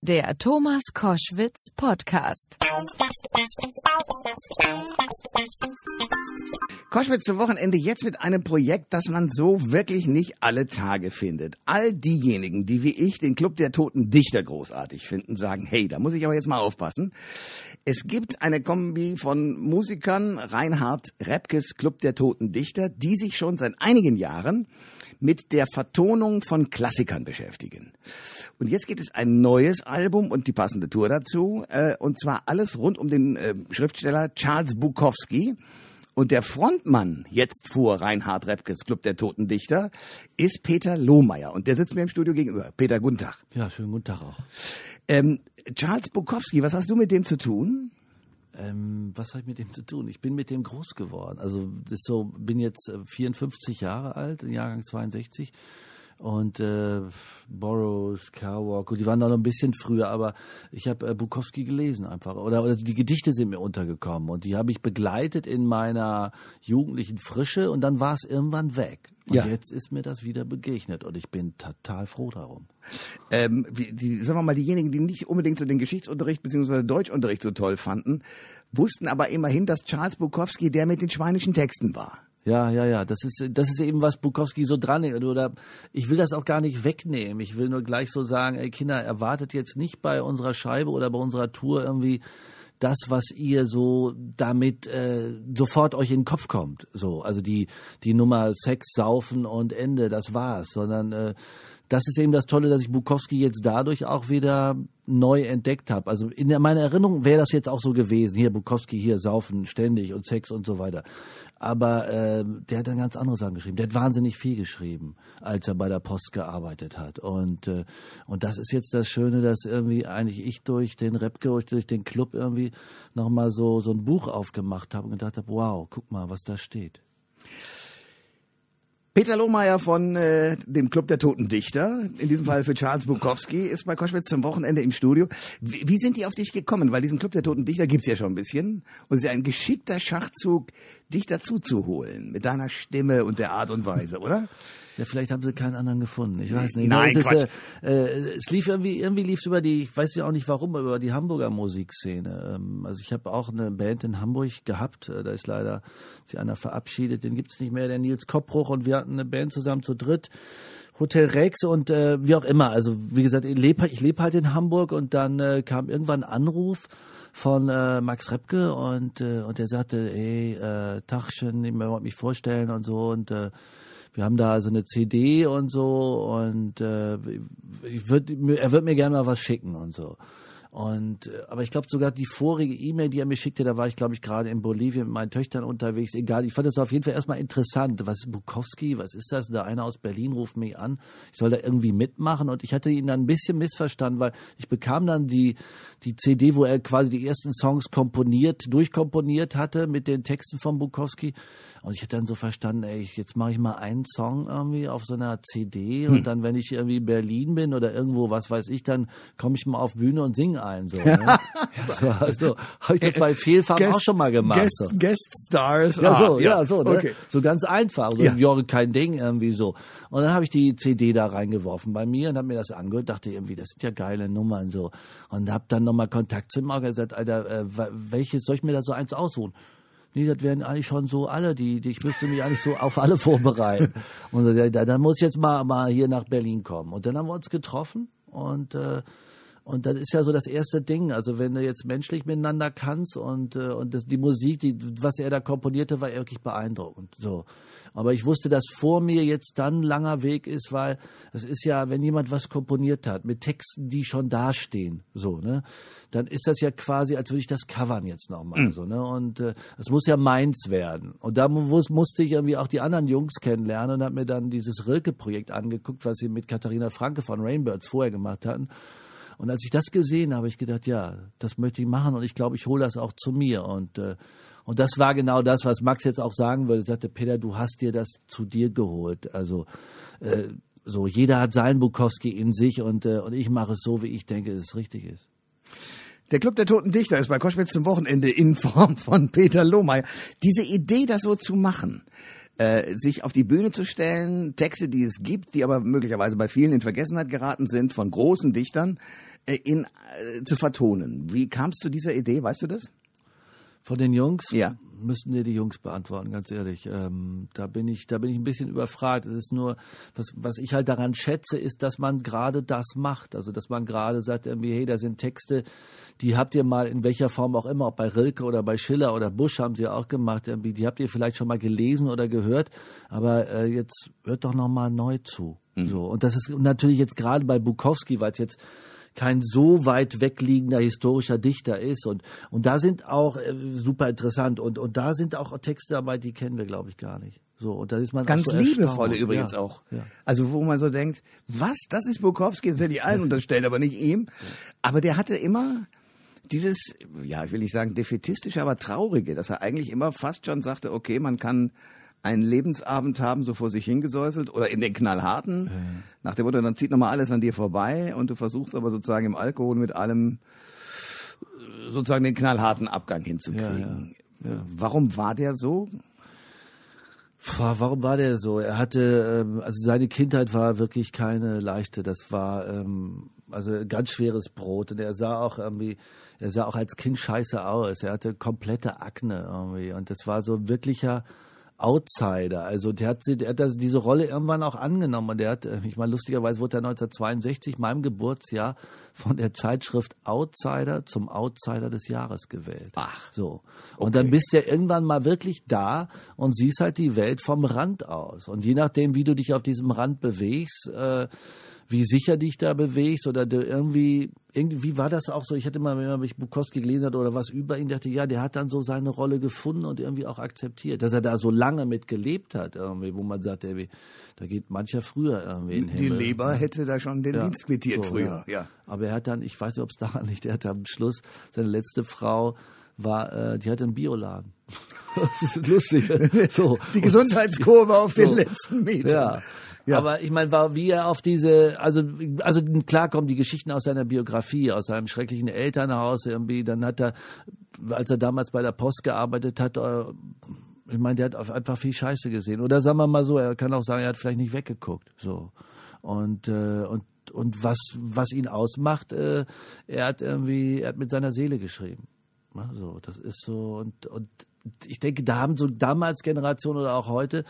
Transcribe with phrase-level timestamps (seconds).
[0.00, 2.56] Der Thomas Koschwitz Podcast.
[6.88, 11.56] Koschwitz zum Wochenende jetzt mit einem Projekt, das man so wirklich nicht alle Tage findet.
[11.66, 15.98] All diejenigen, die wie ich den Club der Toten Dichter großartig finden, sagen, hey, da
[15.98, 17.12] muss ich aber jetzt mal aufpassen.
[17.84, 23.58] Es gibt eine Kombi von Musikern, Reinhard Repkes Club der Toten Dichter, die sich schon
[23.58, 24.68] seit einigen Jahren
[25.20, 27.92] mit der Vertonung von Klassikern beschäftigen.
[28.58, 32.42] Und jetzt gibt es ein neues Album und die passende Tour dazu, äh, und zwar
[32.46, 35.56] alles rund um den äh, Schriftsteller Charles Bukowski.
[36.14, 39.92] Und der Frontmann jetzt vor Reinhard Repkes Club der Toten Dichter
[40.36, 41.52] ist Peter Lohmeier.
[41.52, 42.72] Und der sitzt mir im Studio gegenüber.
[42.76, 43.36] Peter, guten Tag.
[43.54, 44.36] Ja, schönen guten Tag auch.
[45.06, 45.38] Ähm,
[45.76, 47.92] Charles Bukowski, was hast du mit dem zu tun?
[48.58, 50.08] Ähm, was habe ich mit dem zu tun?
[50.08, 51.38] Ich bin mit dem groß geworden.
[51.38, 55.52] Also das so, bin jetzt 54 äh, Jahre alt, Jahrgang 62
[56.18, 57.00] und äh,
[57.48, 60.34] Burroughs, Kerouac, die waren da noch ein bisschen früher, aber
[60.72, 64.56] ich habe äh, Bukowski gelesen einfach oder, oder die Gedichte sind mir untergekommen und die
[64.56, 69.10] habe ich begleitet in meiner jugendlichen Frische und dann war es irgendwann weg.
[69.30, 69.46] Und ja.
[69.46, 72.66] jetzt ist mir das wieder begegnet und ich bin total froh darum.
[73.30, 76.82] Ähm, die, sagen wir mal, diejenigen, die nicht unbedingt so den Geschichtsunterricht bzw.
[76.82, 78.22] Deutschunterricht so toll fanden,
[78.72, 82.18] wussten aber immerhin, dass Charles Bukowski der mit den schweinischen Texten war.
[82.44, 83.04] Ja, ja, ja.
[83.04, 85.22] Das ist, das ist eben, was Bukowski so dran ist.
[85.22, 85.52] Oder
[85.92, 87.40] ich will das auch gar nicht wegnehmen.
[87.40, 91.10] Ich will nur gleich so sagen, ey Kinder, erwartet jetzt nicht bei unserer Scheibe oder
[91.10, 92.20] bei unserer Tour irgendwie
[92.78, 96.86] das, was ihr so damit äh, sofort euch in den Kopf kommt.
[96.92, 97.66] So, also die
[98.04, 100.68] die Nummer Sex, Saufen und Ende, das war's.
[100.72, 101.34] Sondern äh,
[101.88, 106.10] das ist eben das Tolle, dass ich Bukowski jetzt dadurch auch wieder neu entdeckt habe.
[106.10, 108.36] Also in meiner Erinnerung wäre das jetzt auch so gewesen.
[108.36, 111.02] Hier Bukowski, hier saufen ständig und Sex und so weiter.
[111.58, 113.76] Aber äh, der hat dann ganz andere Sachen geschrieben.
[113.76, 117.18] Der hat wahnsinnig viel geschrieben, als er bei der Post gearbeitet hat.
[117.18, 117.84] Und äh,
[118.26, 122.04] und das ist jetzt das Schöne, dass irgendwie eigentlich ich durch den Repke, durch den
[122.04, 122.72] Club irgendwie
[123.14, 126.56] nochmal so so ein Buch aufgemacht habe und gedacht habe, wow, guck mal, was da
[126.56, 127.00] steht.
[129.18, 133.62] Peter Lohmeier von äh, dem Club der Toten Dichter, in diesem Fall für Charles Bukowski,
[133.62, 135.26] ist bei Koschwitz zum Wochenende im Studio.
[135.60, 136.92] Wie, wie sind die auf dich gekommen?
[136.92, 138.84] Weil diesen Club der Toten Dichter gibt's ja schon ein bisschen.
[139.08, 140.68] Und es ist ja ein geschickter Schachzug,
[141.08, 142.30] dich dazu zu holen.
[142.30, 144.46] Mit deiner Stimme und der Art und Weise, oder?
[144.98, 146.40] Ja, vielleicht haben sie keinen anderen gefunden.
[146.40, 146.88] Ich weiß nicht.
[146.88, 147.48] Nein, es, Quatsch.
[147.82, 150.48] Ist, äh, es lief irgendwie, irgendwie lief es über die, ich weiß ja auch nicht
[150.48, 152.56] warum, über die Hamburger Musikszene.
[152.56, 155.08] Ähm, also ich habe auch eine Band in Hamburg gehabt.
[155.08, 155.82] Äh, da ist leider
[156.26, 157.22] sich einer verabschiedet.
[157.22, 158.70] Den gibt's nicht mehr, der Nils Koppbruch.
[158.70, 160.30] Und wir hatten eine Band zusammen zu dritt.
[160.98, 162.70] Hotel Rex und äh, wie auch immer.
[162.70, 166.24] Also wie gesagt, ich lebe ich leb halt in Hamburg und dann äh, kam irgendwann
[166.24, 166.88] ein Anruf
[167.32, 172.16] von äh, Max Repke und äh, und der sagte, ey, äh, Tachchen, ich wollte mich
[172.16, 173.50] vorstellen und so und äh,
[174.14, 177.16] wir haben da also eine CD und so und äh,
[177.84, 180.16] ich würd, er wird mir gerne mal was schicken und so.
[180.78, 183.88] Und äh, aber ich glaube sogar die vorige E-Mail, die er mir schickte, da war
[183.88, 186.14] ich glaube ich gerade in Bolivien mit meinen Töchtern unterwegs.
[186.14, 188.06] Egal, ich fand das auf jeden Fall erstmal interessant.
[188.06, 188.96] Was ist Bukowski?
[188.96, 189.48] Was ist das?
[189.48, 191.00] Da einer aus Berlin ruft mich an.
[191.32, 194.68] Ich soll da irgendwie mitmachen und ich hatte ihn dann ein bisschen missverstanden, weil ich
[194.68, 195.56] bekam dann die
[196.04, 200.78] die CD, wo er quasi die ersten Songs komponiert, durchkomponiert hatte mit den Texten von
[200.78, 201.34] Bukowski
[201.82, 205.04] und ich hatte dann so verstanden, ey, jetzt mache ich mal einen Song irgendwie auf
[205.04, 206.18] so einer CD hm.
[206.18, 209.56] und dann, wenn ich irgendwie in Berlin bin oder irgendwo, was weiß ich, dann komme
[209.56, 210.88] ich mal auf Bühne und singe ein.
[210.88, 211.38] So, ne?
[212.00, 214.60] so, also, habe ich das bei Fehlfarben Guest, auch schon mal gemacht.
[214.60, 214.88] Guest, so.
[214.96, 215.96] Guest Stars.
[215.96, 216.90] Ja, so, ah, ja, so, ne?
[216.90, 217.14] okay.
[217.28, 218.12] so ganz einfach.
[218.12, 218.34] So, ja.
[218.34, 219.74] Jorge, kein Ding irgendwie so.
[220.10, 223.08] Und dann habe ich die CD da reingeworfen bei mir und habe mir das angehört,
[223.08, 224.90] dachte irgendwie, das sind ja geile Nummern so.
[225.28, 228.72] Und habe dann nochmal Kontakt zu ihm auch gesagt, Alter, äh, welches soll ich mir
[228.72, 229.52] da so eins aussuchen?
[230.18, 232.98] nee, das wären eigentlich schon so alle, die, die ich müsste mich eigentlich so auf
[232.98, 233.92] alle vorbereiten.
[234.32, 236.92] Und so, ja, dann muss ich jetzt mal, mal hier nach Berlin kommen.
[236.92, 239.02] Und dann haben wir uns getroffen und äh,
[239.68, 241.12] und das ist ja so das erste Ding.
[241.12, 245.18] Also wenn du jetzt menschlich miteinander kannst und äh, und das, die Musik, die was
[245.18, 247.14] er da komponierte, war wirklich beeindruckend.
[247.18, 247.44] So.
[247.92, 250.96] Aber ich wusste, dass vor mir jetzt dann ein langer Weg ist, weil
[251.32, 255.62] es ist ja, wenn jemand was komponiert hat mit Texten, die schon dastehen, so, ne,
[256.10, 258.72] dann ist das ja quasi, als würde ich das covern jetzt nochmal, mhm.
[258.72, 261.12] so, ne, und äh, es äh, muss ja meins werden.
[261.18, 264.48] Und da muss, musste ich irgendwie auch die anderen Jungs kennenlernen und habe mir dann
[264.48, 268.68] dieses Rilke-Projekt angeguckt, was sie mit Katharina Franke von Rainbirds vorher gemacht hatten.
[269.38, 272.22] Und als ich das gesehen habe, habe ich gedacht, ja, das möchte ich machen und
[272.22, 273.64] ich glaube, ich hole das auch zu mir.
[273.64, 274.16] Und äh,
[274.68, 276.82] und das war genau das, was Max jetzt auch sagen würde.
[276.82, 279.34] Er sagte, Peter, du hast dir das zu dir geholt.
[279.34, 279.64] Also
[280.20, 280.48] äh,
[280.84, 284.08] so, jeder hat seinen Bukowski in sich und, äh, und ich mache es so, wie
[284.08, 285.26] ich denke, dass es richtig ist.
[286.32, 290.04] Der Club der Toten Dichter ist bei Koschwitz zum Wochenende in Form von Peter Lohmeier.
[290.42, 292.02] Diese Idee, das so zu machen,
[292.58, 296.48] äh, sich auf die Bühne zu stellen, Texte, die es gibt, die aber möglicherweise bei
[296.48, 298.98] vielen in Vergessenheit geraten sind, von großen Dichtern,
[299.56, 301.32] in, äh, zu vertonen.
[301.32, 302.92] Wie kamst du zu dieser Idee, weißt du das?
[303.82, 304.50] Von den Jungs?
[304.50, 304.76] Ja.
[305.00, 306.86] Müssten dir die Jungs beantworten, ganz ehrlich.
[306.86, 309.24] Ähm, da bin ich, da bin ich ein bisschen überfragt.
[309.24, 309.76] Es ist nur,
[310.14, 313.36] was, was ich halt daran schätze, ist, dass man gerade das macht.
[313.36, 315.62] Also, dass man gerade sagt irgendwie, hey, da sind Texte,
[316.20, 319.14] die habt ihr mal in welcher Form auch immer, ob bei Rilke oder bei Schiller
[319.14, 322.28] oder Busch haben sie auch gemacht, irgendwie, die habt ihr vielleicht schon mal gelesen oder
[322.28, 322.70] gehört,
[323.08, 325.56] aber äh, jetzt hört doch noch mal neu zu.
[325.76, 325.86] Mhm.
[325.86, 326.04] So.
[326.06, 328.58] Und das ist natürlich jetzt gerade bei Bukowski, weil es jetzt
[329.18, 332.06] kein so weit wegliegender historischer Dichter ist.
[332.06, 336.18] Und, und da sind auch äh, super interessant und, und da sind auch Texte dabei,
[336.18, 337.40] die kennen wir, glaube ich, gar nicht.
[337.58, 339.82] So, und da ist man Ganz so liebevolle übrigens ja, auch.
[339.90, 340.06] Ja.
[340.24, 343.80] Also wo man so denkt, was, das ist Bukowski, das hätte ich allen unterstellt, aber
[343.80, 344.28] nicht ihm.
[344.82, 345.88] Aber der hatte immer
[346.52, 346.78] dieses,
[347.24, 350.92] ja, ich will nicht sagen defetistische, aber traurige, dass er eigentlich immer fast schon sagte,
[350.92, 351.72] okay, man kann
[352.22, 355.72] einen Lebensabend haben, so vor sich hingesäuselt oder in den knallharten, ja.
[356.22, 359.26] nach dem Motto, dann zieht nochmal alles an dir vorbei und du versuchst aber sozusagen
[359.26, 360.38] im Alkohol mit allem
[361.40, 364.16] äh, sozusagen den knallharten Abgang hinzukriegen.
[364.40, 365.88] Ja, ja, Warum war der so?
[367.56, 368.58] Warum war der so?
[368.58, 372.02] Er hatte, ähm, also seine Kindheit war wirklich keine leichte.
[372.02, 374.92] Das war ähm, also ganz schweres Brot.
[374.92, 375.96] Und er sah auch irgendwie,
[376.40, 378.02] er sah auch als Kind scheiße aus.
[378.02, 379.92] Er hatte komplette Akne irgendwie.
[379.92, 381.24] Und das war so wirklicher
[381.78, 382.64] Outsider.
[382.64, 385.96] Also der hat, der hat diese Rolle irgendwann auch angenommen und der hat, äh, ich
[385.96, 388.74] meine, lustigerweise wurde er 1962, meinem Geburtsjahr,
[389.14, 392.92] von der Zeitschrift Outsider zum Outsider des Jahres gewählt.
[392.96, 393.32] Ach.
[393.32, 393.62] So.
[393.96, 394.10] Und okay.
[394.12, 398.08] dann bist du ja irgendwann mal wirklich da und siehst halt die Welt vom Rand
[398.08, 398.48] aus.
[398.48, 401.28] Und je nachdem, wie du dich auf diesem Rand bewegst, äh,
[401.88, 405.78] wie sicher dich da bewegst oder du irgendwie, irgendwie war das auch so, ich hatte
[405.78, 408.56] mal, wenn man mich Bukowski gelesen hat oder was über ihn, dachte, ja, der hat
[408.56, 412.06] dann so seine Rolle gefunden und irgendwie auch akzeptiert, dass er da so lange mit
[412.06, 413.88] gelebt hat, irgendwie, wo man sagt, irgendwie,
[414.36, 417.66] da geht mancher früher irgendwie in den Die Leber hätte da schon den ja, Dienst
[417.66, 418.52] quittiert so, früher, ja.
[418.52, 418.68] ja.
[418.86, 421.22] Aber er hat dann, ich weiß nicht, ob es daran liegt, er hat am Schluss
[421.52, 422.54] seine letzte Frau
[422.98, 424.52] war, äh, die hatte einen Bioladen.
[425.16, 426.10] das ist lustig.
[426.50, 426.78] So.
[426.92, 428.22] Die Gesundheitskurve auf so.
[428.22, 429.10] den letzten Metern.
[429.10, 429.42] Ja.
[429.88, 429.96] Ja.
[429.96, 432.02] Aber ich meine, war wie er auf diese, also
[432.40, 436.62] also klar kommen die Geschichten aus seiner Biografie, aus seinem schrecklichen Elternhaus irgendwie.
[436.62, 437.14] Dann hat er,
[437.88, 440.04] als er damals bei der Post gearbeitet hat, äh,
[440.90, 442.60] ich meine, der hat einfach viel Scheiße gesehen.
[442.60, 445.10] Oder sagen wir mal so, er kann auch sagen, er hat vielleicht nicht weggeguckt.
[445.16, 445.52] So
[446.02, 449.46] und äh, und und was was ihn ausmacht, äh,
[449.86, 452.08] er hat irgendwie, er hat mit seiner Seele geschrieben.
[452.74, 454.28] So, das ist so und und
[454.86, 457.44] ich denke, da haben so damals Generationen oder auch heute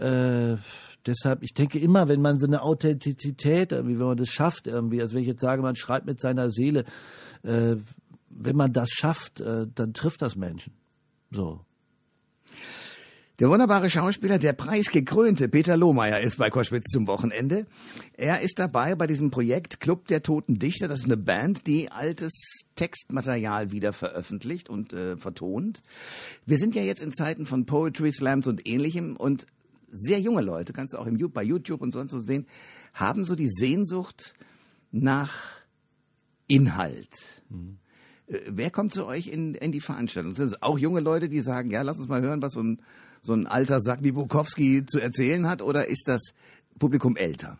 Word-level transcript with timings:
äh, 0.00 0.56
deshalb, 1.06 1.42
ich 1.42 1.54
denke 1.54 1.78
immer, 1.78 2.08
wenn 2.08 2.20
man 2.20 2.38
so 2.38 2.46
eine 2.46 2.62
Authentizität, 2.62 3.72
irgendwie, 3.72 3.98
wenn 3.98 4.06
man 4.06 4.16
das 4.16 4.28
schafft, 4.28 4.66
irgendwie, 4.66 5.00
also 5.00 5.14
wenn 5.14 5.22
ich 5.22 5.28
jetzt 5.28 5.40
sage, 5.40 5.62
man 5.62 5.76
schreibt 5.76 6.06
mit 6.06 6.20
seiner 6.20 6.50
Seele, 6.50 6.84
äh, 7.42 7.76
wenn 8.30 8.56
man 8.56 8.72
das 8.72 8.90
schafft, 8.90 9.40
äh, 9.40 9.66
dann 9.74 9.94
trifft 9.94 10.22
das 10.22 10.36
Menschen. 10.36 10.74
So. 11.30 11.60
Der 13.38 13.48
wunderbare 13.48 13.88
Schauspieler, 13.88 14.40
der 14.40 14.52
preisgekrönte 14.52 15.48
Peter 15.48 15.76
Lohmeier 15.76 16.18
ist 16.18 16.38
bei 16.38 16.50
Koschwitz 16.50 16.86
zum 16.90 17.06
Wochenende. 17.06 17.66
Er 18.16 18.40
ist 18.40 18.58
dabei 18.58 18.96
bei 18.96 19.06
diesem 19.06 19.30
Projekt 19.30 19.78
Club 19.78 20.08
der 20.08 20.24
Toten 20.24 20.58
Dichter. 20.58 20.88
Das 20.88 20.98
ist 20.98 21.04
eine 21.04 21.16
Band, 21.16 21.68
die 21.68 21.92
altes 21.92 22.32
Textmaterial 22.74 23.70
wieder 23.70 23.92
veröffentlicht 23.92 24.68
und 24.68 24.92
äh, 24.92 25.16
vertont. 25.16 25.82
Wir 26.46 26.58
sind 26.58 26.74
ja 26.74 26.82
jetzt 26.82 27.00
in 27.00 27.12
Zeiten 27.12 27.46
von 27.46 27.64
Poetry 27.64 28.10
Slams 28.10 28.48
und 28.48 28.66
ähnlichem 28.66 29.14
und 29.14 29.46
sehr 29.90 30.20
junge 30.20 30.42
Leute, 30.42 30.72
kannst 30.72 30.94
du 30.94 30.98
auch 30.98 31.06
im, 31.06 31.18
bei 31.32 31.42
YouTube 31.42 31.80
und 31.80 31.92
sonst 31.92 32.12
so 32.12 32.20
sehen, 32.20 32.46
haben 32.94 33.24
so 33.24 33.34
die 33.34 33.48
Sehnsucht 33.48 34.34
nach 34.90 35.32
Inhalt. 36.46 37.42
Mhm. 37.48 37.78
Wer 38.26 38.70
kommt 38.70 38.92
zu 38.92 39.06
euch 39.06 39.28
in, 39.28 39.54
in 39.54 39.72
die 39.72 39.80
Veranstaltung? 39.80 40.34
Sind 40.34 40.46
es 40.46 40.62
auch 40.62 40.78
junge 40.78 41.00
Leute, 41.00 41.28
die 41.28 41.40
sagen, 41.40 41.70
ja, 41.70 41.82
lass 41.82 41.98
uns 41.98 42.08
mal 42.08 42.20
hören, 42.20 42.42
was 42.42 42.52
so 42.52 42.60
ein, 42.60 42.82
so 43.22 43.32
ein 43.32 43.46
alter 43.46 43.80
Sack 43.80 44.00
wie 44.02 44.12
Bukowski 44.12 44.84
zu 44.84 45.00
erzählen 45.00 45.48
hat? 45.48 45.62
Oder 45.62 45.86
ist 45.86 46.08
das 46.08 46.20
Publikum 46.78 47.16
älter? 47.16 47.58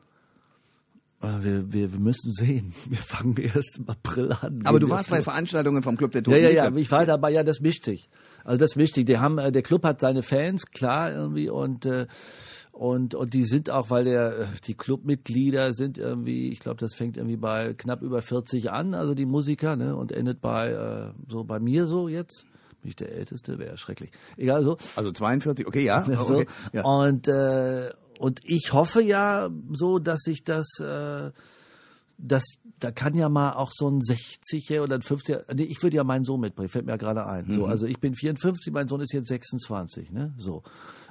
Ah, 1.21 1.39
wir, 1.41 1.73
wir, 1.73 1.93
wir 1.93 1.99
müssen 1.99 2.31
sehen. 2.31 2.73
Wir 2.89 2.99
fangen 2.99 3.37
erst 3.39 3.79
im 3.79 3.89
April 3.89 4.33
an. 4.41 4.61
Aber 4.65 4.79
du 4.79 4.89
warst 4.89 5.11
bei 5.11 5.23
Veranstaltungen 5.23 5.83
vom 5.83 5.97
Club 5.97 6.13
der 6.13 6.23
Toten. 6.23 6.37
Ja, 6.37 6.49
ja, 6.49 6.69
ja. 6.69 6.77
Ich 6.77 6.91
war 6.93 7.05
dabei. 7.07 7.33
Ja, 7.33 7.43
das 7.43 7.61
mischt 7.61 7.85
sich. 7.85 8.09
Also 8.49 8.61
das 8.61 8.71
ist 8.71 8.77
wichtig. 8.79 9.05
Die 9.05 9.19
haben, 9.19 9.37
äh, 9.37 9.53
der 9.53 9.61
Club 9.61 9.85
hat 9.85 10.01
seine 10.01 10.23
Fans, 10.23 10.71
klar 10.71 11.13
irgendwie 11.13 11.51
und 11.51 11.85
äh, 11.85 12.07
und 12.73 13.15
und 13.15 13.35
die 13.35 13.45
sind 13.45 13.69
auch, 13.69 13.91
weil 13.91 14.05
der 14.05 14.39
äh, 14.39 14.47
die 14.67 14.75
Clubmitglieder 14.75 15.75
sind 15.75 15.99
irgendwie, 15.99 16.49
ich 16.49 16.59
glaube, 16.59 16.81
das 16.81 16.95
fängt 16.95 17.19
irgendwie 17.19 17.37
bei 17.37 17.75
knapp 17.75 18.01
über 18.01 18.23
40 18.23 18.71
an, 18.71 18.95
also 18.95 19.13
die 19.13 19.27
Musiker, 19.27 19.77
ne, 19.77 19.95
und 19.95 20.13
endet 20.13 20.41
bei 20.41 20.71
äh, 20.71 21.13
so 21.31 21.45
bei 21.45 21.61
mir 21.61 21.87
so 21.87 22.09
jetzt. 22.09 22.47
Bin 22.81 22.89
ich 22.89 22.97
der 22.97 23.13
Älteste, 23.13 23.59
wäre 23.59 23.77
schrecklich. 23.77 24.13
Egal 24.39 24.65
so. 24.65 24.79
Also 24.97 25.13
42, 25.13 25.67
okay, 25.67 25.85
ja. 25.85 26.07
So. 26.27 26.37
Okay, 26.37 26.47
ja. 26.73 26.85
Und 26.85 27.29
äh, 27.29 27.91
und 28.19 28.41
ich 28.45 28.73
hoffe 28.73 29.03
ja 29.03 29.51
so, 29.73 29.99
dass 29.99 30.21
sich 30.21 30.43
das 30.45 30.67
äh, 30.81 31.33
das, 32.19 32.45
da 32.81 32.91
kann 32.91 33.15
ja 33.15 33.29
mal 33.29 33.53
auch 33.53 33.71
so 33.73 33.89
ein 33.89 34.01
60er 34.01 34.83
oder 34.83 34.97
ein 34.97 35.03
50er, 35.03 35.55
nee, 35.55 35.63
ich 35.63 35.83
würde 35.83 35.97
ja 35.97 36.05
meinen 36.05 36.25
Sohn 36.25 36.41
mitbringen, 36.41 36.69
fällt 36.69 36.85
mir 36.85 36.93
ja 36.93 36.97
gerade 36.97 37.27
ein. 37.27 37.47
Mhm. 37.47 37.53
So, 37.53 37.67
also 37.67 37.87
ich 37.87 38.01
bin 38.01 38.15
54, 38.15 38.73
mein 38.73 38.89
Sohn 38.89 39.01
ist 39.01 39.13
jetzt 39.13 39.29
26, 39.29 40.11
ne? 40.11 40.35
So. 40.37 40.63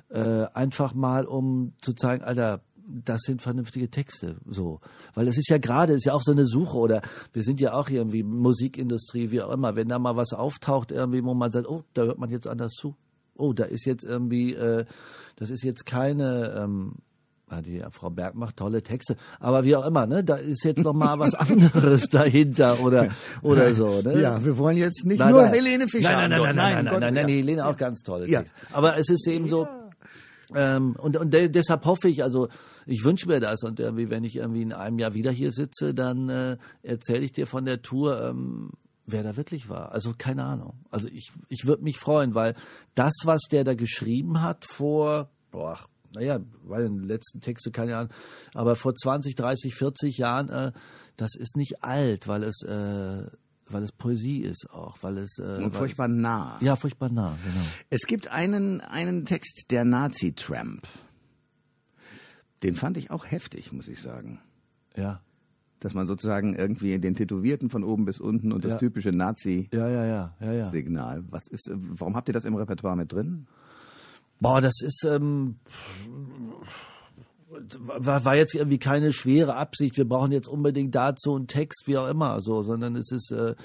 Äh, 0.09 0.45
einfach 0.53 0.93
mal, 0.93 1.25
um 1.25 1.73
zu 1.81 1.93
zeigen, 1.93 2.23
Alter, 2.23 2.61
das 2.87 3.21
sind 3.23 3.41
vernünftige 3.41 3.89
Texte, 3.89 4.37
so. 4.45 4.79
Weil 5.13 5.27
es 5.27 5.37
ist 5.37 5.49
ja 5.49 5.57
gerade, 5.57 5.93
ist 5.93 6.05
ja 6.05 6.13
auch 6.13 6.21
so 6.23 6.31
eine 6.31 6.45
Suche 6.45 6.77
oder 6.77 7.01
wir 7.33 7.43
sind 7.43 7.59
ja 7.59 7.73
auch 7.73 7.89
irgendwie 7.89 8.23
Musikindustrie, 8.23 9.31
wie 9.31 9.41
auch 9.41 9.51
immer, 9.51 9.75
wenn 9.75 9.89
da 9.89 9.99
mal 9.99 10.15
was 10.15 10.33
auftaucht 10.33 10.91
irgendwie, 10.91 11.23
wo 11.23 11.33
man 11.33 11.51
sagt, 11.51 11.67
oh, 11.67 11.83
da 11.93 12.03
hört 12.03 12.19
man 12.19 12.29
jetzt 12.29 12.47
anders 12.47 12.73
zu. 12.73 12.95
Oh, 13.35 13.53
da 13.53 13.65
ist 13.65 13.85
jetzt 13.85 14.03
irgendwie, 14.03 14.53
äh, 14.53 14.85
das 15.35 15.49
ist 15.49 15.63
jetzt 15.63 15.85
keine, 15.85 16.55
ähm, 16.57 16.95
ja, 17.49 17.61
die 17.61 17.81
Frau 17.91 18.09
Berg 18.09 18.35
macht 18.35 18.57
tolle 18.57 18.83
Texte, 18.83 19.15
aber 19.39 19.63
wie 19.63 19.73
auch 19.77 19.85
immer, 19.85 20.05
ne, 20.05 20.21
da 20.21 20.35
ist 20.35 20.65
jetzt 20.65 20.83
noch 20.83 20.93
mal 20.93 21.17
was 21.17 21.33
anderes 21.35 22.09
dahinter 22.09 22.81
oder 22.81 23.09
oder 23.41 23.73
so. 23.73 24.01
Ne? 24.01 24.21
Ja, 24.21 24.43
wir 24.43 24.57
wollen 24.57 24.75
jetzt 24.75 25.05
nicht 25.05 25.19
nein, 25.19 25.31
nur 25.31 25.43
nein. 25.43 25.53
Helene 25.53 25.87
Fischer. 25.87 26.11
Nein, 26.11 26.29
nein, 26.29 26.41
nein, 26.41 26.41
nein, 26.41 26.55
nein, 26.55 26.55
nein, 26.55 26.83
nein, 26.85 26.93
Gott, 26.93 27.01
nein, 27.01 27.13
nein, 27.13 27.29
ja. 27.29 27.35
Helene 27.35 27.65
auch 27.65 27.77
ganz 27.77 28.01
tolle 28.01 28.27
ja. 28.27 28.41
Texte. 28.41 28.57
Aber 28.73 28.97
es 28.97 29.09
ist 29.09 29.25
eben 29.27 29.47
so. 29.47 29.65
Ähm, 30.55 30.95
und 30.97 31.15
und 31.15 31.33
de 31.33 31.47
deshalb 31.47 31.85
hoffe 31.85 32.09
ich, 32.09 32.23
also 32.23 32.49
ich 32.85 33.03
wünsche 33.05 33.27
mir 33.27 33.39
das 33.39 33.63
und 33.63 33.79
irgendwie, 33.79 34.09
wenn 34.09 34.25
ich 34.25 34.35
irgendwie 34.35 34.61
in 34.61 34.73
einem 34.73 34.99
Jahr 34.99 35.13
wieder 35.13 35.31
hier 35.31 35.53
sitze, 35.53 35.93
dann 35.93 36.27
äh, 36.29 36.57
erzähle 36.83 37.23
ich 37.23 37.31
dir 37.31 37.47
von 37.47 37.63
der 37.65 37.81
Tour. 37.81 38.29
Ähm, 38.29 38.71
wer 39.09 39.23
da 39.23 39.37
wirklich 39.37 39.69
war. 39.69 39.93
Also 39.93 40.13
keine 40.17 40.43
Ahnung. 40.43 40.73
Also 40.91 41.07
ich, 41.07 41.31
ich 41.47 41.65
würde 41.65 41.81
mich 41.81 41.97
freuen, 41.97 42.35
weil 42.35 42.55
das, 42.93 43.13
was 43.23 43.43
der 43.49 43.63
da 43.63 43.73
geschrieben 43.73 44.41
hat 44.41 44.65
vor 44.65 45.29
boah, 45.51 45.79
naja, 46.13 46.39
weil 46.63 46.85
in 46.85 46.97
den 46.99 47.07
letzten 47.07 47.41
Texte 47.41 47.71
keine 47.71 47.97
Ahnung, 47.97 48.13
aber 48.53 48.75
vor 48.75 48.93
20, 48.95 49.35
30, 49.35 49.75
40 49.75 50.17
Jahren, 50.17 50.49
äh, 50.49 50.71
das 51.17 51.35
ist 51.35 51.57
nicht 51.57 51.83
alt, 51.83 52.27
weil 52.27 52.43
es 52.43 52.61
äh, 52.63 53.25
weil 53.69 53.83
es 53.83 53.91
Poesie 53.91 54.41
ist 54.43 54.69
auch, 54.69 54.97
weil 55.01 55.17
es 55.17 55.39
äh, 55.39 55.61
und 55.63 55.75
furchtbar 55.75 56.07
nah. 56.07 56.57
Ja, 56.61 56.75
furchtbar 56.77 57.09
nah, 57.09 57.37
genau. 57.43 57.65
Es 57.89 58.03
gibt 58.03 58.31
einen 58.31 58.79
einen 58.81 59.25
Text, 59.25 59.65
der 59.71 59.83
Nazi 59.83 60.33
Tramp. 60.33 60.87
Den 62.63 62.75
fand 62.75 62.97
ich 62.97 63.11
auch 63.11 63.25
heftig, 63.29 63.71
muss 63.71 63.87
ich 63.87 64.01
sagen. 64.01 64.39
Ja. 64.95 65.21
Dass 65.79 65.93
man 65.93 66.07
sozusagen 66.07 66.55
irgendwie 66.55 66.97
den 66.97 67.13
Tätowierten 67.13 67.69
von 67.69 67.83
oben 67.83 68.05
bis 68.05 68.19
unten 68.19 68.51
und 68.51 68.65
das 68.65 68.73
Ja. 68.73 68.77
typische 68.79 69.11
Nazi 69.11 69.69
Ja, 69.71 69.87
ja, 69.87 70.05
ja, 70.05 70.35
ja, 70.39 70.51
ja. 70.53 70.69
Signal. 70.69 71.23
Was 71.29 71.47
ist 71.47 71.69
warum 71.71 72.15
habt 72.15 72.29
ihr 72.29 72.33
das 72.33 72.45
im 72.45 72.55
Repertoire 72.55 72.95
mit 72.95 73.11
drin? 73.11 73.45
Boah, 74.39 74.61
das 74.61 74.81
ist 74.81 75.03
ähm, 75.05 75.55
war, 77.79 78.23
war 78.25 78.35
jetzt 78.35 78.53
irgendwie 78.55 78.77
keine 78.77 79.13
schwere 79.13 79.55
Absicht. 79.55 79.97
Wir 79.97 80.07
brauchen 80.07 80.31
jetzt 80.31 80.47
unbedingt 80.47 80.93
dazu 80.95 81.35
einen 81.35 81.47
Text, 81.47 81.83
wie 81.85 81.97
auch 81.97 82.07
immer, 82.07 82.41
so, 82.41 82.61
sondern 82.63 82.95
es 82.95 83.11
ist 83.11 83.31
äh, 83.31 83.55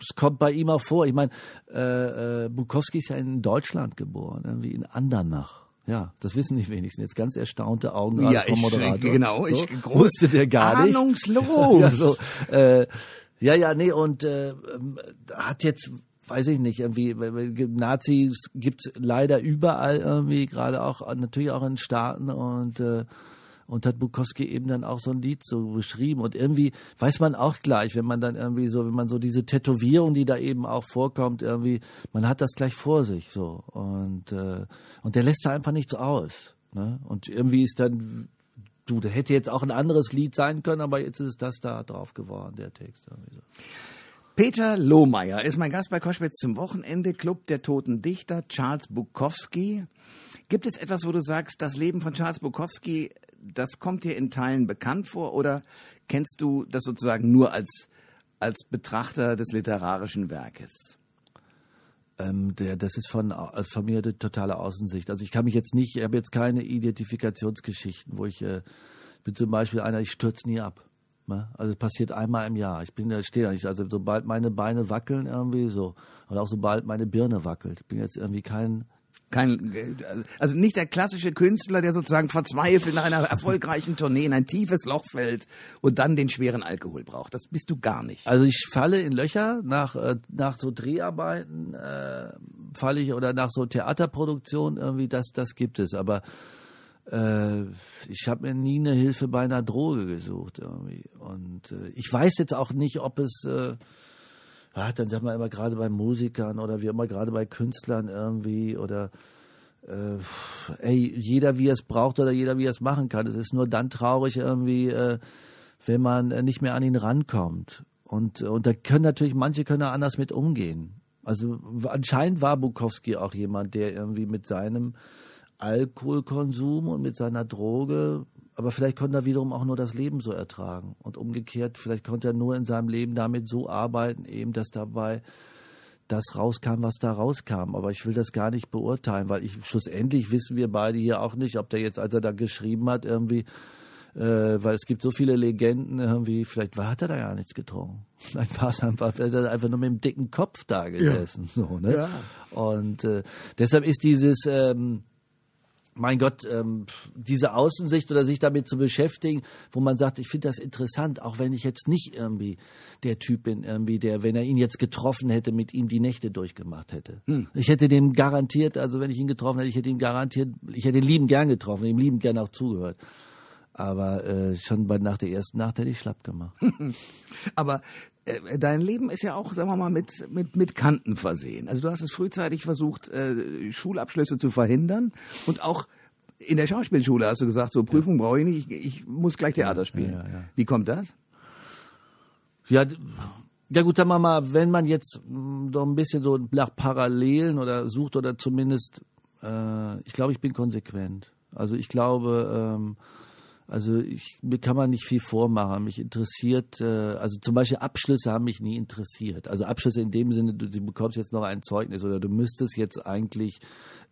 es 0.00 0.14
kommt 0.14 0.38
bei 0.38 0.52
ihm 0.52 0.68
auch 0.70 0.80
vor. 0.82 1.06
Ich 1.06 1.12
meine, 1.12 1.30
äh, 1.72 2.44
äh, 2.44 2.48
Bukowski 2.48 2.98
ist 2.98 3.08
ja 3.08 3.16
in 3.16 3.42
Deutschland 3.42 3.96
geboren, 3.96 4.42
irgendwie 4.44 4.70
in 4.72 4.84
Andernach. 4.84 5.62
Ja, 5.86 6.12
das 6.20 6.36
wissen 6.36 6.58
die 6.58 6.68
wenigsten. 6.68 7.00
Jetzt 7.00 7.16
ganz 7.16 7.34
erstaunte 7.34 7.94
Augen 7.94 8.30
Ja, 8.30 8.42
vom 8.42 8.54
ich- 8.56 8.60
Moderator. 8.62 9.10
genau, 9.10 9.44
so, 9.46 9.64
ich- 9.64 9.84
wusste 9.86 10.28
der 10.28 10.46
gar 10.46 10.84
nicht. 10.84 10.94
Ahnungslos. 10.94 11.44
ja, 11.80 11.90
so, 11.90 12.16
äh, 12.52 12.86
ja, 13.40 13.54
ja, 13.54 13.74
nee, 13.74 13.90
und 13.90 14.22
äh, 14.22 14.50
ähm, 14.50 14.98
hat 15.32 15.64
jetzt, 15.64 15.90
weiß 16.28 16.48
ich 16.48 16.58
nicht, 16.58 16.80
irgendwie, 16.80 17.14
Nazis 17.14 18.50
gibt's 18.54 18.90
leider 18.94 19.40
überall 19.40 19.98
irgendwie, 19.98 20.46
gerade 20.46 20.82
auch, 20.82 21.14
natürlich 21.14 21.50
auch 21.50 21.64
in 21.64 21.76
Staaten 21.76 22.30
und 22.30 22.80
äh, 22.80 23.04
und 23.68 23.84
hat 23.84 23.98
Bukowski 23.98 24.46
eben 24.46 24.66
dann 24.66 24.82
auch 24.82 24.98
so 24.98 25.10
ein 25.10 25.20
Lied 25.20 25.42
so 25.44 25.72
beschrieben 25.72 26.22
und 26.22 26.34
irgendwie 26.34 26.72
weiß 26.98 27.20
man 27.20 27.34
auch 27.34 27.58
gleich, 27.58 27.94
wenn 27.94 28.06
man 28.06 28.20
dann 28.20 28.34
irgendwie 28.34 28.68
so, 28.68 28.84
wenn 28.86 28.94
man 28.94 29.08
so 29.08 29.18
diese 29.18 29.44
Tätowierung, 29.44 30.14
die 30.14 30.24
da 30.24 30.38
eben 30.38 30.64
auch 30.64 30.84
vorkommt, 30.84 31.42
irgendwie, 31.42 31.80
man 32.14 32.26
hat 32.26 32.40
das 32.40 32.52
gleich 32.56 32.74
vor 32.74 33.04
sich 33.04 33.30
so 33.30 33.62
und 33.66 34.32
äh, 34.32 34.64
und 35.02 35.16
der 35.16 35.22
lässt 35.22 35.44
da 35.44 35.50
einfach 35.50 35.72
nichts 35.72 35.94
aus, 35.94 36.54
ne? 36.72 36.98
Und 37.04 37.28
irgendwie 37.28 37.62
ist 37.62 37.78
dann 37.78 38.28
du, 38.86 39.00
da 39.00 39.08
hätte 39.08 39.34
jetzt 39.34 39.50
auch 39.50 39.62
ein 39.62 39.70
anderes 39.70 40.12
Lied 40.12 40.34
sein 40.34 40.62
können, 40.62 40.80
aber 40.80 41.00
jetzt 41.00 41.20
ist 41.20 41.28
es 41.28 41.36
das 41.36 41.56
da 41.60 41.82
drauf 41.82 42.14
geworden, 42.14 42.56
der 42.56 42.72
Text. 42.72 43.06
Irgendwie 43.10 43.34
so. 43.34 43.42
Peter 44.38 44.78
Lohmeier 44.78 45.42
ist 45.42 45.56
mein 45.56 45.72
Gast 45.72 45.90
bei 45.90 45.98
Koschwitz 45.98 46.36
zum 46.36 46.56
Wochenende, 46.56 47.12
Club 47.12 47.48
der 47.48 47.60
Toten 47.60 48.02
Dichter, 48.02 48.46
Charles 48.46 48.86
Bukowski. 48.86 49.84
Gibt 50.48 50.64
es 50.64 50.76
etwas, 50.76 51.04
wo 51.04 51.10
du 51.10 51.22
sagst, 51.22 51.60
das 51.60 51.74
Leben 51.74 52.00
von 52.00 52.12
Charles 52.14 52.38
Bukowski, 52.38 53.10
das 53.40 53.80
kommt 53.80 54.04
dir 54.04 54.16
in 54.16 54.30
Teilen 54.30 54.68
bekannt 54.68 55.08
vor 55.08 55.34
oder 55.34 55.64
kennst 56.06 56.40
du 56.40 56.64
das 56.66 56.84
sozusagen 56.84 57.32
nur 57.32 57.52
als, 57.52 57.88
als 58.38 58.62
Betrachter 58.62 59.34
des 59.34 59.50
literarischen 59.50 60.30
Werkes? 60.30 61.00
Ähm, 62.20 62.54
der, 62.54 62.76
das 62.76 62.96
ist 62.96 63.08
von, 63.08 63.32
äh, 63.32 63.64
von 63.64 63.86
mir 63.86 63.98
eine 63.98 64.16
totale 64.16 64.56
Außensicht. 64.56 65.10
Also 65.10 65.24
ich 65.24 65.32
kann 65.32 65.46
mich 65.46 65.54
jetzt 65.54 65.74
nicht, 65.74 65.96
ich 65.96 66.04
habe 66.04 66.16
jetzt 66.16 66.30
keine 66.30 66.62
Identifikationsgeschichten, 66.62 68.16
wo 68.16 68.24
ich, 68.24 68.40
äh, 68.42 68.62
bin 69.24 69.34
zum 69.34 69.50
Beispiel 69.50 69.80
einer, 69.80 69.98
ich 69.98 70.12
stürze 70.12 70.48
nie 70.48 70.60
ab. 70.60 70.87
Ne? 71.28 71.48
Also 71.56 71.72
es 71.72 71.76
passiert 71.76 72.10
einmal 72.10 72.46
im 72.46 72.56
Jahr. 72.56 72.82
Ich 72.82 72.94
bin, 72.94 73.08
da 73.10 73.22
stehe 73.22 73.46
da 73.46 73.52
nicht. 73.52 73.66
Also 73.66 73.84
sobald 73.88 74.24
meine 74.24 74.50
Beine 74.50 74.88
wackeln 74.88 75.26
irgendwie 75.26 75.68
so, 75.68 75.94
oder 76.28 76.42
auch 76.42 76.48
sobald 76.48 76.86
meine 76.86 77.06
Birne 77.06 77.44
wackelt, 77.44 77.80
ich 77.80 77.86
bin 77.86 77.98
jetzt 77.98 78.16
irgendwie 78.16 78.42
kein, 78.42 78.84
Kein, 79.30 79.98
also 80.38 80.54
nicht 80.54 80.76
der 80.76 80.86
klassische 80.86 81.32
Künstler, 81.32 81.82
der 81.82 81.92
sozusagen 81.92 82.30
verzweifelt 82.30 82.94
nach 82.94 83.04
einer 83.04 83.18
erfolgreichen 83.24 83.94
Tournee 83.94 84.24
in 84.24 84.32
ein 84.32 84.46
tiefes 84.46 84.86
Loch 84.86 85.04
fällt 85.10 85.46
und 85.82 85.98
dann 85.98 86.16
den 86.16 86.30
schweren 86.30 86.62
Alkohol 86.62 87.04
braucht. 87.04 87.34
Das 87.34 87.46
bist 87.50 87.68
du 87.68 87.76
gar 87.76 88.02
nicht. 88.02 88.26
Also 88.26 88.44
ich 88.44 88.66
falle 88.72 89.02
in 89.02 89.12
Löcher 89.12 89.60
nach 89.62 89.96
äh, 89.96 90.16
nach 90.28 90.56
so 90.58 90.70
Dreharbeiten 90.70 91.74
äh, 91.74 92.32
falle 92.72 93.00
ich 93.00 93.12
oder 93.12 93.34
nach 93.34 93.50
so 93.50 93.66
Theaterproduktionen 93.66 94.78
irgendwie 94.78 95.08
das 95.08 95.26
das 95.34 95.54
gibt 95.54 95.78
es, 95.78 95.92
aber 95.92 96.22
äh, 97.10 97.62
ich 98.08 98.28
habe 98.28 98.42
mir 98.42 98.54
nie 98.54 98.78
eine 98.78 98.92
Hilfe 98.92 99.28
bei 99.28 99.42
einer 99.42 99.62
Droge 99.62 100.06
gesucht 100.06 100.58
irgendwie 100.58 101.04
und 101.18 101.72
äh, 101.72 101.88
ich 101.94 102.12
weiß 102.12 102.38
jetzt 102.38 102.54
auch 102.54 102.72
nicht, 102.72 103.00
ob 103.00 103.18
es 103.18 103.44
äh, 103.44 103.76
ah, 104.74 104.92
dann 104.92 105.08
sagt 105.08 105.22
man 105.22 105.34
immer 105.34 105.48
gerade 105.48 105.76
bei 105.76 105.88
Musikern 105.88 106.58
oder 106.58 106.82
wie 106.82 106.86
immer 106.86 107.06
gerade 107.06 107.32
bei 107.32 107.46
Künstlern 107.46 108.08
irgendwie 108.08 108.76
oder 108.76 109.10
äh, 109.86 110.18
ey, 110.78 111.14
jeder 111.16 111.58
wie 111.58 111.68
er 111.68 111.72
es 111.72 111.82
braucht 111.82 112.20
oder 112.20 112.30
jeder 112.30 112.58
wie 112.58 112.66
er 112.66 112.70
es 112.70 112.80
machen 112.80 113.08
kann. 113.08 113.26
Es 113.26 113.34
ist 113.34 113.54
nur 113.54 113.66
dann 113.66 113.90
traurig 113.90 114.36
irgendwie, 114.36 114.88
äh, 114.88 115.18
wenn 115.84 116.00
man 116.00 116.30
äh, 116.30 116.42
nicht 116.42 116.62
mehr 116.62 116.74
an 116.74 116.82
ihn 116.82 116.96
rankommt. 116.96 117.84
Und, 118.04 118.42
und 118.42 118.66
da 118.66 118.72
können 118.72 119.02
natürlich, 119.02 119.34
manche 119.34 119.64
können 119.64 119.80
da 119.80 119.92
anders 119.92 120.18
mit 120.18 120.32
umgehen. 120.32 121.00
Also 121.24 121.58
anscheinend 121.84 122.40
war 122.40 122.56
Bukowski 122.56 123.16
auch 123.16 123.34
jemand, 123.34 123.74
der 123.74 123.92
irgendwie 123.92 124.24
mit 124.24 124.46
seinem 124.46 124.94
Alkoholkonsum 125.58 126.88
und 126.88 127.02
mit 127.02 127.16
seiner 127.16 127.44
Droge, 127.44 128.26
aber 128.54 128.72
vielleicht 128.72 128.98
konnte 128.98 129.18
er 129.18 129.24
wiederum 129.24 129.52
auch 129.52 129.64
nur 129.64 129.76
das 129.76 129.94
Leben 129.94 130.20
so 130.20 130.32
ertragen. 130.32 130.96
Und 131.00 131.16
umgekehrt, 131.16 131.78
vielleicht 131.78 132.04
konnte 132.04 132.28
er 132.28 132.34
nur 132.34 132.56
in 132.56 132.64
seinem 132.64 132.88
Leben 132.88 133.14
damit 133.14 133.48
so 133.48 133.68
arbeiten, 133.68 134.24
eben, 134.24 134.52
dass 134.52 134.70
dabei 134.70 135.22
das 136.08 136.34
rauskam, 136.34 136.82
was 136.82 136.96
da 136.96 137.12
rauskam. 137.12 137.76
Aber 137.76 137.92
ich 137.92 138.04
will 138.04 138.14
das 138.14 138.32
gar 138.32 138.50
nicht 138.50 138.70
beurteilen, 138.70 139.28
weil 139.28 139.44
ich 139.44 139.64
schlussendlich 139.64 140.32
wissen 140.32 140.56
wir 140.56 140.66
beide 140.66 140.98
hier 140.98 141.20
auch 141.20 141.36
nicht, 141.36 141.56
ob 141.56 141.68
der 141.70 141.80
jetzt, 141.80 142.00
als 142.00 142.14
er 142.14 142.20
da 142.20 142.32
geschrieben 142.32 142.90
hat, 142.90 143.04
irgendwie, 143.04 143.44
äh, 144.16 144.58
weil 144.60 144.74
es 144.74 144.86
gibt 144.86 145.02
so 145.02 145.12
viele 145.12 145.36
Legenden, 145.36 146.00
irgendwie, 146.00 146.44
vielleicht 146.44 146.76
war, 146.76 146.90
hat 146.90 147.02
er 147.02 147.08
da 147.08 147.16
gar 147.16 147.34
nichts 147.36 147.54
getrunken. 147.54 148.06
Vielleicht 148.16 148.60
war 148.60 148.70
es 148.70 148.82
einfach, 148.82 149.16
hat 149.16 149.20
er 149.20 149.52
einfach 149.52 149.68
nur 149.68 149.78
mit 149.78 149.88
dem 149.88 150.00
dicken 150.00 150.32
Kopf 150.32 150.64
da 150.64 150.88
gesessen. 150.88 151.46
So, 151.46 151.78
ne? 151.78 151.94
Ja. 151.94 152.08
Und 152.50 153.04
äh, 153.04 153.22
deshalb 153.56 153.86
ist 153.86 154.02
dieses, 154.02 154.38
ähm, 154.46 155.04
mein 155.98 156.18
Gott, 156.18 156.46
ähm, 156.50 156.86
diese 157.14 157.54
Außensicht 157.54 158.10
oder 158.10 158.24
sich 158.24 158.38
damit 158.38 158.68
zu 158.68 158.76
beschäftigen, 158.76 159.42
wo 159.72 159.80
man 159.80 159.96
sagt, 159.96 160.18
ich 160.18 160.28
finde 160.28 160.48
das 160.48 160.58
interessant, 160.58 161.22
auch 161.22 161.38
wenn 161.38 161.52
ich 161.52 161.64
jetzt 161.64 161.88
nicht 161.88 162.14
irgendwie 162.14 162.56
der 163.02 163.18
Typ 163.18 163.44
bin, 163.44 163.64
irgendwie, 163.64 163.98
der, 163.98 164.22
wenn 164.22 164.36
er 164.36 164.42
ihn 164.42 164.56
jetzt 164.56 164.78
getroffen 164.78 165.30
hätte, 165.30 165.52
mit 165.52 165.74
ihm 165.74 165.88
die 165.88 166.00
Nächte 166.00 166.30
durchgemacht 166.30 166.92
hätte. 166.92 167.22
Ich 167.54 167.68
hätte 167.68 167.88
dem 167.88 168.12
garantiert, 168.12 168.76
also 168.76 169.00
wenn 169.00 169.10
ich 169.10 169.18
ihn 169.18 169.26
getroffen 169.28 169.58
hätte, 169.58 169.68
ich 169.68 169.76
hätte 169.76 169.90
ihm 169.90 169.98
garantiert, 169.98 170.48
ich 170.72 170.84
hätte 170.84 170.98
ihn 170.98 171.04
lieben 171.04 171.26
gern 171.26 171.48
getroffen, 171.48 171.84
ihm 171.84 171.98
lieben 171.98 172.18
gern 172.18 172.38
auch 172.38 172.48
zugehört. 172.48 172.96
Aber 173.78 174.24
äh, 174.24 174.56
schon 174.56 174.88
bei, 174.88 174.98
nach 174.98 175.18
der 175.18 175.28
ersten 175.28 175.58
Nacht 175.58 175.78
hätte 175.78 175.88
ich 175.88 176.00
schlapp 176.00 176.24
gemacht. 176.24 176.56
Aber 177.54 177.80
äh, 178.24 178.58
dein 178.58 178.80
Leben 178.80 179.08
ist 179.08 179.22
ja 179.22 179.36
auch, 179.36 179.52
sagen 179.52 179.70
wir 179.70 179.76
mal, 179.76 179.88
mit, 179.88 180.28
mit, 180.30 180.56
mit 180.56 180.74
Kanten 180.74 181.14
versehen. 181.14 181.68
Also 181.68 181.82
du 181.82 181.90
hast 181.90 182.00
es 182.00 182.10
frühzeitig 182.10 182.64
versucht, 182.64 183.06
äh, 183.06 183.70
Schulabschlüsse 183.72 184.36
zu 184.36 184.50
verhindern 184.50 185.12
und 185.46 185.62
auch 185.62 185.86
in 186.40 186.56
der 186.56 186.66
Schauspielschule 186.66 187.26
hast 187.26 187.40
du 187.40 187.46
gesagt, 187.46 187.72
so 187.72 187.84
Prüfung 187.84 188.18
brauche 188.18 188.40
ich 188.40 188.46
nicht, 188.46 188.70
ich, 188.72 188.86
ich 188.86 189.06
muss 189.06 189.36
gleich 189.36 189.54
Theater 189.54 189.84
spielen. 189.84 190.10
ja, 190.10 190.28
ja. 190.28 190.44
Wie 190.56 190.64
kommt 190.64 190.88
das? 190.88 191.14
Ja, 192.66 192.84
ja 193.68 193.82
gut, 193.82 193.96
sagen 193.96 194.08
wir 194.08 194.18
mal, 194.18 194.52
wenn 194.52 194.72
man 194.72 194.86
jetzt 194.86 195.20
so 195.72 195.84
ein 195.84 195.94
bisschen 195.94 196.24
so 196.24 196.36
nach 196.50 196.74
Parallelen 196.74 197.60
oder 197.60 197.88
sucht 197.88 198.16
oder 198.16 198.36
zumindest, 198.36 199.02
äh, 199.40 200.00
ich 200.00 200.14
glaube, 200.14 200.32
ich 200.32 200.40
bin 200.40 200.52
konsequent. 200.52 201.32
Also 201.54 201.76
ich 201.76 201.86
glaube, 201.86 202.76
ähm, 202.76 202.96
also 203.68 203.98
ich, 203.98 204.38
mir 204.40 204.58
kann 204.58 204.76
man 204.76 204.88
nicht 204.88 205.04
viel 205.04 205.20
vormachen. 205.20 205.84
Mich 205.84 205.98
interessiert, 205.98 206.80
äh, 206.80 206.84
also 206.84 207.38
zum 207.38 207.54
Beispiel 207.54 207.76
Abschlüsse 207.76 208.32
haben 208.32 208.44
mich 208.44 208.60
nie 208.60 208.76
interessiert. 208.76 209.46
Also 209.46 209.64
Abschlüsse 209.64 210.00
in 210.00 210.10
dem 210.10 210.32
Sinne, 210.32 210.54
du, 210.54 210.70
du 210.70 210.80
bekommst 210.80 211.18
jetzt 211.18 211.34
noch 211.34 211.42
ein 211.42 211.62
Zeugnis 211.62 212.02
oder 212.02 212.18
du 212.18 212.30
müsstest 212.30 212.78
jetzt 212.78 213.04
eigentlich 213.06 213.60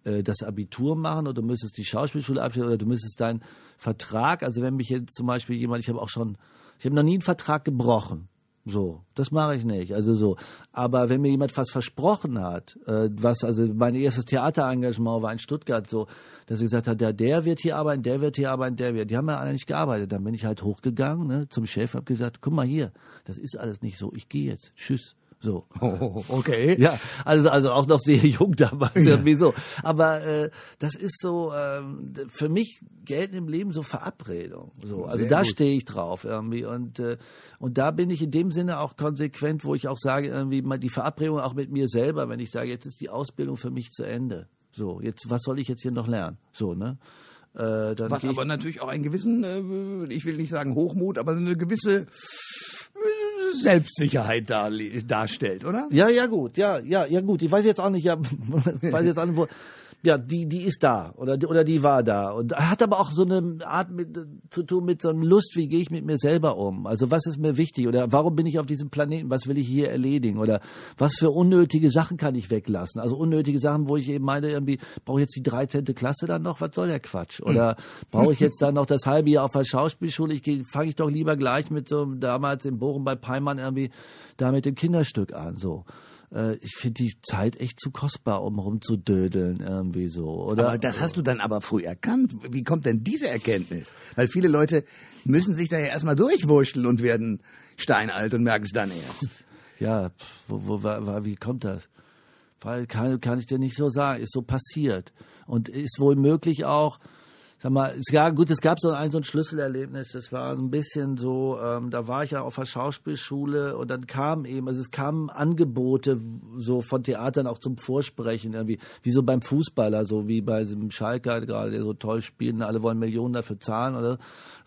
äh, 0.05 0.23
das 0.23 0.43
Abitur 0.43 0.95
machen 0.95 1.27
oder 1.27 1.41
du 1.41 1.43
müsstest 1.43 1.79
die 1.79 1.87
Schauspielschule 1.87 2.43
abschließen 2.43 2.69
oder 2.69 2.77
du 2.77 2.87
müsstest 2.87 3.19
deinen 3.19 3.43
Vertrag, 3.79 4.43
also 4.43 4.61
wenn 4.61 4.77
mich 4.77 4.91
jetzt 4.91 5.15
zum 5.15 5.27
Beispiel 5.27 5.57
jemand, 5.57 5.83
ich 5.83 5.89
habe 5.89 6.03
auch 6.03 6.11
schon, 6.11 6.37
ich 6.79 6.85
habe 6.85 6.95
noch 6.95 7.03
nie 7.03 7.15
einen 7.15 7.23
Vertrag 7.23 7.65
gebrochen. 7.65 8.29
So, 8.68 9.02
das 9.14 9.30
mache 9.30 9.54
ich 9.54 9.64
nicht. 9.64 9.94
Also 9.94 10.14
so. 10.14 10.37
Aber 10.73 11.08
wenn 11.08 11.20
mir 11.20 11.30
jemand 11.30 11.56
was 11.56 11.70
versprochen 11.70 12.42
hat, 12.42 12.76
äh, 12.87 13.08
was, 13.12 13.44
also 13.44 13.64
mein 13.73 13.94
erstes 13.94 14.25
Theaterengagement 14.25 15.23
war 15.23 15.32
in 15.32 15.38
Stuttgart 15.38 15.88
so, 15.88 16.08
dass 16.46 16.58
er 16.58 16.64
gesagt 16.64 16.88
hat, 16.88 17.00
ja, 17.00 17.12
der 17.12 17.44
wird 17.44 17.61
hier 17.61 17.76
arbeiten, 17.76 18.02
der 18.02 18.20
wird 18.20 18.35
hier 18.35 18.50
arbeiten, 18.50 18.75
der 18.75 18.92
wird. 18.96 19.08
Die 19.08 19.16
haben 19.16 19.28
ja 19.28 19.38
alle 19.38 19.52
nicht 19.52 19.68
gearbeitet. 19.68 20.11
Dann 20.11 20.25
bin 20.25 20.35
ich 20.35 20.44
halt 20.44 20.64
hochgegangen, 20.64 21.28
ne, 21.28 21.49
zum 21.49 21.64
Chef, 21.64 21.94
hab 21.94 22.06
gesagt, 22.06 22.38
guck 22.40 22.54
mal 22.54 22.66
hier, 22.66 22.90
das 23.25 23.38
ist 23.38 23.56
alles 23.56 23.82
nicht 23.82 23.99
so. 23.99 24.12
Ich 24.14 24.28
gehe 24.28 24.50
jetzt. 24.50 24.73
Tschüss. 24.75 25.14
So. 25.40 25.66
Oh, 25.81 26.25
okay. 26.28 26.76
Ja, 26.87 26.99
also 27.25 27.50
also 27.50 27.71
auch 27.73 27.87
noch 27.87 28.00
sehr 28.00 28.16
jung 28.26 28.57
damals 28.57 28.97
irgendwie 28.97 29.35
so. 29.35 29.55
Aber 29.83 30.23
äh, 30.23 30.50
das 30.78 30.95
ist 30.95 31.21
so 31.21 31.52
ähm, 31.55 32.12
für 32.28 32.49
mich 32.49 32.81
gelten 33.05 33.37
im 33.37 33.49
Leben 33.49 33.73
so 33.73 33.83
Verabredungen. 33.83 34.73
So, 34.83 35.05
also 35.05 35.19
Sehr 35.19 35.28
da 35.28 35.45
stehe 35.45 35.76
ich 35.76 35.85
drauf 35.85 36.25
irgendwie 36.25 36.64
und 36.64 36.99
äh, 36.99 37.16
und 37.59 37.78
da 37.78 37.90
bin 37.90 38.11
ich 38.11 38.23
in 38.23 38.31
dem 38.31 38.50
Sinne 38.50 38.81
auch 38.81 38.97
konsequent, 38.97 39.64
wo 39.64 39.75
ich 39.75 39.88
auch 39.88 39.99
sage 39.99 40.28
irgendwie 40.28 40.62
mal 40.62 40.78
die 40.78 40.88
Verabredung 40.88 41.38
auch 41.40 41.55
mit 41.55 41.71
mir 41.71 41.88
selber, 41.88 42.28
wenn 42.28 42.40
ich 42.40 42.50
sage, 42.50 42.69
jetzt 42.69 42.87
ist 42.87 43.00
die 43.00 43.11
Ausbildung 43.11 43.57
für 43.57 43.71
mich 43.71 43.90
zu 43.90 44.05
Ende. 44.05 44.49
So, 44.73 45.00
jetzt, 45.00 45.31
was 45.31 45.43
soll 45.43 45.59
ich 45.59 45.69
jetzt 45.69 45.83
hier 45.83 45.93
noch 45.93 46.07
lernen? 46.07 46.38
So, 46.52 46.75
ne? 46.75 46.99
Äh, 47.55 47.95
was 48.11 48.25
aber 48.26 48.45
natürlich 48.45 48.83
auch 48.83 48.88
einen 48.88 49.02
gewissen, 49.02 49.43
äh, 49.43 50.12
ich 50.12 50.26
will 50.26 50.37
nicht 50.37 50.50
sagen 50.50 50.75
Hochmut, 50.75 51.16
aber 51.16 51.33
eine 51.33 51.57
gewisse 51.57 52.07
Selbstsicherheit 53.55 54.50
dar, 54.50 54.71
darstellt, 55.07 55.65
oder? 55.65 55.88
Ja, 55.91 56.09
ja, 56.09 56.26
gut, 56.26 56.57
ja, 56.57 56.79
ja, 56.81 57.07
ja, 57.07 57.21
gut. 57.21 57.43
Ich 57.43 57.50
weiß 57.50 57.65
jetzt 57.65 57.81
auch 57.81 57.91
nicht, 57.91 58.05
ja, 58.05 58.17
weiß 58.83 59.05
jetzt 59.05 59.19
auch 59.19 59.26
nicht, 59.26 59.37
wo, 59.37 59.47
ja, 60.07 60.19
die, 60.19 60.47
die 60.47 60.63
ist 60.63 60.83
da 60.83 61.13
oder, 61.17 61.37
oder 61.49 61.65
die 61.65 61.83
war 61.83 62.03
da 62.03 62.31
und 62.31 62.55
hat 62.55 62.83
aber 62.83 63.01
auch 63.01 63.11
so 63.11 63.25
eine 63.25 63.59
Art 63.67 63.91
mit, 63.91 64.17
zu 64.51 64.63
tun 64.63 64.85
mit 64.85 65.03
so 65.03 65.09
einem 65.09 65.23
Lust, 65.23 65.57
wie 65.57 65.67
gehe 65.67 65.81
ich 65.81 65.91
mit 65.91 66.05
mir 66.05 66.17
selber 66.17 66.57
um? 66.57 66.87
Also 66.87 67.11
was 67.11 67.27
ist 67.27 67.39
mir 67.39 67.57
wichtig 67.57 67.89
oder 67.89 68.13
warum 68.13 68.37
bin 68.37 68.47
ich 68.47 68.59
auf 68.59 68.67
diesem 68.67 68.89
Planeten? 68.89 69.31
Was 69.31 69.49
will 69.49 69.59
ich 69.59 69.67
hier 69.67 69.91
erledigen 69.91 70.39
oder 70.39 70.61
was 70.97 71.17
für 71.19 71.31
unnötige 71.31 71.91
Sachen 71.91 72.17
kann 72.17 72.37
ich 72.37 72.51
weglassen? 72.51 73.01
Also 73.01 73.17
unnötige 73.17 73.59
Sachen, 73.59 73.89
wo 73.89 73.97
ich 73.97 74.09
eben 74.09 74.25
meine, 74.25 74.49
irgendwie 74.49 74.79
brauche 75.05 75.19
ich 75.19 75.25
jetzt 75.25 75.37
die 75.37 75.43
13. 75.43 75.85
Klasse 75.87 76.27
dann 76.27 76.43
noch? 76.43 76.61
Was 76.61 76.71
soll 76.73 76.87
der 76.87 77.01
Quatsch? 77.01 77.41
Oder 77.41 77.71
hm. 77.71 77.77
brauche 78.13 78.33
ich 78.33 78.41
jetzt 78.41 78.63
dann 78.63 78.75
noch 78.75 78.87
das 78.87 79.07
halbe 79.07 79.31
Jahr 79.31 79.45
auf 79.45 79.53
der 79.53 79.65
Schauspielschule? 79.65 80.35
Ich 80.35 80.43
fange 80.71 80.89
ich 80.89 80.95
doch 80.95 81.11
lieber 81.11 81.37
gleich 81.37 81.71
mit 81.71 81.89
so 81.89 82.05
damals 82.05 82.65
in 82.65 82.79
Bochum 82.79 83.05
bei 83.05 83.17
Peimann 83.17 83.59
irgendwie 83.59 83.91
da 84.37 84.53
mit 84.53 84.65
dem 84.65 84.77
Kinderstück 84.77 85.35
an 85.35 85.57
so 85.57 85.85
äh, 86.35 86.56
ich 86.56 86.75
finde 86.76 87.02
die 87.04 87.14
Zeit 87.23 87.61
echt 87.61 87.80
zu 87.80 87.90
kostbar, 87.90 88.42
um 88.42 88.59
rumzudödeln 88.59 89.61
irgendwie 89.61 90.09
so, 90.09 90.26
oder? 90.45 90.68
Aber 90.68 90.78
das 90.78 91.00
hast 91.00 91.16
du 91.16 91.23
dann 91.23 91.40
aber 91.40 91.61
früh 91.61 91.85
erkannt. 91.85 92.35
Wie 92.50 92.64
kommt 92.64 92.87
denn 92.87 93.02
diese 93.02 93.28
Erkenntnis? 93.28 93.92
Weil 94.14 94.28
viele 94.28 94.49
Leute 94.49 94.85
müssen 95.25 95.54
sich 95.54 95.68
da 95.68 95.78
ja 95.78 95.87
erstmal 95.87 96.16
durchwurschteln 96.16 96.87
und 96.87 97.02
werden 97.02 97.40
steinalt 97.76 98.35
und 98.35 98.42
merken 98.42 98.64
es 98.64 98.73
dann 98.73 98.90
erst. 98.90 99.45
Ja, 99.78 100.11
wo, 100.49 100.62
wo, 100.66 100.83
wo, 100.83 101.25
wie 101.26 101.37
kommt 101.37 101.62
das? 101.64 101.90
Weil 102.62 102.87
kann, 102.87 103.21
kann 103.21 103.38
ich 103.38 103.45
dir 103.45 103.59
nicht 103.59 103.76
so 103.76 103.90
sagen, 103.90 104.23
ist 104.23 104.33
so 104.33 104.40
passiert. 104.40 105.12
Und 105.47 105.68
ist 105.68 105.99
wohl 105.99 106.16
möglich 106.16 106.64
auch, 106.64 106.99
sag 107.59 107.73
mal, 107.73 107.95
es 107.99 108.13
gab, 108.13 108.37
gut, 108.37 108.51
es 108.51 108.61
gab 108.61 108.79
so 108.79 108.91
ein, 108.91 109.11
so 109.11 109.19
ein 109.19 109.25
Schlüsselerlebnis, 109.25 110.13
das 110.13 110.31
war 110.31 110.55
so 110.57 110.63
ein 110.63 110.71
bisschen 110.71 111.17
so, 111.17 111.59
ähm, 111.59 111.91
da 111.91 112.07
war 112.07 112.23
ich 112.23 112.33
ja 112.33 112.43
auf 112.43 112.57
der 112.57 112.67
Schauspielschule 112.67 113.77
und 113.77 113.91
dann 113.91 114.07
kam 114.07 114.45
eben, 114.45 114.69
also 114.69 114.81
es 114.81 114.91
kamen 114.91 115.31
Angebote 115.31 116.21
so 116.57 116.83
von 116.83 117.03
Theatern 117.03 117.47
auch 117.47 117.59
zum 117.59 117.79
Vorsprechen, 117.79 118.53
irgendwie, 118.53 118.79
wie 119.03 119.11
so 119.11 119.23
beim 119.23 119.41
Fußballer, 119.41 120.05
so 120.05 120.29
wie 120.29 120.43
bei 120.43 120.65
diesem 120.65 120.91
Schalker 120.91 121.41
gerade, 121.41 121.71
der 121.71 121.81
so 121.81 121.95
toll 121.95 122.23
spielt 122.23 122.47
alle 122.61 122.83
wollen 122.83 122.99
Millionen 122.99 123.35
dafür 123.35 123.59
zahlen, 123.61 123.97
oder? 123.97 124.19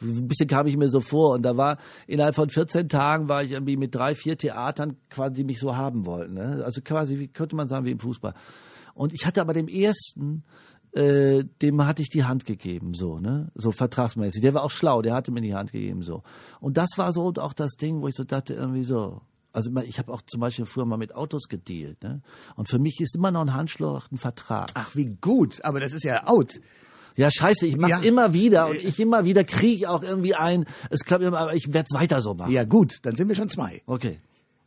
Ein 0.01 0.27
bisschen 0.27 0.47
kam 0.47 0.67
ich 0.67 0.77
mir 0.77 0.89
so 0.89 0.99
vor 0.99 1.33
und 1.33 1.43
da 1.43 1.57
war, 1.57 1.77
innerhalb 2.07 2.35
von 2.35 2.49
14 2.49 2.89
Tagen 2.89 3.29
war 3.29 3.43
ich 3.43 3.51
irgendwie 3.51 3.77
mit 3.77 3.93
drei, 3.95 4.15
vier 4.15 4.37
Theatern 4.37 4.97
quasi, 5.09 5.35
die 5.35 5.43
mich 5.43 5.59
so 5.59 5.75
haben 5.75 6.05
wollten, 6.05 6.33
ne? 6.33 6.61
Also 6.65 6.81
quasi, 6.81 7.19
wie 7.19 7.27
könnte 7.27 7.55
man 7.55 7.67
sagen, 7.67 7.85
wie 7.85 7.91
im 7.91 7.99
Fußball. 7.99 8.33
Und 8.93 9.13
ich 9.13 9.25
hatte 9.25 9.39
aber 9.39 9.53
dem 9.53 9.67
ersten 9.67 10.43
äh, 10.93 11.43
dem 11.61 11.85
hatte 11.85 12.01
ich 12.01 12.09
die 12.09 12.23
Hand 12.23 12.45
gegeben, 12.45 12.93
so, 12.93 13.19
ne? 13.19 13.51
So 13.55 13.71
vertragsmäßig. 13.71 14.41
Der 14.41 14.53
war 14.53 14.63
auch 14.63 14.71
schlau, 14.71 15.01
der 15.01 15.13
hatte 15.13 15.31
mir 15.31 15.41
die 15.41 15.55
Hand 15.55 15.71
gegeben, 15.71 16.01
so. 16.01 16.23
Und 16.59 16.77
das 16.77 16.89
war 16.97 17.13
so 17.13 17.31
auch 17.37 17.53
das 17.53 17.73
Ding, 17.73 18.01
wo 18.01 18.07
ich 18.07 18.15
so 18.15 18.23
dachte, 18.23 18.53
irgendwie 18.53 18.83
so. 18.83 19.21
Also 19.51 19.71
ich 19.81 19.97
habe 19.97 20.13
auch 20.13 20.21
zum 20.21 20.41
Beispiel 20.41 20.65
früher 20.65 20.85
mal 20.85 20.97
mit 20.97 21.15
Autos 21.15 21.47
gedealt, 21.47 22.01
ne? 22.03 22.21
Und 22.55 22.69
für 22.69 22.79
mich 22.79 22.99
ist 22.99 23.15
immer 23.15 23.31
noch 23.31 23.41
ein 23.41 23.53
Handschlag 23.53 24.11
ein 24.11 24.17
Vertrag. 24.17 24.69
Ach, 24.73 24.95
wie 24.95 25.05
gut, 25.05 25.63
aber 25.63 25.79
das 25.79 25.93
ist 25.93 26.03
ja 26.03 26.27
out. 26.27 26.59
Ja, 27.15 27.29
scheiße, 27.29 27.67
ich 27.67 27.75
mach's 27.75 27.91
ja. 27.91 27.99
immer 27.99 28.33
wieder 28.33 28.67
und 28.67 28.77
ich 28.77 28.99
immer 28.99 29.25
wieder 29.25 29.43
kriege 29.43 29.73
ich 29.73 29.87
auch 29.87 30.03
irgendwie 30.03 30.35
ein, 30.35 30.65
es 30.89 31.03
klappt 31.03 31.23
immer, 31.23 31.39
aber 31.39 31.53
ich 31.53 31.73
werde 31.73 31.87
es 31.91 31.99
weiter 31.99 32.21
so 32.21 32.33
machen. 32.33 32.51
Ja, 32.51 32.63
gut, 32.63 32.99
dann 33.01 33.15
sind 33.15 33.27
wir 33.27 33.35
schon 33.35 33.49
zwei. 33.49 33.81
Okay. 33.85 34.19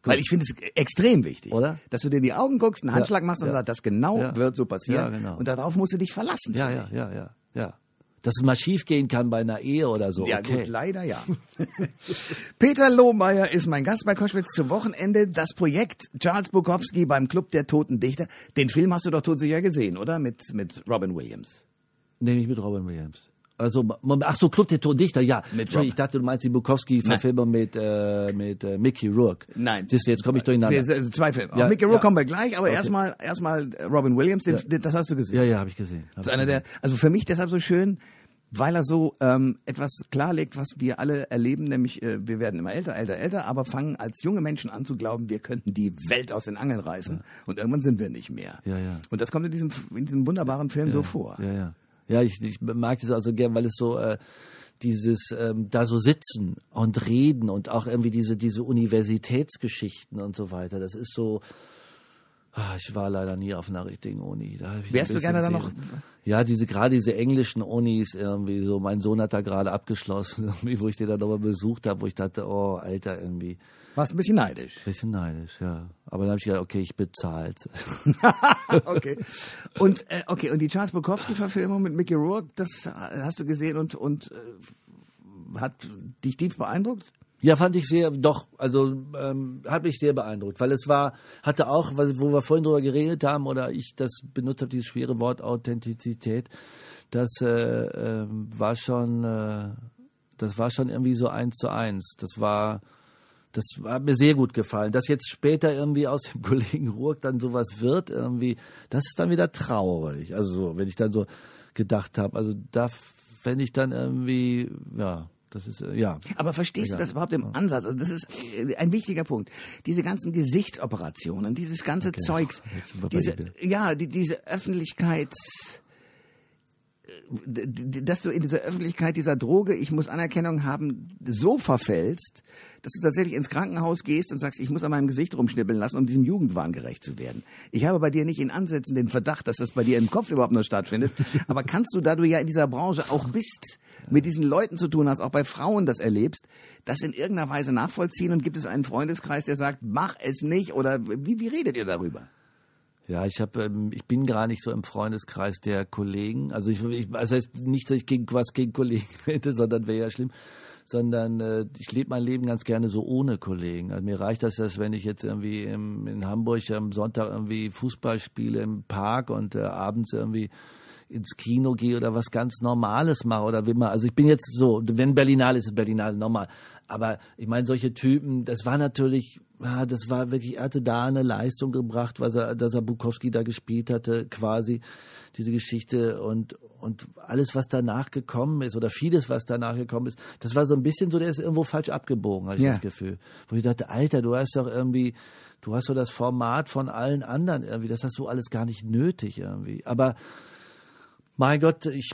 Weil 0.05 0.19
ich 0.19 0.29
finde 0.29 0.45
es 0.49 0.73
extrem 0.75 1.25
wichtig, 1.25 1.53
oder? 1.53 1.79
Dass 1.91 2.03
du 2.03 2.09
dir 2.09 2.17
in 2.17 2.23
die 2.23 2.33
Augen 2.33 2.59
guckst, 2.59 2.83
einen 2.83 2.95
Handschlag 2.95 3.23
ja, 3.23 3.27
machst 3.27 3.43
und 3.43 3.49
ja. 3.49 3.55
sagst, 3.55 3.69
das 3.69 3.83
genau 3.83 4.19
ja. 4.19 4.35
wird 4.35 4.57
so 4.57 4.67
passieren. 4.67 5.13
Ja, 5.13 5.19
genau. 5.19 5.37
Und 5.37 5.47
darauf 5.47 5.77
musst 5.77 5.93
du 5.93 5.99
dich 5.99 6.13
verlassen. 6.13 6.55
Ja, 6.55 6.71
ja, 6.71 6.89
ja, 6.93 7.13
ja, 7.13 7.31
ja. 7.55 7.75
Dass 8.23 8.35
es 8.37 8.45
mal 8.45 8.55
schief 8.55 8.85
gehen 8.85 9.09
kann 9.09 9.31
bei 9.31 9.41
einer 9.41 9.61
Ehe 9.61 9.89
oder 9.89 10.13
so. 10.13 10.25
Ja, 10.27 10.39
okay. 10.39 10.59
gut, 10.59 10.69
leider 10.69 11.03
ja. 11.03 11.25
Peter 12.59 12.89
Lohmeier 12.89 13.51
ist 13.51 13.67
mein 13.67 13.83
Gast 13.83 14.05
bei 14.05 14.15
Koschwitz 14.15 14.53
zum 14.55 14.71
Wochenende. 14.71 15.27
Das 15.27 15.55
Projekt 15.55 16.05
Charles 16.19 16.51
Bukowski 16.51 17.05
beim 17.05 17.27
Club 17.27 17.51
der 17.51 17.67
Toten 17.67 17.99
Dichter. 17.99 18.29
Den 18.57 18.69
Film 18.69 18.95
hast 18.95 19.07
du 19.07 19.11
doch 19.11 19.23
sicher 19.37 19.61
gesehen, 19.61 19.97
oder? 19.97 20.21
Mit, 20.21 20.55
mit 20.55 20.85
Robin 20.89 21.17
Williams. 21.17 21.67
Nee, 22.21 22.37
nicht 22.37 22.49
mit 22.49 22.59
Robin 22.59 22.87
Williams. 22.87 23.29
Also, 23.63 23.85
ach 24.21 24.37
so, 24.37 24.49
Club 24.49 24.69
der 24.69 24.81
Tondichter, 24.81 25.21
ja. 25.21 25.43
Mit 25.53 25.75
ich 25.75 25.95
dachte, 25.95 26.19
du 26.19 26.25
meinst 26.25 26.45
die 26.45 26.51
Bukowski-Verfilmung 26.51 27.51
mit, 27.51 27.77
äh, 27.77 28.33
mit 28.33 28.65
äh, 28.65 28.79
Mickey 28.79 29.09
Rourke. 29.09 29.47
Nein. 29.55 29.87
Siehst 29.89 30.07
du, 30.07 30.11
jetzt 30.11 30.25
komme 30.25 30.39
ich 30.39 30.45
durcheinander. 30.45 30.83
Nee, 30.83 31.11
zwei 31.11 31.33
Filme. 31.33 31.53
Ja, 31.57 31.69
Mickey 31.69 31.85
Rourke 31.85 31.99
ja. 31.99 32.03
kommen 32.03 32.17
wir 32.17 32.25
gleich, 32.25 32.57
aber 32.57 32.67
okay. 32.67 32.77
erstmal 32.77 33.15
erstmal 33.19 33.69
Robin 33.91 34.17
Williams, 34.17 34.45
den, 34.45 34.57
ja. 34.57 34.79
das 34.79 34.95
hast 34.95 35.11
du 35.11 35.17
gesehen. 35.17 35.37
Ja, 35.37 35.45
ja, 35.45 35.59
habe 35.59 35.71
ich 35.71 35.77
gesehen. 35.77 36.05
Hab 36.11 36.17
das 36.17 36.27
ist 36.27 36.33
einer 36.33 36.47
der, 36.47 36.63
also 36.83 36.97
für 36.97 37.11
mich 37.11 37.25
deshalb 37.25 37.51
so 37.51 37.59
schön, 37.59 37.99
weil 38.53 38.77
er 38.77 38.85
so 38.85 39.17
ähm, 39.21 39.59
etwas 39.65 40.03
klarlegt, 40.11 40.57
was 40.57 40.75
wir 40.77 41.01
alle 41.01 41.31
erleben, 41.31 41.65
nämlich 41.65 42.03
äh, 42.03 42.27
wir 42.27 42.39
werden 42.39 42.61
immer 42.61 42.73
älter, 42.73 42.95
älter, 42.95 43.17
älter, 43.17 43.47
aber 43.47 43.65
fangen 43.65 43.97
als 43.97 44.23
junge 44.23 44.41
Menschen 44.41 44.69
an 44.71 44.85
zu 44.85 44.97
glauben, 44.97 45.31
wir 45.31 45.39
könnten 45.39 45.73
die 45.73 45.95
Welt 46.09 46.33
aus 46.33 46.45
den 46.45 46.57
Angeln 46.57 46.81
reißen 46.81 47.17
ja. 47.17 47.25
und 47.47 47.59
irgendwann 47.59 47.81
sind 47.81 47.99
wir 47.99 48.11
nicht 48.11 48.31
mehr. 48.31 48.59
Ja, 48.65 48.79
ja. 48.79 49.01
Und 49.11 49.21
das 49.21 49.31
kommt 49.31 49.47
in 49.47 49.53
diesem, 49.53 49.71
in 49.95 50.05
diesem 50.05 50.27
wunderbaren 50.27 50.69
Film 50.69 50.89
ja, 50.89 50.93
so 50.93 51.03
vor. 51.03 51.39
Ja, 51.41 51.53
ja. 51.53 51.75
Ja, 52.09 52.23
ich, 52.23 52.41
ich 52.43 52.61
mag 52.61 53.01
das 53.01 53.11
also 53.11 53.33
gern, 53.33 53.55
weil 53.55 53.67
es 53.67 53.75
so 53.77 53.99
äh, 53.99 54.19
dieses 54.83 55.31
ähm, 55.37 55.71
da 55.71 55.87
so 55.87 55.99
sitzen 55.99 56.57
und 56.71 57.07
reden 57.07 57.49
und 57.49 57.69
auch 57.69 57.87
irgendwie 57.87 58.11
diese 58.11 58.37
diese 58.37 58.63
Universitätsgeschichten 58.63 60.21
und 60.21 60.37
so 60.37 60.51
weiter. 60.51 60.79
Das 60.79 60.95
ist 60.95 61.13
so. 61.15 61.41
Ach, 62.55 62.77
ich 62.77 62.95
war 62.95 63.09
leider 63.09 63.35
nie 63.37 63.55
auf 63.55 63.71
einer 63.71 63.87
richtigen 63.87 64.21
Uni. 64.21 64.59
Da 64.59 64.75
Wärst 64.91 65.15
du 65.15 65.21
gerne 65.21 65.41
da 65.41 65.49
noch? 65.49 65.71
Ja, 66.27 66.45
diese 66.45 66.67
gerade 66.67 66.95
diese 66.95 67.15
englischen 67.15 67.63
Unis 67.63 68.13
irgendwie 68.13 68.63
so. 68.63 68.79
Mein 68.79 69.01
Sohn 69.01 69.23
hat 69.23 69.33
da 69.33 69.41
gerade 69.41 69.73
abgeschlossen, 69.73 70.45
irgendwie, 70.49 70.81
wo 70.81 70.89
ich 70.89 70.97
den 70.97 71.09
dann 71.09 71.21
nochmal 71.21 71.39
besucht 71.39 71.87
habe, 71.87 72.03
wo 72.03 72.07
ich 72.07 72.15
dachte, 72.15 72.47
oh 72.47 72.75
Alter, 72.75 73.23
irgendwie 73.23 73.57
warst 73.95 74.13
ein 74.13 74.17
bisschen 74.17 74.37
neidisch. 74.37 74.79
Ein 74.79 74.85
bisschen 74.85 75.11
neidisch, 75.11 75.61
ja. 75.61 75.89
Aber 76.07 76.25
dann 76.25 76.31
habe 76.31 76.39
ich 76.39 76.45
gedacht, 76.45 76.63
okay, 76.63 76.81
ich 76.81 76.97
bezahle 76.97 77.55
okay. 78.85 79.19
Und 79.79 80.05
äh, 80.11 80.23
okay, 80.27 80.51
und 80.51 80.59
die 80.61 80.69
Charles 80.69 80.93
Bukowski-Verfilmung 80.93 81.83
mit 81.83 81.95
Mickey 81.95 82.15
Rourke, 82.15 82.49
das 82.57 82.87
äh, 82.87 82.91
hast 82.91 83.41
du 83.41 83.45
gesehen 83.45 83.77
und 83.77 83.95
und 83.95 84.31
äh, 84.33 85.59
hat 85.59 85.89
dich 86.25 86.37
tief 86.37 86.57
beeindruckt? 86.57 87.13
Ja, 87.43 87.57
fand 87.57 87.75
ich 87.75 87.89
sehr, 87.89 88.13
doch, 88.13 88.47
also 88.57 89.03
ähm, 89.21 89.63
hat 89.67 89.83
mich 89.83 89.99
sehr 89.99 90.13
beeindruckt, 90.13 90.61
weil 90.61 90.71
es 90.71 90.87
war, 90.87 91.15
hatte 91.43 91.67
auch, 91.67 91.91
wo 91.97 92.33
wir 92.33 92.41
vorhin 92.41 92.63
drüber 92.63 92.81
geredet 92.81 93.25
haben 93.25 93.49
oder 93.49 93.73
ich 93.73 93.95
das 93.97 94.21
benutzt 94.33 94.63
habe, 94.63 94.69
dieses 94.69 94.87
schwere 94.87 95.19
Wort 95.19 95.43
Authentizität, 95.43 96.49
das 97.11 97.31
äh, 97.43 97.47
äh, 97.47 98.27
war 98.29 98.77
schon, 98.77 99.25
äh, 99.25 99.71
das 100.39 100.57
war 100.57 100.71
schon 100.71 100.89
irgendwie 100.89 101.17
so 101.17 101.27
eins 101.29 101.57
zu 101.57 101.69
eins. 101.69 102.15
Das 102.17 102.41
war 102.41 102.81
das 103.53 103.65
hat 103.85 104.03
mir 104.03 104.17
sehr 104.17 104.35
gut 104.35 104.55
gefallen. 104.55 104.93
Dass 104.93 105.09
jetzt 105.09 105.31
später 105.31 105.73
irgendwie 105.73 106.07
aus 106.07 106.23
dem 106.23 106.43
Kollegen 106.43 106.89
Ruhrk 106.89 107.21
dann 107.21 107.41
sowas 107.41 107.67
wird, 107.79 108.11
irgendwie, 108.11 108.57
das 108.91 109.05
ist 109.07 109.19
dann 109.19 109.31
wieder 109.31 109.53
traurig. 109.53 110.35
Also 110.35 110.53
so, 110.53 110.77
wenn 110.77 110.89
ich 110.89 110.97
dann 110.97 111.13
so 111.13 111.27
gedacht 111.75 112.19
habe, 112.19 112.37
also 112.37 112.55
da 112.71 112.89
fände 113.43 113.65
ich 113.65 113.73
dann 113.73 113.93
irgendwie, 113.93 114.71
ja, 114.97 115.29
das 115.51 115.67
ist, 115.67 115.83
äh, 115.83 115.95
ja. 115.95 116.19
Aber 116.37 116.53
verstehst 116.53 116.89
egal. 116.89 116.99
du 116.99 117.03
das 117.03 117.11
überhaupt 117.11 117.33
im 117.35 117.55
Ansatz? 117.55 117.85
Also 117.85 117.99
das 117.99 118.11
ist 118.11 118.27
äh, 118.57 118.75
ein 118.77 118.91
wichtiger 118.91 119.25
Punkt. 119.25 119.51
Diese 119.85 120.03
ganzen 120.03 120.33
Gesichtsoperationen, 120.33 121.55
dieses 121.55 121.85
ganze 121.85 122.09
okay. 122.09 122.21
Zeugs, 122.21 122.63
diese, 123.11 123.35
ja, 123.61 123.95
die, 123.95 124.09
diese 124.09 124.47
Öffentlichkeits, 124.47 125.82
dass 127.35 128.23
du 128.23 128.31
in 128.31 128.43
dieser 128.43 128.59
Öffentlichkeit 128.59 129.17
dieser 129.17 129.37
Droge, 129.37 129.75
ich 129.75 129.91
muss 129.91 130.09
Anerkennung 130.09 130.65
haben, 130.65 131.17
so 131.25 131.59
verfällst, 131.59 132.43
dass 132.83 132.93
du 132.93 133.01
tatsächlich 133.01 133.35
ins 133.35 133.49
Krankenhaus 133.49 134.03
gehst 134.03 134.33
und 134.33 134.39
sagst, 134.39 134.61
ich 134.61 134.71
muss 134.71 134.83
an 134.83 134.91
meinem 134.91 135.07
Gesicht 135.07 135.37
rumschnippeln 135.37 135.79
lassen, 135.79 135.97
um 135.97 136.07
diesem 136.07 136.25
Jugendwahn 136.25 136.73
gerecht 136.73 137.05
zu 137.05 137.19
werden. 137.19 137.43
Ich 137.71 137.85
habe 137.85 138.01
bei 138.01 138.11
dir 138.11 138.25
nicht 138.25 138.41
in 138.41 138.51
Ansätzen 138.51 138.95
den 138.95 139.09
Verdacht, 139.09 139.49
dass 139.49 139.57
das 139.57 139.71
bei 139.71 139.85
dir 139.85 139.99
im 139.99 140.11
Kopf 140.11 140.31
überhaupt 140.31 140.53
nur 140.53 140.65
stattfindet. 140.65 141.13
Aber 141.47 141.63
kannst 141.63 141.95
du, 141.95 142.01
da 142.01 142.17
du 142.17 142.25
ja 142.25 142.39
in 142.39 142.47
dieser 142.47 142.67
Branche 142.67 143.11
auch 143.11 143.29
bist, 143.31 143.79
mit 144.11 144.27
diesen 144.27 144.43
Leuten 144.43 144.77
zu 144.77 144.89
tun 144.89 145.09
hast, 145.09 145.21
auch 145.21 145.31
bei 145.31 145.45
Frauen 145.45 145.87
das 145.87 146.01
erlebst, 146.01 146.47
das 146.85 147.01
in 147.01 147.13
irgendeiner 147.13 147.51
Weise 147.51 147.73
nachvollziehen 147.73 148.33
und 148.33 148.43
gibt 148.43 148.57
es 148.57 148.67
einen 148.67 148.85
Freundeskreis, 148.85 149.45
der 149.45 149.57
sagt, 149.57 149.79
mach 149.83 150.17
es 150.21 150.43
nicht 150.43 150.75
oder 150.75 151.01
wie, 151.07 151.39
wie 151.39 151.49
redet 151.49 151.77
ihr 151.77 151.85
darüber? 151.85 152.29
Ja, 153.09 153.27
ich 153.27 153.41
habe, 153.41 153.65
ähm, 153.65 153.91
ich 153.93 154.05
bin 154.05 154.27
gar 154.27 154.47
nicht 154.47 154.63
so 154.63 154.71
im 154.71 154.85
Freundeskreis 154.85 155.57
der 155.61 155.85
Kollegen. 155.85 156.53
Also 156.53 156.71
ich, 156.71 156.83
ich 156.85 157.11
das 157.11 157.33
heißt 157.33 157.59
nicht, 157.59 157.91
dass 157.91 157.97
ich 157.97 158.07
gegen 158.07 158.27
was 158.31 158.53
gegen 158.53 158.73
Kollegen 158.73 159.07
hätte, 159.25 159.53
sondern 159.53 159.87
wäre 159.87 159.99
ja 159.99 160.11
schlimm. 160.11 160.31
Sondern 160.85 161.41
äh, 161.41 161.67
ich 161.79 161.93
lebe 161.93 162.11
mein 162.11 162.23
Leben 162.23 162.47
ganz 162.47 162.65
gerne 162.65 162.89
so 162.89 163.05
ohne 163.05 163.39
Kollegen. 163.39 163.93
Also 163.93 164.05
mir 164.05 164.21
reicht 164.21 164.43
das, 164.43 164.57
dass 164.57 164.79
wenn 164.79 164.93
ich 164.93 165.05
jetzt 165.05 165.25
irgendwie 165.25 165.65
im, 165.65 166.07
in 166.07 166.27
Hamburg 166.27 166.69
am 166.71 166.93
Sonntag 166.93 167.31
irgendwie 167.31 167.71
Fußball 167.71 168.21
spiele 168.21 168.61
im 168.61 168.85
Park 168.85 169.31
und 169.31 169.55
äh, 169.55 169.63
abends 169.63 170.13
irgendwie 170.13 170.51
ins 171.09 171.37
Kino 171.37 171.73
gehe 171.73 171.97
oder 171.97 172.15
was 172.15 172.31
ganz 172.31 172.61
Normales 172.63 173.25
mache 173.25 173.45
oder 173.45 173.67
wie 173.67 173.75
man. 173.75 173.91
Also 173.91 174.07
ich 174.07 174.15
bin 174.15 174.27
jetzt 174.27 174.51
so, 174.57 174.81
wenn 174.85 175.15
Berlinale 175.15 175.59
ist, 175.59 175.67
ist 175.67 175.75
Berlinale 175.75 176.17
normal. 176.17 176.49
Aber 176.89 177.19
ich 177.37 177.47
meine, 177.47 177.67
solche 177.67 177.95
Typen, 177.95 178.45
das 178.45 178.65
war 178.65 178.79
natürlich 178.79 179.41
ja, 179.63 179.87
das 179.87 180.09
war 180.09 180.31
wirklich, 180.31 180.57
er 180.57 180.65
hatte 180.65 180.83
da 180.83 181.07
eine 181.07 181.23
Leistung 181.23 181.73
gebracht, 181.73 182.21
was 182.21 182.35
er, 182.35 182.55
dass 182.55 182.75
er 182.75 182.83
Bukowski 182.83 183.31
da 183.31 183.43
gespielt 183.43 183.91
hatte, 183.91 184.27
quasi 184.27 184.81
diese 185.37 185.53
Geschichte 185.53 186.21
und 186.21 186.57
und 186.83 187.07
alles, 187.17 187.55
was 187.55 187.69
danach 187.69 188.11
gekommen 188.11 188.61
ist 188.63 188.75
oder 188.75 188.91
vieles, 188.91 189.29
was 189.29 189.45
danach 189.45 189.77
gekommen 189.77 190.09
ist, 190.09 190.19
das 190.41 190.57
war 190.57 190.67
so 190.67 190.75
ein 190.75 190.83
bisschen 190.83 191.13
so, 191.13 191.21
der 191.21 191.29
ist 191.29 191.39
irgendwo 191.39 191.63
falsch 191.63 191.91
abgebogen, 191.91 192.49
habe 192.49 192.57
ich 192.57 192.65
ja. 192.65 192.73
das 192.73 192.81
Gefühl, 192.81 193.19
wo 193.49 193.55
ich 193.55 193.63
dachte, 193.63 193.89
Alter, 193.89 194.21
du 194.21 194.35
hast 194.35 194.57
doch 194.57 194.67
irgendwie, 194.67 195.15
du 195.61 195.77
hast 195.77 195.87
so 195.87 195.95
das 195.95 196.11
Format 196.11 196.69
von 196.69 196.89
allen 196.89 197.23
anderen 197.23 197.63
irgendwie, 197.63 197.89
das 197.89 198.03
hast 198.03 198.19
du 198.19 198.27
alles 198.27 198.51
gar 198.51 198.65
nicht 198.65 198.85
nötig 198.85 199.39
irgendwie, 199.39 199.87
aber 199.87 200.17
mein 201.37 201.61
Gott, 201.61 201.87
ich, 201.87 202.11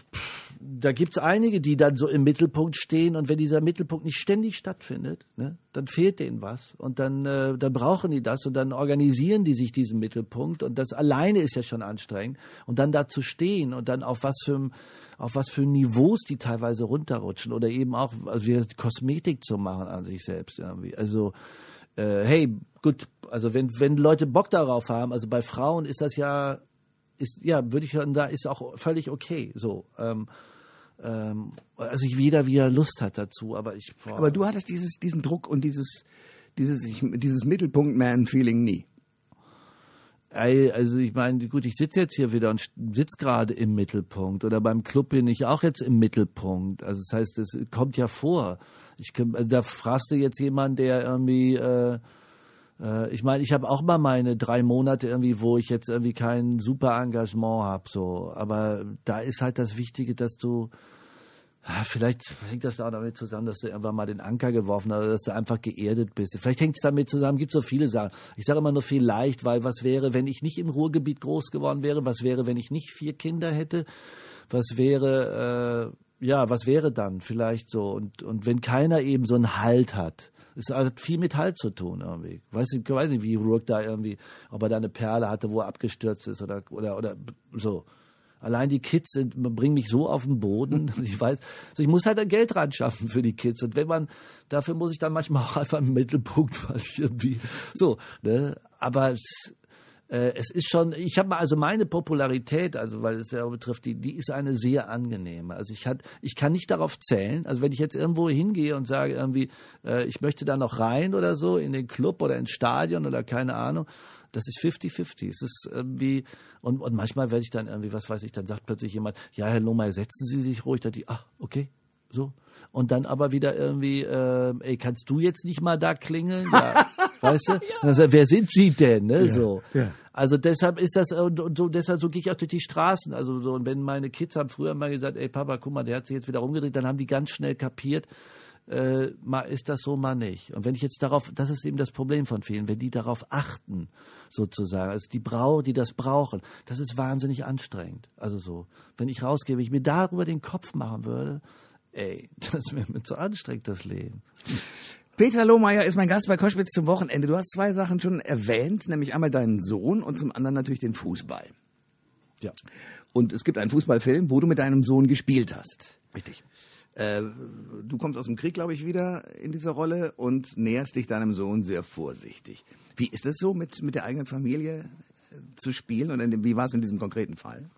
da 0.61 0.93
gibt's 0.93 1.19
einige, 1.19 1.61
die 1.61 1.77
dann 1.77 1.97
so 1.97 2.09
im 2.09 2.25
Mittelpunkt 2.25 2.77
stehen 2.77 3.17
und 3.17 3.29
wenn 3.29 3.39
dieser 3.39 3.61
Mittelpunkt 3.61 4.05
nicht 4.05 4.19
ständig 4.19 4.57
stattfindet, 4.57 5.27
ne, 5.37 5.57
dann 5.73 5.87
fehlt 5.87 6.21
denen 6.21 6.41
was 6.41 6.75
und 6.79 6.99
dann, 6.99 7.27
äh, 7.27 7.57
dann 7.59 7.73
brauchen 7.73 8.11
die 8.11 8.23
das 8.23 8.47
und 8.47 8.55
dann 8.55 8.73
organisieren 8.73 9.45
die 9.45 9.55
sich 9.55 9.73
diesen 9.73 9.99
Mittelpunkt 9.99 10.63
und 10.63 10.79
das 10.79 10.93
alleine 10.93 11.41
ist 11.41 11.57
ja 11.57 11.63
schon 11.63 11.83
anstrengend 11.83 12.39
und 12.67 12.79
dann 12.79 12.93
da 12.93 13.09
zu 13.09 13.23
stehen 13.23 13.73
und 13.73 13.89
dann 13.89 14.03
auf 14.03 14.23
was 14.23 14.37
für 14.45 14.71
auf 15.19 15.35
was 15.35 15.51
für 15.51 15.63
Niveaus 15.63 16.21
die 16.21 16.37
teilweise 16.37 16.85
runterrutschen 16.85 17.53
oder 17.53 17.69
eben 17.69 17.95
auch 17.95 18.13
also 18.27 18.53
Kosmetik 18.77 19.45
zu 19.45 19.59
machen 19.59 19.89
an 19.89 20.05
sich 20.05 20.23
selbst 20.25 20.61
irgendwie. 20.61 20.97
Also 20.97 21.33
äh, 21.97 22.23
hey, 22.25 22.57
gut, 22.83 23.09
also 23.31 23.53
wenn 23.53 23.69
wenn 23.81 23.97
Leute 23.97 24.27
Bock 24.27 24.49
darauf 24.51 24.89
haben, 24.89 25.13
also 25.13 25.27
bei 25.27 25.43
Frauen 25.43 25.85
ist 25.85 26.01
das 26.01 26.15
ja 26.15 26.61
ist, 27.19 27.41
ja, 27.43 27.73
würde 27.73 27.87
ich 27.87 27.93
sagen, 27.93 28.15
da 28.15 28.27
ist 28.27 28.47
auch 28.47 28.79
völlig 28.79 29.11
okay. 29.11 29.53
So. 29.55 29.87
Ähm, 29.99 30.29
ähm, 31.03 31.53
also 31.77 32.07
jeder, 32.07 32.47
wie 32.47 32.57
er 32.57 32.71
Lust 32.71 33.01
hat 33.01 33.19
dazu, 33.19 33.57
aber 33.57 33.77
ich. 33.77 33.95
Boah. 34.05 34.19
Aber 34.19 34.31
du 34.31 34.45
hattest 34.45 34.69
dieses, 34.69 34.99
diesen 35.01 35.23
Druck 35.23 35.49
und 35.49 35.63
dieses, 35.63 36.05
dieses, 36.57 36.81
dieses 37.01 37.45
Mittelpunkt-Man-Feeling 37.45 38.65
nie. 38.65 38.87
Also 40.31 40.99
ich 40.99 41.15
meine, 41.15 41.49
gut, 41.49 41.65
ich 41.65 41.75
sitze 41.75 42.01
jetzt 42.01 42.15
hier 42.15 42.33
wieder 42.33 42.51
und 42.51 42.67
sitze 42.93 43.17
gerade 43.17 43.55
im 43.55 43.75
Mittelpunkt 43.75 44.45
oder 44.45 44.61
beim 44.61 44.85
Club 44.85 45.09
bin 45.09 45.27
ich 45.27 45.47
auch 45.47 45.63
jetzt 45.63 45.81
im 45.81 45.99
Mittelpunkt. 45.99 46.83
Also 46.83 47.01
das 47.01 47.19
heißt, 47.19 47.39
es 47.39 47.57
kommt 47.71 47.97
ja 47.97 48.09
vor. 48.09 48.59
Ich, 48.99 49.13
also 49.19 49.49
da 49.49 49.63
fragst 49.63 50.11
du 50.11 50.17
jetzt 50.17 50.39
jemanden, 50.39 50.77
der 50.77 51.03
irgendwie 51.03 51.55
äh, 51.55 51.99
äh, 52.81 53.11
ich 53.11 53.23
meine, 53.23 53.43
ich 53.43 53.53
habe 53.53 53.69
auch 53.69 53.83
mal 53.83 53.99
meine 53.99 54.37
drei 54.37 54.63
Monate 54.63 55.09
irgendwie, 55.09 55.41
wo 55.41 55.59
ich 55.59 55.69
jetzt 55.69 55.89
irgendwie 55.89 56.15
kein 56.15 56.59
super 56.59 57.01
Engagement 57.01 57.65
habe, 57.65 57.85
so. 57.89 58.33
Aber 58.35 58.85
da 59.05 59.21
ist 59.21 59.41
halt 59.41 59.59
das 59.59 59.77
Wichtige, 59.77 60.15
dass 60.15 60.37
du 60.37 60.71
Vielleicht 61.85 62.23
hängt 62.49 62.65
das 62.65 62.81
auch 62.81 62.91
damit 62.91 63.19
zusammen, 63.19 63.45
dass 63.45 63.59
du 63.59 63.73
einfach 63.73 63.93
mal 63.93 64.07
den 64.07 64.21
Anker 64.21 64.53
geworfen 64.53 64.91
hast, 64.93 65.07
dass 65.07 65.23
du 65.23 65.35
einfach 65.35 65.61
geerdet 65.61 66.15
bist. 66.15 66.39
Vielleicht 66.41 66.63
hängt 66.63 66.77
es 66.77 66.81
damit 66.81 67.11
zusammen, 67.11 67.37
gibt 67.37 67.53
so 67.53 67.61
viele 67.61 67.89
Sachen. 67.89 68.11
Ich 68.37 68.47
sage 68.47 68.59
immer 68.59 68.73
nur 68.73 68.81
vielleicht, 68.81 69.45
weil 69.45 69.65
was 69.65 69.83
wäre, 69.83 70.15
wenn 70.15 70.27
ich 70.27 70.41
nicht 70.41 70.57
im 70.57 70.71
Ruhrgebiet 70.71 71.21
groß 71.21 71.51
geworden 71.51 71.83
wäre? 71.83 72.07
Was 72.07 72.23
wäre, 72.23 72.47
wenn 72.47 72.57
ich 72.57 72.71
nicht 72.71 72.91
vier 72.91 73.13
Kinder 73.13 73.51
hätte? 73.51 73.85
Was 74.49 74.77
wäre, 74.77 75.93
äh, 76.21 76.27
ja, 76.27 76.49
was 76.49 76.65
wäre 76.65 76.91
dann 76.91 77.21
vielleicht 77.21 77.69
so? 77.69 77.91
Und, 77.91 78.23
und 78.23 78.47
wenn 78.47 78.63
keiner 78.63 79.03
eben 79.03 79.27
so 79.27 79.35
einen 79.35 79.59
Halt 79.63 79.95
hat, 79.95 80.31
es 80.59 80.75
hat 80.75 81.01
viel 81.01 81.19
mit 81.19 81.37
Halt 81.37 81.57
zu 81.57 81.71
tun 81.71 82.01
irgendwie. 82.01 82.41
Weiß 82.51 82.73
ich 82.73 82.89
weiß 82.89 83.11
nicht, 83.11 83.23
wie 83.23 83.37
Rourke 83.37 83.65
da 83.65 83.81
irgendwie, 83.81 84.19
ob 84.51 84.63
er 84.63 84.69
da 84.69 84.77
eine 84.77 84.89
Perle 84.89 85.31
hatte, 85.31 85.51
wo 85.51 85.61
er 85.61 85.69
abgestürzt 85.69 86.27
ist 86.27 86.43
oder 86.43 86.63
oder 86.71 86.99
oder 86.99 87.17
so. 87.53 87.85
Allein 88.41 88.69
die 88.69 88.79
Kids 88.79 89.11
sind, 89.13 89.35
bringen 89.57 89.75
mich 89.75 89.89
so 89.89 90.09
auf 90.09 90.25
den 90.25 90.39
Boden, 90.39 90.87
dass 90.89 90.99
ich 90.99 91.21
weiß, 91.21 91.39
also 91.71 91.83
ich 91.83 91.89
muss 91.89 92.07
halt 92.07 92.19
ein 92.19 92.29
Geld 92.29 92.55
ran 92.55 92.73
schaffen 92.73 93.09
für 93.09 93.23
die 93.23 93.35
Kids. 93.35 93.63
Und 93.63 93.77
wenn 93.77 93.89
man, 93.89 94.09
dafür 94.49 94.75
muss 94.75 94.93
ich 94.93 94.99
dann 94.99 95.13
manchmal 95.13 95.43
auch 95.43 95.57
einfach 95.57 95.79
im 95.79 95.93
Mittelpunkt, 95.93 96.59
ich 96.77 96.99
irgendwie, 96.99 97.41
so, 97.75 97.99
ne? 98.23 98.57
Aber 98.79 99.13
es, 99.13 99.55
äh, 100.09 100.33
es 100.35 100.51
ist 100.51 100.69
schon, 100.69 100.93
ich 100.93 101.19
habe 101.19 101.29
mal 101.29 101.39
also 101.39 101.57
meine 101.57 101.87
Popularität, 101.87 102.77
also 102.77 103.03
weil 103.03 103.17
es 103.17 103.31
ja 103.31 103.47
betrifft, 103.47 103.85
die, 103.85 103.95
die 103.95 104.17
ist 104.17 104.31
eine 104.31 104.57
sehr 104.57 104.89
angenehme. 104.89 105.55
Also 105.55 105.75
ich 105.75 105.87
hat, 105.87 106.03
ich 106.23 106.35
kann 106.35 106.53
nicht 106.53 106.71
darauf 106.71 106.99
zählen. 106.99 107.47
Also 107.47 107.61
wenn 107.61 107.73
ich 107.73 107.79
jetzt 107.79 107.95
irgendwo 107.95 108.29
hingehe 108.29 108.75
und 108.77 108.87
sage 108.87 109.15
irgendwie, 109.15 109.49
äh, 109.85 110.05
ich 110.05 110.21
möchte 110.21 110.45
da 110.45 110.57
noch 110.57 110.79
rein 110.79 111.15
oder 111.15 111.37
so 111.37 111.59
in 111.59 111.73
den 111.73 111.87
Club 111.87 112.23
oder 112.23 112.37
ins 112.37 112.51
Stadion 112.51 113.07
oder 113.07 113.23
keine 113.23 113.55
Ahnung, 113.55 113.87
das 114.33 114.47
ist 114.47 114.61
50-50. 114.63 115.29
Es 115.29 115.43
ist 115.43 115.69
irgendwie, 115.71 116.25
und, 116.61 116.81
und 116.81 116.95
manchmal 116.95 117.31
werde 117.31 117.43
ich 117.43 117.51
dann 117.51 117.67
irgendwie, 117.67 117.93
was 117.93 118.09
weiß 118.09 118.23
ich, 118.23 118.33
dann 118.33 118.47
sagt 118.47 118.67
plötzlich 118.67 118.95
jemand, 118.95 119.17
ja, 119.33 119.47
Herr 119.47 119.61
Lohmeier, 119.61 119.93
setzen 119.93 120.27
Sie 120.27 120.41
sich 120.41 120.65
ruhig, 120.65 120.81
da 120.81 120.91
die, 120.91 121.09
ach, 121.09 121.27
okay, 121.39 121.69
so. 122.11 122.33
Und 122.71 122.91
dann 122.91 123.07
aber 123.07 123.33
wieder 123.33 123.57
irgendwie, 123.57 124.03
äh, 124.03 124.55
ey, 124.61 124.77
kannst 124.77 125.09
du 125.09 125.21
jetzt 125.21 125.45
nicht 125.45 125.61
mal 125.61 125.79
da 125.79 125.95
klingeln? 125.95 126.49
Ja, 126.53 126.91
weißt 127.21 127.49
du? 127.49 127.53
ja. 127.53 127.61
Also, 127.83 128.11
wer 128.11 128.27
sind 128.27 128.51
Sie 128.51 128.71
denn? 128.71 129.07
Ne? 129.07 129.27
Ja, 129.27 129.33
so. 129.33 129.63
Ja. 129.75 129.93
Also 130.19 130.37
deshalb 130.37 130.81
ist 130.81 130.97
das 130.97 131.13
und, 131.13 131.39
und 131.39 131.57
so 131.57 131.69
deshalb 131.69 132.01
so 132.01 132.11
gehe 132.11 132.19
ich 132.19 132.29
auch 132.29 132.35
durch 132.35 132.49
die 132.49 132.61
Straßen. 132.61 133.15
Also 133.15 133.39
so 133.39 133.53
und 133.53 133.65
wenn 133.67 133.81
meine 133.81 134.11
Kids 134.11 134.35
haben 134.35 134.49
früher 134.49 134.75
mal 134.75 134.91
gesagt, 134.91 135.17
ey 135.17 135.29
Papa, 135.29 135.59
guck 135.59 135.73
mal, 135.73 135.85
der 135.85 135.95
hat 135.95 136.09
sich 136.09 136.17
jetzt 136.17 136.27
wieder 136.27 136.43
umgedreht, 136.43 136.75
dann 136.75 136.89
haben 136.89 136.99
die 136.99 137.07
ganz 137.07 137.31
schnell 137.31 137.55
kapiert, 137.55 138.09
äh, 138.67 139.13
mal 139.23 139.43
ist 139.43 139.69
das 139.69 139.81
so, 139.81 139.97
mal 139.97 140.15
nicht. 140.15 140.53
Und 140.55 140.65
wenn 140.65 140.75
ich 140.75 140.83
jetzt 140.83 141.03
darauf, 141.03 141.31
das 141.33 141.51
ist 141.51 141.65
eben 141.65 141.77
das 141.77 141.91
Problem 141.91 142.27
von 142.27 142.43
vielen, 142.43 142.69
wenn 142.69 142.81
die 142.81 142.91
darauf 142.91 143.27
achten, 143.31 143.89
sozusagen, 144.29 144.91
also 144.91 145.07
die 145.09 145.21
brau, 145.21 145.63
die 145.63 145.73
das 145.73 145.93
brauchen, 145.93 146.43
das 146.67 146.79
ist 146.79 146.97
wahnsinnig 146.97 147.45
anstrengend. 147.45 148.09
Also 148.17 148.39
so, 148.39 148.67
wenn 148.97 149.09
ich 149.09 149.23
rausgehe, 149.23 149.57
wenn 149.57 149.65
ich 149.65 149.71
mir 149.71 149.81
darüber 149.81 150.25
den 150.25 150.43
Kopf 150.43 150.75
machen 150.75 151.05
würde, 151.05 151.41
ey, 151.93 152.29
das 152.53 152.75
wäre 152.75 152.91
mir 152.93 153.03
zu 153.03 153.17
anstrengend, 153.17 153.69
das 153.69 153.85
Leben. 153.85 154.23
Peter 155.19 155.45
Lohmeier 155.45 155.83
ist 155.83 155.97
mein 155.97 156.07
Gast 156.07 156.29
bei 156.29 156.37
Koschwitz 156.37 156.71
zum 156.71 156.87
Wochenende. 156.87 157.27
Du 157.27 157.37
hast 157.37 157.51
zwei 157.51 157.73
Sachen 157.73 157.99
schon 157.99 158.21
erwähnt, 158.21 158.89
nämlich 158.89 159.15
einmal 159.15 159.33
deinen 159.33 159.59
Sohn 159.59 160.01
und 160.01 160.17
zum 160.17 160.31
anderen 160.31 160.55
natürlich 160.55 160.79
den 160.79 160.95
Fußball. 160.95 161.45
Ja. 162.41 162.53
Und 163.13 163.33
es 163.33 163.43
gibt 163.43 163.59
einen 163.59 163.69
Fußballfilm, 163.69 164.31
wo 164.31 164.39
du 164.39 164.47
mit 164.47 164.61
deinem 164.61 164.85
Sohn 164.85 165.09
gespielt 165.09 165.57
hast. 165.57 165.99
Richtig. 166.15 166.45
Äh, 166.95 167.23
du 167.83 167.99
kommst 167.99 168.17
aus 168.17 168.27
dem 168.27 168.37
Krieg, 168.37 168.55
glaube 168.55 168.73
ich, 168.75 168.87
wieder 168.87 169.37
in 169.41 169.51
dieser 169.51 169.73
Rolle 169.73 170.13
und 170.13 170.57
näherst 170.57 170.95
dich 170.95 171.09
deinem 171.09 171.35
Sohn 171.35 171.65
sehr 171.65 171.83
vorsichtig. 171.83 172.65
Wie 172.95 173.09
ist 173.09 173.27
es 173.27 173.39
so, 173.39 173.55
mit, 173.55 173.83
mit 173.83 173.97
der 173.97 174.05
eigenen 174.05 174.27
Familie 174.27 174.89
äh, 175.33 175.41
zu 175.57 175.73
spielen 175.73 176.13
und 176.13 176.21
in, 176.21 176.45
wie 176.45 176.55
war 176.55 176.67
es 176.67 176.75
in 176.75 176.81
diesem 176.81 177.01
konkreten 177.01 177.37
Fall? 177.37 177.69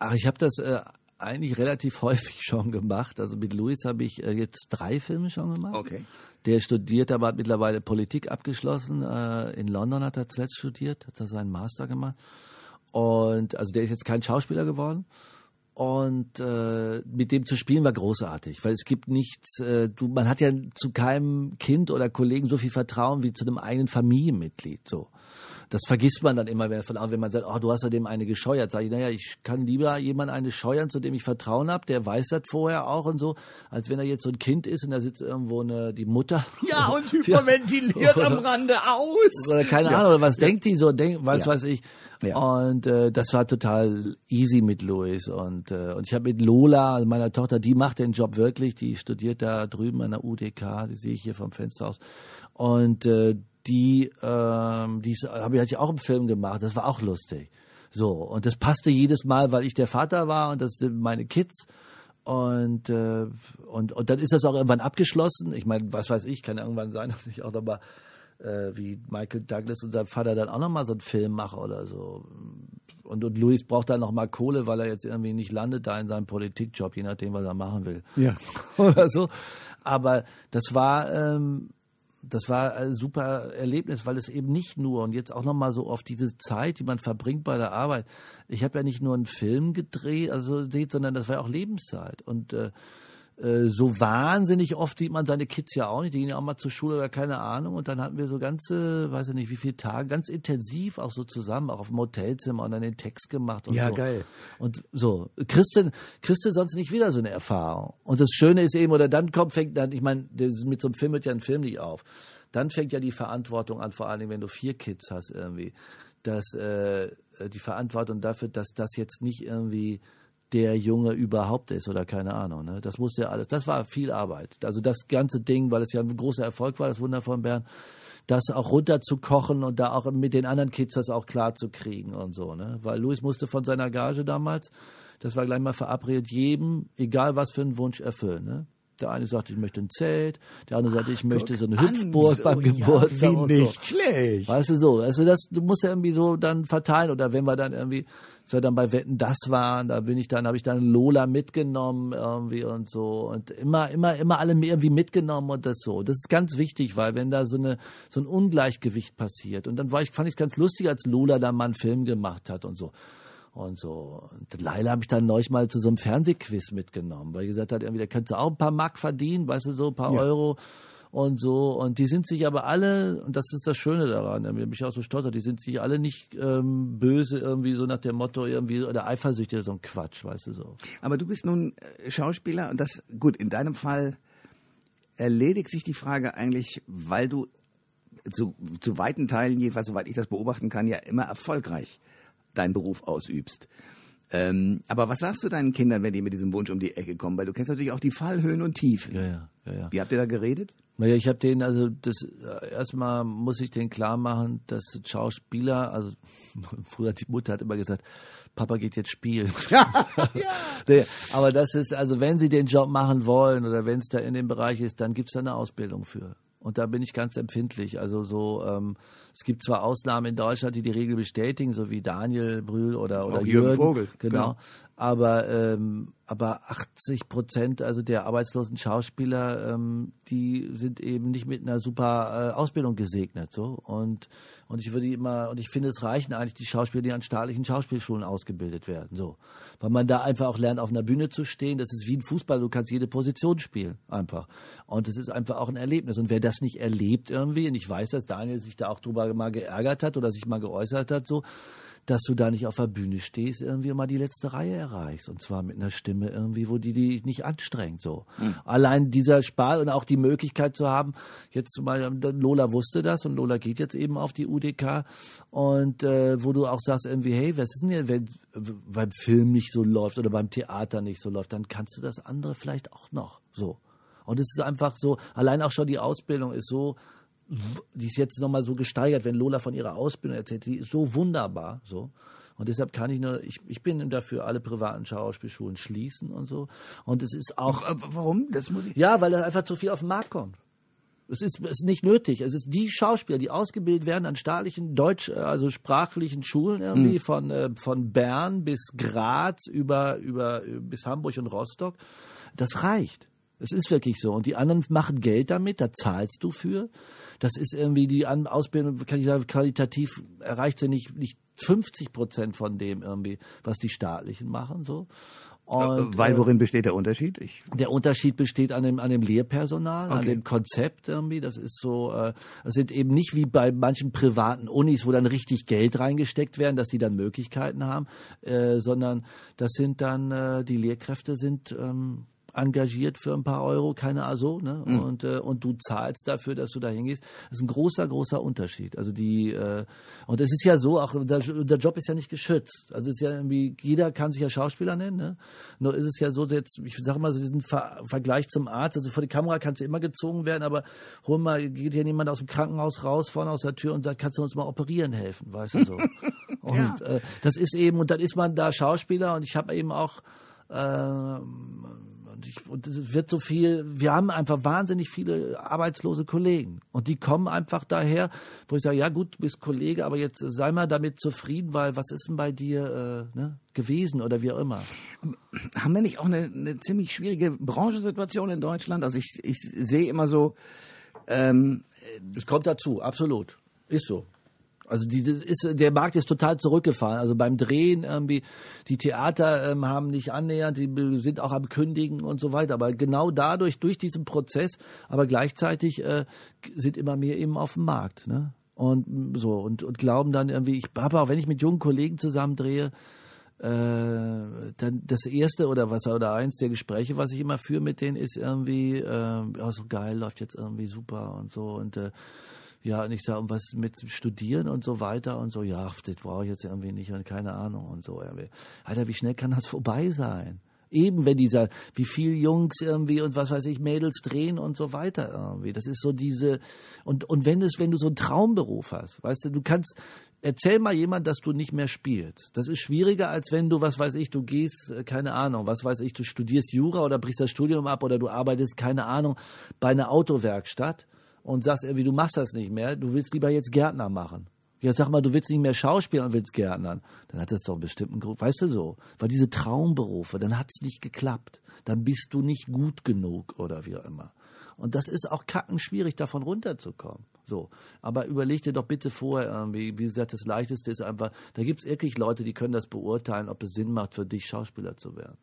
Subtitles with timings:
[0.00, 0.80] Ach, ich habe das äh,
[1.18, 3.20] eigentlich relativ häufig schon gemacht.
[3.20, 5.74] Also mit Luis habe ich äh, jetzt drei Filme schon gemacht.
[5.74, 6.04] Okay.
[6.44, 9.02] Der studiert, aber hat mittlerweile Politik abgeschlossen.
[9.02, 12.14] Äh, in London hat er zuletzt studiert, hat er seinen Master gemacht.
[12.92, 15.04] Und also der ist jetzt kein Schauspieler geworden.
[15.74, 20.26] Und äh, mit dem zu spielen war großartig, weil es gibt nichts, äh, du, man
[20.26, 24.88] hat ja zu keinem Kind oder Kollegen so viel Vertrauen wie zu einem eigenen Familienmitglied.
[24.88, 25.08] So
[25.70, 28.26] das vergisst man dann immer, wenn, wenn man sagt, oh, du hast ja dem eine
[28.26, 28.70] gescheuert.
[28.70, 32.04] Sag ich, naja, ich kann lieber jemand eine scheuern, zu dem ich Vertrauen habe, der
[32.06, 33.34] weiß das vorher auch und so,
[33.70, 36.44] als wenn er jetzt so ein Kind ist und da sitzt irgendwo eine, die Mutter.
[36.68, 38.26] Ja, und hyperventiliert ja.
[38.26, 39.48] am Rande aus.
[39.48, 39.98] Oder keine ja.
[39.98, 40.46] Ahnung, oder was ja.
[40.46, 41.80] denkt die so, denk, was weiß ich.
[42.22, 42.36] Ja.
[42.36, 45.28] Und äh, das war total easy mit Louis.
[45.28, 48.74] Und, äh, und ich habe mit Lola, also meiner Tochter, die macht den Job wirklich,
[48.74, 51.98] die studiert da drüben an der UDK, die sehe ich hier vom Fenster aus.
[52.52, 56.62] Und äh, die, ähm, die habe ich auch im Film gemacht.
[56.62, 57.50] Das war auch lustig.
[57.90, 61.26] So und das passte jedes Mal, weil ich der Vater war und das sind meine
[61.26, 61.66] Kids.
[62.24, 63.26] Und, äh,
[63.68, 65.52] und, und dann ist das auch irgendwann abgeschlossen.
[65.52, 67.80] Ich meine, was weiß ich, kann irgendwann sein, dass ich auch nochmal
[68.38, 71.86] äh, wie Michael Douglas und sein Vater dann auch nochmal so einen Film mache oder
[71.86, 72.24] so.
[73.04, 76.08] Und, und Luis braucht dann nochmal Kohle, weil er jetzt irgendwie nicht landet da in
[76.08, 78.02] seinem Politikjob, je nachdem, was er machen will.
[78.16, 78.34] Ja.
[78.76, 79.28] oder so.
[79.84, 81.70] Aber das war, ähm,
[82.28, 85.86] das war ein super Erlebnis, weil es eben nicht nur und jetzt auch nochmal so
[85.88, 88.06] auf diese Zeit, die man verbringt bei der Arbeit.
[88.48, 92.22] Ich habe ja nicht nur einen Film gedreht, also sondern das war auch Lebenszeit.
[92.22, 92.70] Und äh,
[93.38, 96.42] äh, so wahnsinnig oft sieht man seine Kids ja auch nicht, die gehen ja auch
[96.42, 97.74] mal zur Schule oder keine Ahnung.
[97.74, 101.10] Und dann hatten wir so ganze, weiß ich nicht, wie viele Tage, ganz intensiv auch
[101.10, 103.94] so zusammen, auch auf dem Hotelzimmer und dann den Text gemacht und ja, so.
[103.94, 104.24] geil.
[104.58, 105.90] Und so, Christen,
[106.22, 107.92] Christen sonst nicht wieder so eine Erfahrung.
[108.04, 110.26] Und das Schöne ist eben, oder dann kommt, fängt dann, ich meine,
[110.64, 112.04] mit so einem Film hört ja ein Film nicht auf.
[112.52, 115.74] Dann fängt ja die Verantwortung an, vor allen Dingen, wenn du vier Kids hast irgendwie,
[116.22, 117.10] dass äh,
[117.52, 120.00] die Verantwortung dafür, dass das jetzt nicht irgendwie
[120.52, 122.64] der Junge überhaupt ist oder keine Ahnung.
[122.64, 122.80] Ne?
[122.80, 124.56] Das musste ja alles, das war viel Arbeit.
[124.64, 127.64] Also das ganze Ding, weil es ja ein großer Erfolg war, das Wunder von Bern,
[128.26, 132.14] das auch runterzukochen und da auch mit den anderen Kids das auch klar zu kriegen
[132.14, 132.54] und so.
[132.54, 132.78] Ne?
[132.82, 134.70] Weil Luis musste von seiner Gage damals,
[135.20, 138.44] das war gleich mal verabredet, jedem, egal was für einen Wunsch erfüllen.
[138.44, 138.66] Ne?
[139.00, 142.36] Der eine sagte, ich möchte ein Zelt, der andere sagte, ich möchte so eine Hüpfburg
[142.36, 143.20] so, beim ja, Geburtstag.
[143.20, 143.94] wie und nicht so.
[143.94, 144.48] schlecht.
[144.48, 147.56] Weißt du so, also das, du musst ja irgendwie so dann verteilen oder wenn wir
[147.56, 148.06] dann irgendwie,
[148.46, 151.26] als wir dann bei Wetten das waren, da bin ich dann, habe ich dann Lola
[151.26, 156.04] mitgenommen irgendwie und so und immer, immer, immer alle irgendwie mitgenommen und das so.
[156.04, 157.76] Das ist ganz wichtig, weil wenn da so eine,
[158.08, 161.40] so ein Ungleichgewicht passiert und dann war ich, fand ich es ganz lustig, als Lola
[161.40, 162.92] da mal einen Film gemacht hat und so
[163.52, 164.28] und so.
[164.30, 167.72] Und Leila habe ich dann neulich mal zu so einem Fernsehquiz mitgenommen, weil ich gesagt
[167.72, 170.12] hat, irgendwie, da könntest du auch ein paar Mark verdienen, weißt du, so ein paar
[170.12, 170.20] Ja.
[170.20, 170.56] Euro
[171.16, 171.72] und so.
[171.72, 174.84] Und die sind sich aber alle, und das ist das Schöne daran, da bin ich
[174.84, 178.44] auch so stolz, die sind sich alle nicht ähm, böse irgendwie so nach dem Motto
[178.44, 180.76] irgendwie oder eifersüchtig so ein Quatsch, weißt du so.
[181.00, 181.72] Aber du bist nun
[182.04, 184.18] äh, Schauspieler und das, gut, in deinem Fall
[185.16, 187.46] erledigt sich die Frage eigentlich, weil du
[188.30, 191.98] zu, zu weiten Teilen, jedenfalls soweit ich das beobachten kann, ja immer erfolgreich
[192.52, 193.68] deinen Beruf ausübst.
[194.32, 197.16] Ähm, aber was sagst du deinen Kindern, wenn die mit diesem Wunsch um die Ecke
[197.16, 197.38] kommen?
[197.38, 199.14] Weil du kennst natürlich auch die Fallhöhen und Tiefen.
[199.14, 199.88] Ja, ja, ja, ja.
[199.92, 200.74] Wie habt ihr da geredet?
[200.98, 205.92] Naja, ich habe den, also das äh, erstmal muss ich den klar machen, dass Schauspieler,
[205.92, 206.10] also
[206.90, 208.02] früher die Mutter hat immer gesagt,
[208.56, 209.52] Papa geht jetzt spielen.
[210.88, 214.18] nee, aber das ist, also wenn sie den Job machen wollen oder wenn es da
[214.18, 216.36] in dem Bereich ist, dann gibt's da eine Ausbildung für.
[216.58, 218.00] Und da bin ich ganz empfindlich.
[218.00, 218.96] Also so, ähm,
[219.36, 223.26] es gibt zwar Ausnahmen in Deutschland, die die Regel bestätigen, so wie Daniel Brühl oder,
[223.26, 223.76] oder Jürgen Jürgen.
[223.76, 224.32] Vogel, Genau.
[224.32, 224.56] genau.
[224.98, 231.60] Aber, ähm, aber 80 Prozent also der arbeitslosen Schauspieler, ähm, die sind eben nicht mit
[231.60, 233.52] einer super äh, Ausbildung gesegnet.
[233.52, 233.78] So.
[233.84, 234.30] Und,
[234.68, 237.66] und ich würde immer, und ich finde, es reichen eigentlich die Schauspieler, die an staatlichen
[237.66, 239.14] Schauspielschulen ausgebildet werden.
[239.14, 239.36] So.
[239.80, 241.76] Weil man da einfach auch lernt, auf einer Bühne zu stehen.
[241.76, 243.98] Das ist wie ein Fußball, du kannst jede Position spielen.
[244.08, 244.48] Einfach.
[244.86, 246.16] Und es ist einfach auch ein Erlebnis.
[246.16, 249.32] Und wer das nicht erlebt irgendwie, und ich weiß, dass Daniel sich da auch drüber
[249.34, 251.42] mal geärgert hat oder sich mal geäußert hat, so,
[252.06, 255.28] dass du da nicht auf der Bühne stehst, irgendwie mal die letzte Reihe erreichst.
[255.28, 258.00] Und zwar mit einer Stimme irgendwie, wo die die nicht anstrengt.
[258.00, 258.24] So.
[258.64, 261.14] Allein dieser Spaß und auch die Möglichkeit zu haben,
[261.50, 265.04] jetzt mal, Lola wusste das und Lola geht jetzt eben auf die UDK
[265.50, 269.52] und äh, wo du auch sagst irgendwie, hey, was ist denn hier, wenn beim Film
[269.52, 272.92] nicht so läuft oder beim Theater nicht so läuft, dann kannst du das andere vielleicht
[272.92, 273.40] auch noch.
[273.52, 273.78] So.
[274.24, 276.96] Und es ist einfach so, allein auch schon die Ausbildung ist so,
[277.94, 281.14] die ist jetzt nochmal so gesteigert, wenn Lola von ihrer Ausbildung erzählt, die ist so
[281.14, 282.10] wunderbar, so.
[282.58, 286.68] Und deshalb kann ich nur, ich, ich bin dafür, alle privaten Schauspielschulen schließen und so.
[287.04, 287.82] Und es ist auch,
[288.12, 288.48] Warum?
[288.50, 288.96] Das muss ich.
[288.96, 290.56] ja, weil da einfach zu viel auf den Markt kommt.
[291.28, 292.40] Es ist, es ist nicht nötig.
[292.40, 297.50] Es ist die Schauspieler, die ausgebildet werden an staatlichen Deutsch, also sprachlichen Schulen irgendwie von,
[297.50, 301.96] äh, von Bern bis Graz über, über, bis Hamburg und Rostock.
[302.54, 303.28] Das reicht.
[303.58, 304.32] Es ist wirklich so.
[304.32, 306.88] Und die anderen machen Geld damit, da zahlst du für.
[307.38, 312.12] Das ist irgendwie die An Ausbildung, kann ich sagen, qualitativ erreicht sie nicht, nicht 50
[312.12, 315.06] Prozent von dem irgendwie, was die staatlichen machen, so.
[315.66, 317.38] Und, Weil äh, worin besteht der Unterschied?
[317.38, 320.26] Ich, der Unterschied besteht an dem, an dem Lehrpersonal, an Okay.
[320.28, 321.40] dem Konzept irgendwie.
[321.40, 325.26] Das ist so, äh, es sind eben nicht wie bei manchen privaten Unis, wo dann
[325.26, 328.06] richtig Geld reingesteckt werden, dass sie dann Möglichkeiten haben,
[328.42, 333.94] äh, sondern das sind dann, äh, die Lehrkräfte sind ähm, engagiert für ein paar Euro,
[333.94, 334.82] keine Ahnung, so, ne?
[334.84, 337.22] Und, äh, und du zahlst dafür, dass du da hingehst.
[337.50, 338.98] Das ist ein großer, großer Unterschied.
[338.98, 339.84] Also die, äh,
[340.26, 342.90] und es ist ja so, auch der, der Job ist ja nicht geschützt.
[342.92, 345.36] Also es ist ja irgendwie, jeder kann sich ja Schauspieler nennen, ne?
[345.78, 348.96] Nur ist es ja so, jetzt, ich sag mal so diesen Ver Vergleich zum Arzt,
[348.96, 350.82] also vor die Kamera kannst du immer gezogen werden, aber
[351.26, 354.20] hol mal, geht hier niemand aus dem Krankenhaus raus, vorne aus der Tür und sagt,
[354.20, 355.98] kannst du uns mal operieren helfen, weißt du so.
[356.66, 359.92] Und äh, das ist eben, und dann ist man da Schauspieler und ich habe eben
[359.92, 360.20] auch
[360.68, 361.84] ähm,
[362.36, 366.80] und, ich, und es wird so viel, wir haben einfach wahnsinnig viele arbeitslose Kollegen.
[366.92, 368.28] Und die kommen einfach daher,
[368.68, 371.96] wo ich sage, ja gut, du bist Kollege, aber jetzt sei mal damit zufrieden, weil
[371.96, 374.82] was ist denn bei dir äh, ne, gewesen oder wie auch immer.
[375.76, 379.02] haben wir nicht auch eine, eine ziemlich schwierige Branchensituation in Deutschland?
[379.02, 380.54] Also ich, ich sehe immer so,
[381.28, 381.84] ähm,
[382.36, 383.56] Es kommt dazu, absolut.
[383.88, 384.26] Ist so.
[384.88, 387.18] Also die, ist, der Markt ist total zurückgefahren.
[387.18, 388.42] Also beim Drehen irgendwie,
[388.88, 392.74] die Theater ähm, haben nicht annähernd, die sind auch am Kündigen und so weiter.
[392.74, 396.24] Aber genau dadurch, durch diesen Prozess, aber gleichzeitig äh,
[396.74, 398.26] sind immer mehr eben auf dem Markt.
[398.26, 398.52] Ne?
[398.74, 402.18] Und so, und, und glauben dann irgendwie, ich aber auch wenn ich mit jungen Kollegen
[402.18, 402.92] zusammen drehe,
[403.58, 403.68] äh,
[404.76, 408.16] dann das erste oder was oder eins der Gespräche, was ich immer führe mit denen,
[408.16, 411.68] ist irgendwie, äh, ja, so geil, läuft jetzt irgendwie super und so.
[411.68, 412.10] Und äh,
[412.86, 416.14] ja, und ich sage, und was mit Studieren und so weiter und so, ja, das
[416.16, 418.22] brauche ich jetzt irgendwie nicht und keine Ahnung und so.
[418.84, 420.60] Alter, wie schnell kann das vorbei sein?
[420.88, 424.92] Eben wenn dieser, wie viel Jungs irgendwie und was weiß ich, Mädels drehen und so
[424.92, 425.72] weiter irgendwie.
[425.72, 426.60] Das ist so diese,
[427.04, 429.96] und, und wenn es, wenn du so einen Traumberuf hast, weißt du, du kannst,
[430.42, 432.50] erzähl mal jemand, dass du nicht mehr spielst.
[432.56, 435.82] Das ist schwieriger, als wenn du, was weiß ich, du gehst, äh, keine Ahnung, was
[435.82, 439.36] weiß ich, du studierst Jura oder brichst das Studium ab oder du arbeitest, keine Ahnung,
[439.80, 441.08] bei einer Autowerkstatt
[441.46, 444.48] und sagst irgendwie, du machst das nicht mehr, du willst lieber jetzt Gärtner machen.
[444.80, 447.02] Ja, sag mal, du willst nicht mehr Schauspieler und willst Gärtnern.
[447.28, 448.40] Dann hat das doch einen bestimmten Grund.
[448.40, 448.96] Weißt du so?
[449.18, 451.60] Weil diese Traumberufe, dann hat's nicht geklappt.
[451.84, 454.32] Dann bist du nicht gut genug oder wie auch immer.
[454.76, 457.24] Und das ist auch kackenschwierig, davon runterzukommen.
[457.46, 457.70] So.
[458.02, 461.84] Aber überleg dir doch bitte vorher irgendwie, wie gesagt, das Leichteste ist einfach, da gibt's
[461.84, 465.38] wirklich Leute, die können das beurteilen, ob es Sinn macht, für dich Schauspieler zu werden.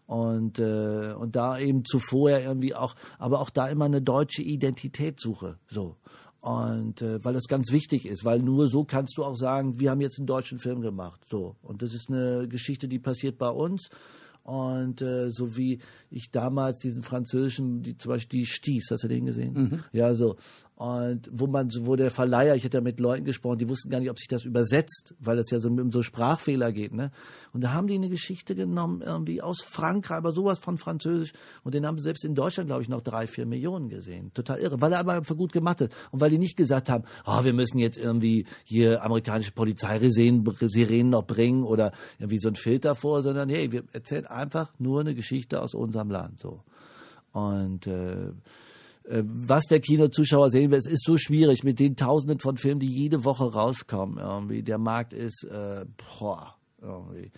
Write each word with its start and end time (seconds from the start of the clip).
Und, 0.07 0.59
äh, 0.59 1.13
und 1.17 1.35
da 1.35 1.57
eben 1.57 1.83
zuvor 1.83 2.29
irgendwie 2.29 2.75
auch, 2.75 2.95
aber 3.17 3.39
auch 3.39 3.49
da 3.49 3.67
immer 3.67 3.85
eine 3.85 4.01
deutsche 4.01 4.43
Identität 4.43 5.19
suche. 5.19 5.57
So. 5.67 5.95
Und 6.41 7.01
äh, 7.01 7.23
weil 7.25 7.33
das 7.33 7.47
ganz 7.47 7.71
wichtig 7.71 8.05
ist, 8.05 8.23
weil 8.23 8.39
nur 8.39 8.67
so 8.67 8.83
kannst 8.83 9.17
du 9.17 9.23
auch 9.23 9.35
sagen, 9.35 9.79
wir 9.79 9.89
haben 9.89 10.01
jetzt 10.01 10.19
einen 10.19 10.27
deutschen 10.27 10.59
Film 10.59 10.81
gemacht. 10.81 11.19
So. 11.27 11.55
Und 11.63 11.81
das 11.81 11.95
ist 11.95 12.11
eine 12.11 12.47
Geschichte, 12.47 12.87
die 12.87 12.99
passiert 12.99 13.39
bei 13.39 13.49
uns. 13.49 13.89
Und 14.43 15.01
äh, 15.01 15.31
so 15.31 15.57
wie 15.57 15.79
ich 16.11 16.29
damals 16.29 16.77
diesen 16.77 17.01
französischen, 17.01 17.81
die 17.81 17.97
zum 17.97 18.09
Beispiel 18.09 18.41
die 18.41 18.45
Stieß, 18.45 18.89
hast 18.91 19.03
du 19.03 19.07
den 19.07 19.25
gesehen? 19.25 19.53
Mhm. 19.53 19.83
Ja, 19.91 20.13
so. 20.13 20.35
Und 20.75 21.29
wo 21.31 21.47
man, 21.47 21.69
wo 21.81 21.95
der 21.95 22.11
Verleiher, 22.11 22.53
ich 22.55 22.65
hatte 22.65 22.77
ja 22.77 22.81
mit 22.81 22.99
Leuten 22.99 23.23
gesprochen, 23.23 23.59
die 23.59 23.69
wussten 23.69 23.89
gar 23.89 24.01
nicht, 24.01 24.09
ob 24.09 24.19
sich 24.19 24.27
das 24.27 24.43
übersetzt, 24.43 25.15
weil 25.19 25.39
es 25.39 25.49
ja 25.49 25.61
so 25.61 25.69
um 25.69 25.89
so 25.89 26.03
Sprachfehler 26.03 26.73
geht, 26.73 26.93
ne? 26.93 27.11
Und 27.53 27.63
da 27.63 27.71
haben 27.71 27.87
die 27.87 27.95
eine 27.95 28.09
Geschichte 28.09 28.55
genommen, 28.55 29.01
irgendwie 29.01 29.41
aus 29.41 29.61
Frankreich, 29.61 30.17
aber 30.17 30.33
sowas 30.33 30.59
von 30.59 30.77
Französisch. 30.77 31.31
Und 31.63 31.73
den 31.75 31.85
haben 31.85 31.97
sie 31.97 32.03
selbst 32.03 32.25
in 32.25 32.35
Deutschland, 32.35 32.67
glaube 32.67 32.81
ich, 32.81 32.89
noch 32.89 32.99
drei, 32.99 33.25
vier 33.25 33.45
Millionen 33.45 33.87
gesehen. 33.87 34.33
Total 34.33 34.59
irre. 34.59 34.81
Weil 34.81 34.91
er 34.91 34.99
aber 34.99 35.23
für 35.23 35.37
gut 35.37 35.53
gemacht 35.53 35.79
hat. 35.79 35.91
Und 36.11 36.19
weil 36.19 36.29
die 36.29 36.37
nicht 36.37 36.57
gesagt 36.57 36.89
haben, 36.89 37.05
oh, 37.25 37.45
wir 37.45 37.53
müssen 37.53 37.79
jetzt 37.79 37.97
irgendwie 37.97 38.45
hier 38.65 39.01
amerikanische 39.01 39.53
Polizeisirenen 39.53 41.09
noch 41.09 41.25
bringen 41.25 41.63
oder 41.63 41.93
irgendwie 42.19 42.39
so 42.39 42.49
ein 42.49 42.55
Filter 42.55 42.95
vor, 42.95 43.21
sondern 43.21 43.47
hey, 43.47 43.71
wir 43.71 43.83
erzählen 43.93 44.25
einfach 44.25 44.73
nur 44.77 44.99
eine 44.99 45.15
Geschichte 45.15 45.61
aus 45.61 45.73
unserem 45.73 46.11
Land, 46.11 46.39
so. 46.39 46.59
Und, 47.31 47.87
äh, 47.87 48.31
was 49.07 49.65
der 49.65 49.79
Kinozuschauer 49.79 50.49
sehen 50.49 50.71
will. 50.71 50.79
Es 50.79 50.87
ist 50.87 51.03
so 51.03 51.17
schwierig 51.17 51.63
mit 51.63 51.79
den 51.79 51.95
Tausenden 51.95 52.39
von 52.39 52.57
Filmen, 52.57 52.79
die 52.79 52.91
jede 52.91 53.23
Woche 53.23 53.51
rauskommen. 53.53 54.17
Irgendwie. 54.17 54.63
Der 54.63 54.77
Markt 54.77 55.13
ist, 55.13 55.43
äh, 55.43 55.85
boah, 56.19 56.55
irgendwie. 56.81 57.31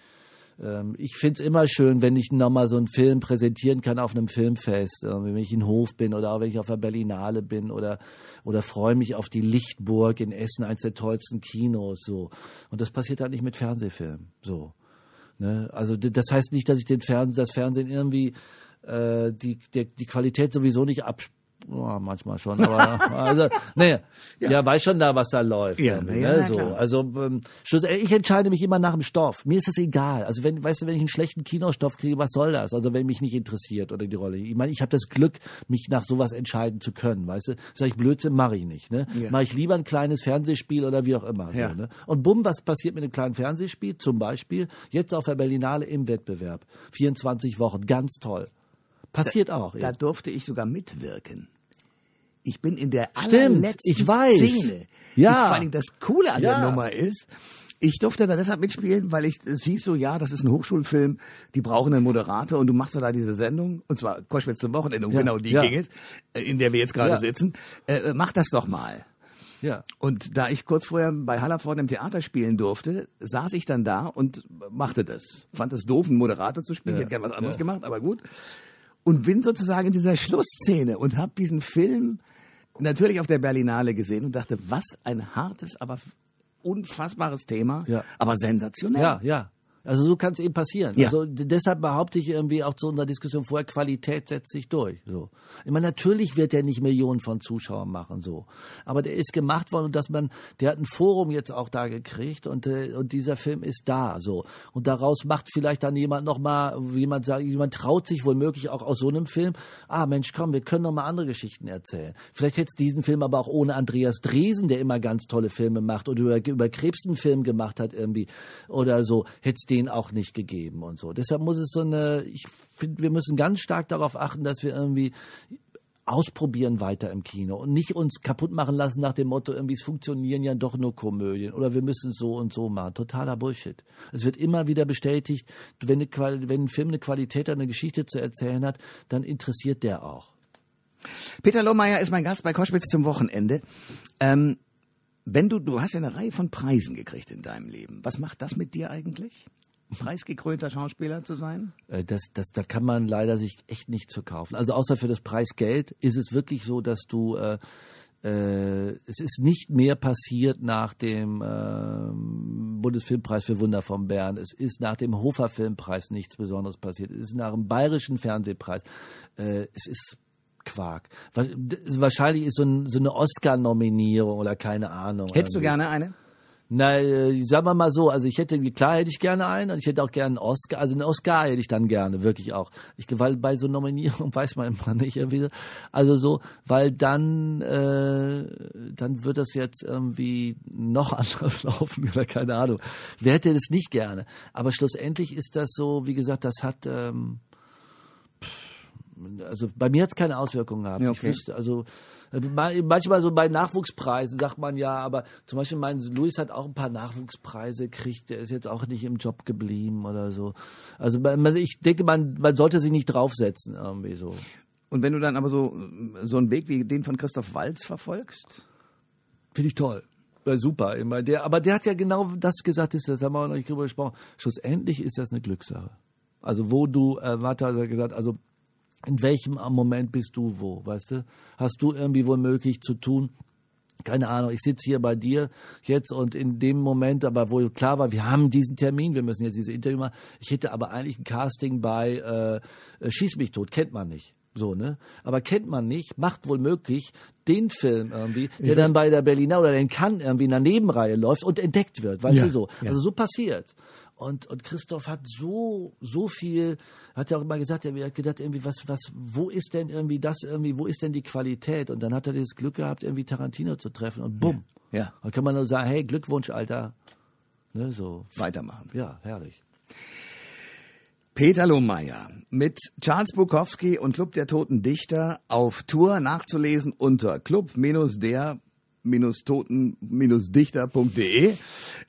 Ähm, 0.59 0.95
ich 0.97 1.15
finde 1.15 1.41
es 1.41 1.47
immer 1.47 1.67
schön, 1.67 2.01
wenn 2.01 2.15
ich 2.15 2.31
nochmal 2.31 2.67
so 2.67 2.77
einen 2.77 2.87
Film 2.87 3.19
präsentieren 3.19 3.81
kann 3.81 3.99
auf 3.99 4.15
einem 4.15 4.27
Filmfest, 4.27 5.03
wenn 5.03 5.37
ich 5.37 5.51
in 5.51 5.65
Hof 5.65 5.95
bin 5.95 6.13
oder 6.13 6.31
auch 6.31 6.39
wenn 6.39 6.49
ich 6.49 6.59
auf 6.59 6.67
der 6.67 6.77
Berlinale 6.77 7.41
bin 7.41 7.71
oder, 7.71 7.99
oder 8.43 8.61
freue 8.61 8.95
mich 8.95 9.15
auf 9.15 9.29
die 9.29 9.41
Lichtburg 9.41 10.19
in 10.19 10.31
Essen, 10.31 10.63
eins 10.63 10.81
der 10.81 10.93
tollsten 10.93 11.41
Kinos, 11.41 12.01
so. 12.03 12.29
Und 12.69 12.81
das 12.81 12.91
passiert 12.91 13.21
halt 13.21 13.31
nicht 13.31 13.43
mit 13.43 13.55
Fernsehfilmen, 13.55 14.31
so. 14.41 14.73
Ne? 15.37 15.69
Also 15.71 15.95
das 15.95 16.25
heißt 16.31 16.51
nicht, 16.51 16.67
dass 16.67 16.79
ich 16.79 16.85
den 16.85 17.01
Fernsehen, 17.01 17.35
das 17.35 17.51
Fernsehen 17.51 17.87
irgendwie 17.87 18.33
äh, 18.81 19.31
die, 19.31 19.59
die, 19.73 19.85
die 19.85 20.05
Qualität 20.05 20.53
sowieso 20.53 20.85
nicht 20.85 21.03
absp 21.03 21.36
ja, 21.69 21.99
manchmal 21.99 22.37
schon, 22.37 22.61
aber 22.61 23.11
also, 23.11 23.49
nee, 23.75 23.97
ja. 24.39 24.49
ja, 24.49 24.65
weiß 24.65 24.83
schon 24.83 24.99
da, 24.99 25.15
was 25.15 25.29
da 25.29 25.41
läuft. 25.41 25.79
Ja, 25.79 26.01
ne, 26.01 26.19
ja, 26.19 26.47
so. 26.47 26.57
Also 26.57 27.01
ähm, 27.17 27.41
ich 27.65 28.11
entscheide 28.11 28.49
mich 28.49 28.61
immer 28.61 28.79
nach 28.79 28.93
dem 28.93 29.01
Stoff. 29.01 29.45
Mir 29.45 29.57
ist 29.57 29.67
es 29.67 29.77
egal. 29.77 30.23
Also 30.23 30.43
wenn, 30.43 30.63
weißt 30.63 30.81
du, 30.81 30.87
wenn 30.87 30.95
ich 30.95 31.01
einen 31.01 31.09
schlechten 31.09 31.43
Kinostoff 31.43 31.97
kriege, 31.97 32.17
was 32.17 32.29
soll 32.31 32.53
das? 32.53 32.73
Also 32.73 32.93
wenn 32.93 33.05
mich 33.05 33.21
nicht 33.21 33.33
interessiert 33.33 33.91
oder 33.91 34.07
die 34.07 34.15
Rolle. 34.15 34.37
Ich 34.37 34.55
meine, 34.55 34.71
ich 34.71 34.81
habe 34.81 34.89
das 34.89 35.09
Glück, 35.09 35.39
mich 35.67 35.87
nach 35.89 36.05
sowas 36.05 36.31
entscheiden 36.31 36.79
zu 36.79 36.93
können, 36.93 37.27
weißt 37.27 37.49
du? 37.49 37.55
Sag 37.73 37.89
ich 37.89 37.95
Blödsinn, 37.95 38.33
mache 38.33 38.55
ich 38.55 38.65
nicht. 38.65 38.91
Ne? 38.91 39.05
Ja. 39.21 39.29
Mache 39.29 39.43
ich 39.43 39.53
lieber 39.53 39.75
ein 39.75 39.83
kleines 39.83 40.23
Fernsehspiel 40.23 40.85
oder 40.85 41.05
wie 41.05 41.15
auch 41.15 41.23
immer. 41.23 41.51
So, 41.51 41.59
ne? 41.59 41.89
Und 42.05 42.23
bumm, 42.23 42.45
was 42.45 42.61
passiert 42.61 42.95
mit 42.95 43.03
einem 43.03 43.11
kleinen 43.11 43.33
Fernsehspiel? 43.33 43.97
Zum 43.97 44.19
Beispiel 44.19 44.67
jetzt 44.89 45.13
auf 45.13 45.25
der 45.25 45.35
Berlinale 45.35 45.85
im 45.85 46.07
Wettbewerb. 46.07 46.65
24 46.93 47.59
Wochen, 47.59 47.85
ganz 47.85 48.15
toll. 48.19 48.47
Passiert 49.23 49.49
da, 49.49 49.57
auch. 49.57 49.75
Da 49.77 49.91
durfte 49.91 50.29
ich 50.29 50.45
sogar 50.45 50.65
mitwirken. 50.65 51.47
Ich 52.43 52.61
bin 52.61 52.77
in 52.77 52.91
der 52.91 53.09
Stimmt, 53.19 53.33
allerletzten 53.57 53.91
ich 53.91 54.07
weiß. 54.07 54.37
Szene. 54.37 54.85
Ja. 55.15 55.31
Ich, 55.31 55.37
vor 55.47 55.55
allem 55.55 55.71
das 55.71 55.85
Coole 55.99 56.33
an 56.33 56.41
ja. 56.41 56.59
der 56.59 56.69
Nummer 56.69 56.91
ist, 56.93 57.27
Ich 57.79 57.99
durfte 57.99 58.25
da 58.25 58.35
deshalb 58.35 58.59
mitspielen, 58.59 59.11
weil 59.11 59.25
ich 59.25 59.37
es 59.45 59.63
hieß 59.63 59.83
so, 59.83 59.93
ja, 59.95 60.17
das 60.17 60.31
ist 60.31 60.43
ein 60.43 60.49
Hochschulfilm, 60.51 61.19
die 61.53 61.61
brauchen 61.61 61.93
einen 61.93 62.03
Moderator 62.03 62.57
und 62.57 62.65
du 62.67 62.73
machst 62.73 62.95
da 62.95 63.11
diese 63.11 63.35
Sendung, 63.35 63.83
und 63.87 63.99
zwar 63.99 64.21
Koschwitz 64.23 64.59
zum 64.59 64.73
Wochenende, 64.73 65.07
und 65.07 65.13
Ja, 65.13 65.19
genau 65.19 65.37
die 65.37 65.51
ja. 65.51 65.61
ging 65.61 65.75
es, 65.79 65.89
äh, 66.33 66.41
in 66.41 66.57
der 66.57 66.73
wir 66.73 66.79
jetzt 66.79 66.93
gerade 66.95 67.11
Ja. 67.11 67.17
sitzen. 67.17 67.53
Äh, 67.85 68.13
mach 68.15 68.31
das 68.31 68.47
doch 68.51 68.65
mal. 68.67 69.05
Ja. 69.61 69.83
Und 69.99 70.37
da 70.37 70.49
ich 70.49 70.65
kurz 70.65 70.85
vorher 70.87 71.11
bei 71.11 71.39
Hallervorden 71.41 71.81
im 71.81 71.87
Theater 71.87 72.21
spielen 72.21 72.57
durfte, 72.57 73.09
saß 73.19 73.53
ich 73.53 73.65
dann 73.65 73.83
da 73.83 74.05
und 74.07 74.43
machte 74.71 75.03
das. 75.03 75.47
Fand 75.53 75.73
es 75.73 75.83
doof, 75.83 76.07
einen 76.07 76.17
Moderator 76.17 76.63
zu 76.63 76.73
spielen. 76.73 76.95
Ja, 76.95 76.99
Ich 76.99 77.05
hätte 77.05 77.09
gern 77.11 77.23
was 77.23 77.31
anderes 77.31 77.55
ja. 77.55 77.59
gemacht, 77.59 77.83
aber 77.83 77.99
gut. 77.99 78.21
Und 79.07 79.21
bin 79.23 79.41
sozusagen 79.41 79.87
in 79.87 79.93
dieser 79.93 80.17
Schlussszene 80.17 80.97
und 80.97 81.15
habe 81.15 81.31
diesen 81.37 81.61
Film 81.61 82.19
natürlich 82.77 83.21
auf 83.21 83.27
der 83.27 83.37
Berlinale 83.39 83.93
gesehen 83.95 84.25
und 84.25 84.33
dachte, 84.35 84.57
was 84.67 84.83
ein 85.05 85.33
hartes, 85.33 85.79
aber 85.79 85.97
unfassbares 86.61 87.45
Thema, 87.45 87.85
Ja. 87.87 88.03
aber 88.19 88.35
sensationell. 88.35 89.01
Ja, 89.01 89.19
ja. 89.23 89.49
Also 89.87 90.03
so 90.03 90.17
kann 90.17 90.33
es 90.33 90.39
eben 90.39 90.53
passieren. 90.53 90.93
Ja. 90.97 91.07
Also 91.07 91.25
deshalb 91.25 91.79
behaupte 91.79 92.19
ich 92.19 92.27
irgendwie 92.27 92.61
auch 92.61 92.73
zu 92.73 92.87
unserer 92.87 93.05
Diskussion 93.05 93.45
vorher, 93.45 93.63
Qualität 93.63 94.27
setzt 94.27 94.51
sich 94.51 94.67
durch. 94.67 94.99
So. 95.05 95.29
Ich 95.63 95.71
meine, 95.71 95.87
natürlich 95.87 96.35
wird 96.35 96.53
er 96.53 96.61
nicht 96.61 96.81
Millionen 96.81 97.21
von 97.21 97.39
Zuschauern 97.39 97.89
machen, 97.89 98.21
so. 98.21 98.45
Aber 98.83 99.01
der 99.01 99.15
ist 99.15 99.31
gemacht 99.31 99.71
worden 99.71 99.85
und 99.85 99.95
dass 99.95 100.09
man, 100.09 100.29
der 100.59 100.71
hat 100.71 100.77
ein 100.77 100.85
Forum 100.85 101.31
jetzt 101.31 101.51
auch 101.51 101.69
da 101.69 101.87
gekriegt 101.87 102.47
und, 102.47 102.67
äh, 102.67 102.95
und 102.95 103.13
dieser 103.13 103.37
Film 103.37 103.63
ist 103.63 103.83
da, 103.85 104.17
so. 104.19 104.43
Und 104.73 104.87
daraus 104.87 105.23
macht 105.23 105.47
vielleicht 105.53 105.83
dann 105.83 105.95
jemand 105.95 106.25
nochmal, 106.25 106.77
jemand 106.93 107.25
sagt, 107.25 107.43
jemand 107.43 107.73
traut 107.73 108.07
sich 108.07 108.25
wohl 108.25 108.35
möglich 108.35 108.67
auch 108.67 108.81
aus 108.81 108.99
so 108.99 109.07
einem 109.07 109.25
Film, 109.25 109.53
ah 109.87 110.05
Mensch, 110.05 110.33
komm, 110.33 110.51
wir 110.51 110.61
können 110.61 110.83
noch 110.83 110.91
mal 110.91 111.05
andere 111.05 111.27
Geschichten 111.27 111.67
erzählen. 111.69 112.13
Vielleicht 112.33 112.57
hätte 112.57 112.71
es 112.73 112.77
diesen 112.77 113.03
Film 113.03 113.23
aber 113.23 113.39
auch 113.39 113.47
ohne 113.47 113.75
Andreas 113.75 114.17
Dresen, 114.19 114.67
der 114.67 114.81
immer 114.81 114.99
ganz 114.99 115.27
tolle 115.27 115.49
Filme 115.49 115.79
macht 115.79 116.09
oder 116.09 116.21
über, 116.21 116.45
über 116.45 116.67
Krebs 116.67 117.05
einen 117.05 117.15
Film 117.15 117.43
gemacht 117.43 117.79
hat 117.79 117.93
irgendwie 117.93 118.27
oder 118.67 119.05
so, 119.05 119.23
hätte 119.39 119.55
es 119.55 119.65
den 119.65 119.76
auch 119.85 120.11
nicht 120.11 120.33
gegeben 120.33 120.83
und 120.83 120.99
so. 120.99 121.13
Deshalb 121.13 121.41
muss 121.41 121.57
es 121.57 121.69
so 121.71 121.81
eine, 121.81 122.23
ich 122.23 122.45
finde, 122.73 123.01
wir 123.03 123.11
müssen 123.11 123.35
ganz 123.35 123.59
stark 123.59 123.87
darauf 123.87 124.15
achten, 124.15 124.43
dass 124.43 124.63
wir 124.63 124.75
irgendwie 124.75 125.11
ausprobieren 126.07 126.79
weiter 126.79 127.11
im 127.11 127.23
Kino 127.23 127.57
und 127.57 127.73
nicht 127.73 127.93
uns 127.93 128.21
kaputt 128.21 128.51
machen 128.51 128.75
lassen 128.75 129.01
nach 129.01 129.11
dem 129.11 129.27
Motto, 129.27 129.51
irgendwie 129.51 129.73
es 129.73 129.83
funktionieren 129.83 130.41
ja 130.41 130.55
doch 130.55 130.77
nur 130.77 130.95
Komödien 130.95 131.53
oder 131.53 131.73
wir 131.73 131.81
müssen 131.81 132.11
es 132.11 132.17
so 132.17 132.37
und 132.37 132.53
so 132.53 132.69
machen. 132.69 132.93
Totaler 132.93 133.35
Bullshit. 133.35 133.83
Es 134.13 134.23
wird 134.23 134.37
immer 134.37 134.67
wieder 134.67 134.85
bestätigt, 134.85 135.47
wenn, 135.81 136.01
eine, 136.01 136.49
wenn 136.49 136.63
ein 136.63 136.67
Film 136.69 136.87
eine 136.87 136.99
Qualität 136.99 137.49
hat, 137.49 137.55
eine 137.55 137.67
Geschichte 137.67 138.05
zu 138.05 138.19
erzählen 138.21 138.65
hat, 138.65 138.77
dann 139.09 139.23
interessiert 139.23 139.83
der 139.83 140.03
auch. 140.03 140.29
Peter 141.43 141.61
Lohmeier 141.61 141.99
ist 141.99 142.09
mein 142.09 142.23
Gast 142.23 142.41
bei 142.41 142.53
Koschwitz 142.53 142.85
zum 142.85 143.03
Wochenende. 143.03 143.61
Ähm, 144.21 144.57
wenn 145.25 145.49
du, 145.49 145.59
du 145.59 145.81
hast 145.81 145.93
ja 145.93 145.97
eine 145.97 146.15
Reihe 146.15 146.31
von 146.31 146.49
Preisen 146.49 146.95
gekriegt 146.95 147.31
in 147.31 147.41
deinem 147.41 147.67
Leben. 147.67 147.99
Was 148.03 148.17
macht 148.17 148.41
das 148.41 148.55
mit 148.55 148.73
dir 148.73 148.91
eigentlich? 148.91 149.45
Preisgekrönter 149.89 150.69
Schauspieler 150.69 151.23
zu 151.23 151.35
sein? 151.35 151.73
Äh, 151.87 152.03
Das, 152.03 152.21
das, 152.33 152.47
da 152.53 152.63
kann 152.63 152.83
man 152.83 153.07
leider 153.07 153.37
sich 153.37 153.57
echt 153.67 153.89
nichts 153.89 154.13
verkaufen. 154.13 154.55
Also 154.55 154.73
außer 154.73 154.97
für 154.97 155.07
das 155.07 155.21
Preisgeld 155.21 155.91
ist 155.99 156.17
es 156.17 156.33
wirklich 156.33 156.63
so, 156.63 156.81
dass 156.81 157.01
du 157.07 157.35
äh, 157.35 157.57
äh, 158.23 158.89
es 159.05 159.19
ist 159.19 159.39
nicht 159.39 159.69
mehr 159.69 159.95
passiert 159.95 160.61
nach 160.61 160.93
dem 160.93 161.43
ähm, 161.45 162.79
Bundesfilmpreis 162.81 163.45
für 163.45 163.59
Wunder 163.59 163.81
vom 163.81 164.07
Bern. 164.07 164.37
Es 164.37 164.53
ist 164.53 164.81
nach 164.81 164.95
dem 164.95 165.15
Hofer 165.15 165.49
Filmpreis 165.49 166.09
nichts 166.09 166.35
Besonderes 166.35 166.77
passiert. 166.77 167.11
Es 167.11 167.29
ist 167.29 167.35
nach 167.35 167.51
dem 167.51 167.67
Bayerischen 167.67 168.17
Fernsehpreis. 168.17 168.81
Äh, 169.37 169.67
es 169.73 169.87
ist 169.87 170.17
Quark. 170.65 171.09
Wahrscheinlich 171.33 172.45
ist 172.47 172.57
so, 172.57 172.63
ein, 172.63 172.87
so 172.87 172.99
eine 172.99 173.13
Oscar-Nominierung 173.13 174.37
oder 174.37 174.55
keine 174.55 174.89
Ahnung. 174.91 175.27
Hättest 175.33 175.55
du 175.55 175.59
irgendwie. 175.59 175.61
gerne 175.61 175.89
eine? 175.89 176.13
Na, 176.69 176.99
äh, 176.99 177.43
sagen 177.43 177.65
wir 177.65 177.73
mal 177.73 177.91
so, 177.91 178.09
also 178.09 178.27
ich 178.27 178.37
hätte, 178.37 178.59
klar 178.71 178.97
hätte 178.97 179.09
ich 179.09 179.19
gerne 179.19 179.47
einen 179.47 179.71
und 179.71 179.79
ich 179.79 179.85
hätte 179.85 180.03
auch 180.03 180.11
gerne 180.11 180.27
einen 180.27 180.37
Oscar, 180.37 180.79
also 180.79 180.95
einen 180.95 181.03
Oscar 181.03 181.45
hätte 181.45 181.61
ich 181.61 181.67
dann 181.67 181.87
gerne, 181.87 182.23
wirklich 182.23 182.51
auch. 182.51 182.71
Ich, 182.97 183.05
weil 183.11 183.37
bei 183.37 183.55
so 183.55 183.67
Nominierungen 183.67 184.33
weiß 184.35 184.57
man 184.57 184.75
immer 184.75 184.93
nicht 184.93 185.15
irgendwie, 185.15 185.41
so. 185.41 185.47
also 185.93 186.17
so, 186.17 186.41
weil 186.65 186.91
dann, 186.91 187.61
äh, 187.61 188.45
dann 188.93 189.23
wird 189.23 189.37
das 189.37 189.53
jetzt 189.53 189.81
irgendwie 189.81 190.57
noch 190.69 191.13
anders 191.17 191.63
laufen 191.63 192.09
oder 192.09 192.25
keine 192.25 192.55
Ahnung. 192.55 192.79
Wer 193.19 193.33
hätte 193.33 193.53
das 193.53 193.69
nicht 193.69 193.89
gerne? 193.89 194.25
Aber 194.51 194.73
schlussendlich 194.73 195.33
ist 195.33 195.55
das 195.55 195.69
so, 195.71 196.05
wie 196.05 196.15
gesagt, 196.15 196.43
das 196.43 196.55
hat, 196.63 196.85
ähm, 196.85 197.39
also 199.45 199.67
bei 199.73 199.89
mir 199.89 200.03
hat 200.03 200.09
es 200.09 200.15
keine 200.15 200.37
Auswirkungen 200.37 200.83
gehabt. 200.83 201.03
Ja, 201.03 201.11
Ich 201.11 201.19
okay. 201.19 201.29
wüsste, 201.29 201.55
also 201.55 201.85
manchmal 202.41 203.21
so 203.21 203.31
bei 203.31 203.47
Nachwuchspreisen 203.47 204.39
sagt 204.39 204.57
man 204.57 204.77
ja, 204.77 204.95
aber 204.95 205.23
zum 205.45 205.57
Beispiel 205.57 205.77
mein 205.77 205.99
Luis 205.99 206.37
hat 206.37 206.51
auch 206.51 206.65
ein 206.65 206.73
paar 206.73 206.89
Nachwuchspreise 206.89 207.89
gekriegt, 207.89 208.29
der 208.29 208.39
ist 208.39 208.51
jetzt 208.51 208.67
auch 208.67 208.87
nicht 208.87 209.03
im 209.03 209.17
Job 209.17 209.45
geblieben 209.45 210.05
oder 210.05 210.31
so. 210.31 210.53
Also 210.97 211.19
man, 211.19 211.55
ich 211.55 211.79
denke, 211.79 212.03
man, 212.03 212.35
man 212.39 212.55
sollte 212.55 212.81
sich 212.81 212.91
nicht 212.91 213.05
draufsetzen 213.05 213.75
irgendwie 213.75 214.15
so. 214.15 214.33
Und 214.89 215.03
wenn 215.03 215.13
du 215.13 215.19
dann 215.19 215.35
aber 215.35 215.49
so, 215.49 215.77
so 216.23 216.37
einen 216.37 216.49
Weg 216.51 216.67
wie 216.67 216.83
den 216.83 217.03
von 217.03 217.17
Christoph 217.17 217.53
Walz 217.53 217.85
verfolgst? 217.85 218.67
Finde 219.53 219.67
ich 219.67 219.75
toll. 219.75 220.03
Super. 220.55 220.95
Immer 220.95 221.23
der, 221.23 221.43
aber 221.43 221.59
der 221.59 221.75
hat 221.75 221.85
ja 221.85 221.93
genau 221.93 222.31
das 222.37 222.57
gesagt, 222.63 222.93
ist, 222.93 223.09
das 223.09 223.21
haben 223.21 223.33
wir 223.33 223.39
auch 223.39 223.47
noch 223.47 223.55
nicht 223.55 223.69
drüber 223.69 223.83
gesprochen. 223.83 224.15
Schlussendlich 224.37 225.03
ist 225.03 225.17
das 225.17 225.31
eine 225.31 225.41
Glückssache. 225.41 225.91
Also 226.41 226.71
wo 226.71 226.87
du, 226.87 227.17
äh, 227.19 227.41
Warte 227.41 227.65
hat 227.65 227.75
er 227.75 227.87
gesagt, 227.87 228.13
also 228.13 228.37
in 229.05 229.21
welchem 229.21 229.53
Moment 229.53 230.11
bist 230.11 230.31
du 230.35 230.59
wo, 230.59 230.85
weißt 230.85 231.11
du? 231.11 231.25
Hast 231.57 231.81
du 231.81 231.93
irgendwie 231.93 232.25
womöglich 232.25 232.81
zu 232.81 232.95
tun? 232.95 233.29
Keine 234.03 234.27
Ahnung, 234.29 234.51
ich 234.51 234.59
sitze 234.61 234.85
hier 234.85 234.99
bei 234.99 235.15
dir 235.15 235.49
jetzt 235.83 236.11
und 236.11 236.35
in 236.35 236.59
dem 236.59 236.79
Moment, 236.79 237.25
aber 237.25 237.49
wo 237.49 237.67
klar 237.69 237.97
war, 237.97 238.11
wir 238.11 238.29
haben 238.29 238.49
diesen 238.49 238.75
Termin, 238.75 239.15
wir 239.15 239.23
müssen 239.23 239.43
jetzt 239.43 239.57
diese 239.57 239.71
Interview 239.71 239.97
machen. 239.97 240.13
Ich 240.39 240.51
hätte 240.51 240.71
aber 240.71 240.91
eigentlich 240.91 241.19
ein 241.19 241.23
Casting 241.23 241.81
bei 241.81 242.17
äh, 242.17 243.09
Schieß 243.11 243.37
mich 243.37 243.51
tot, 243.51 243.71
kennt 243.71 243.93
man 243.93 244.07
nicht. 244.07 244.33
So, 244.53 244.73
ne? 244.73 244.97
Aber 245.23 245.39
kennt 245.41 245.67
man 245.67 245.87
nicht, 245.87 246.17
macht 246.17 246.47
wohl 246.47 246.57
möglich 246.57 247.11
den 247.47 247.69
Film 247.69 248.11
irgendwie, 248.11 248.49
der 248.59 248.75
dann 248.75 248.91
bei 248.93 249.09
der 249.09 249.21
Berliner 249.21 249.59
oder 249.59 249.71
den 249.71 249.87
Cannes 249.87 250.23
irgendwie 250.23 250.45
in 250.45 250.49
der 250.49 250.59
Nebenreihe 250.59 251.15
läuft 251.15 251.43
und 251.43 251.59
entdeckt 251.59 252.01
wird, 252.01 252.23
weißt 252.23 252.37
Ja, 252.37 252.45
du 252.45 252.51
so. 252.51 252.67
ja. 252.81 252.89
Also 252.89 252.99
so 252.99 253.11
passiert. 253.11 253.75
Und, 254.17 254.47
und 254.47 254.63
Christoph 254.63 255.07
hat 255.07 255.21
so, 255.23 255.93
so 256.01 256.27
viel, 256.27 256.77
hat 257.15 257.29
ja 257.29 257.37
auch 257.37 257.41
immer 257.41 257.59
gesagt, 257.59 257.85
er 257.85 258.05
hat 258.05 258.15
gedacht, 258.15 258.39
irgendwie, 258.39 258.65
was, 258.65 258.87
was, 258.87 258.99
wo 259.13 259.49
ist 259.49 259.75
denn 259.75 259.89
irgendwie 259.89 260.19
das 260.19 260.37
irgendwie, 260.43 260.77
wo 260.77 260.87
ist 260.87 261.03
denn 261.03 261.13
die 261.13 261.21
Qualität? 261.21 261.91
Und 261.91 262.01
dann 262.01 262.15
hat 262.15 262.25
er 262.25 262.33
das 262.33 262.55
Glück 262.55 262.75
gehabt, 262.75 263.03
irgendwie 263.03 263.25
Tarantino 263.25 263.75
zu 263.75 263.89
treffen 263.89 264.23
und 264.23 264.39
bumm. 264.39 264.63
Ja. 264.91 265.13
Dann 265.21 265.31
kann 265.31 265.43
man 265.43 265.53
nur 265.53 265.67
sagen, 265.67 265.87
hey, 265.87 266.03
Glückwunsch, 266.03 266.49
Alter. 266.49 266.95
Ne, 267.73 267.91
so. 267.91 268.25
Weitermachen. 268.35 268.89
Ja, 268.93 269.19
herrlich. 269.21 269.63
Peter 271.35 271.67
Lohmeier 271.67 272.31
mit 272.49 272.79
Charles 272.99 273.33
Bukowski 273.35 273.99
und 273.99 274.13
Club 274.13 274.31
der 274.31 274.47
Toten 274.47 274.81
Dichter 274.81 275.39
auf 275.47 275.83
Tour 275.83 276.19
nachzulesen 276.19 276.91
unter 276.91 277.39
club-der-toten-dichter.de. 279.07 281.55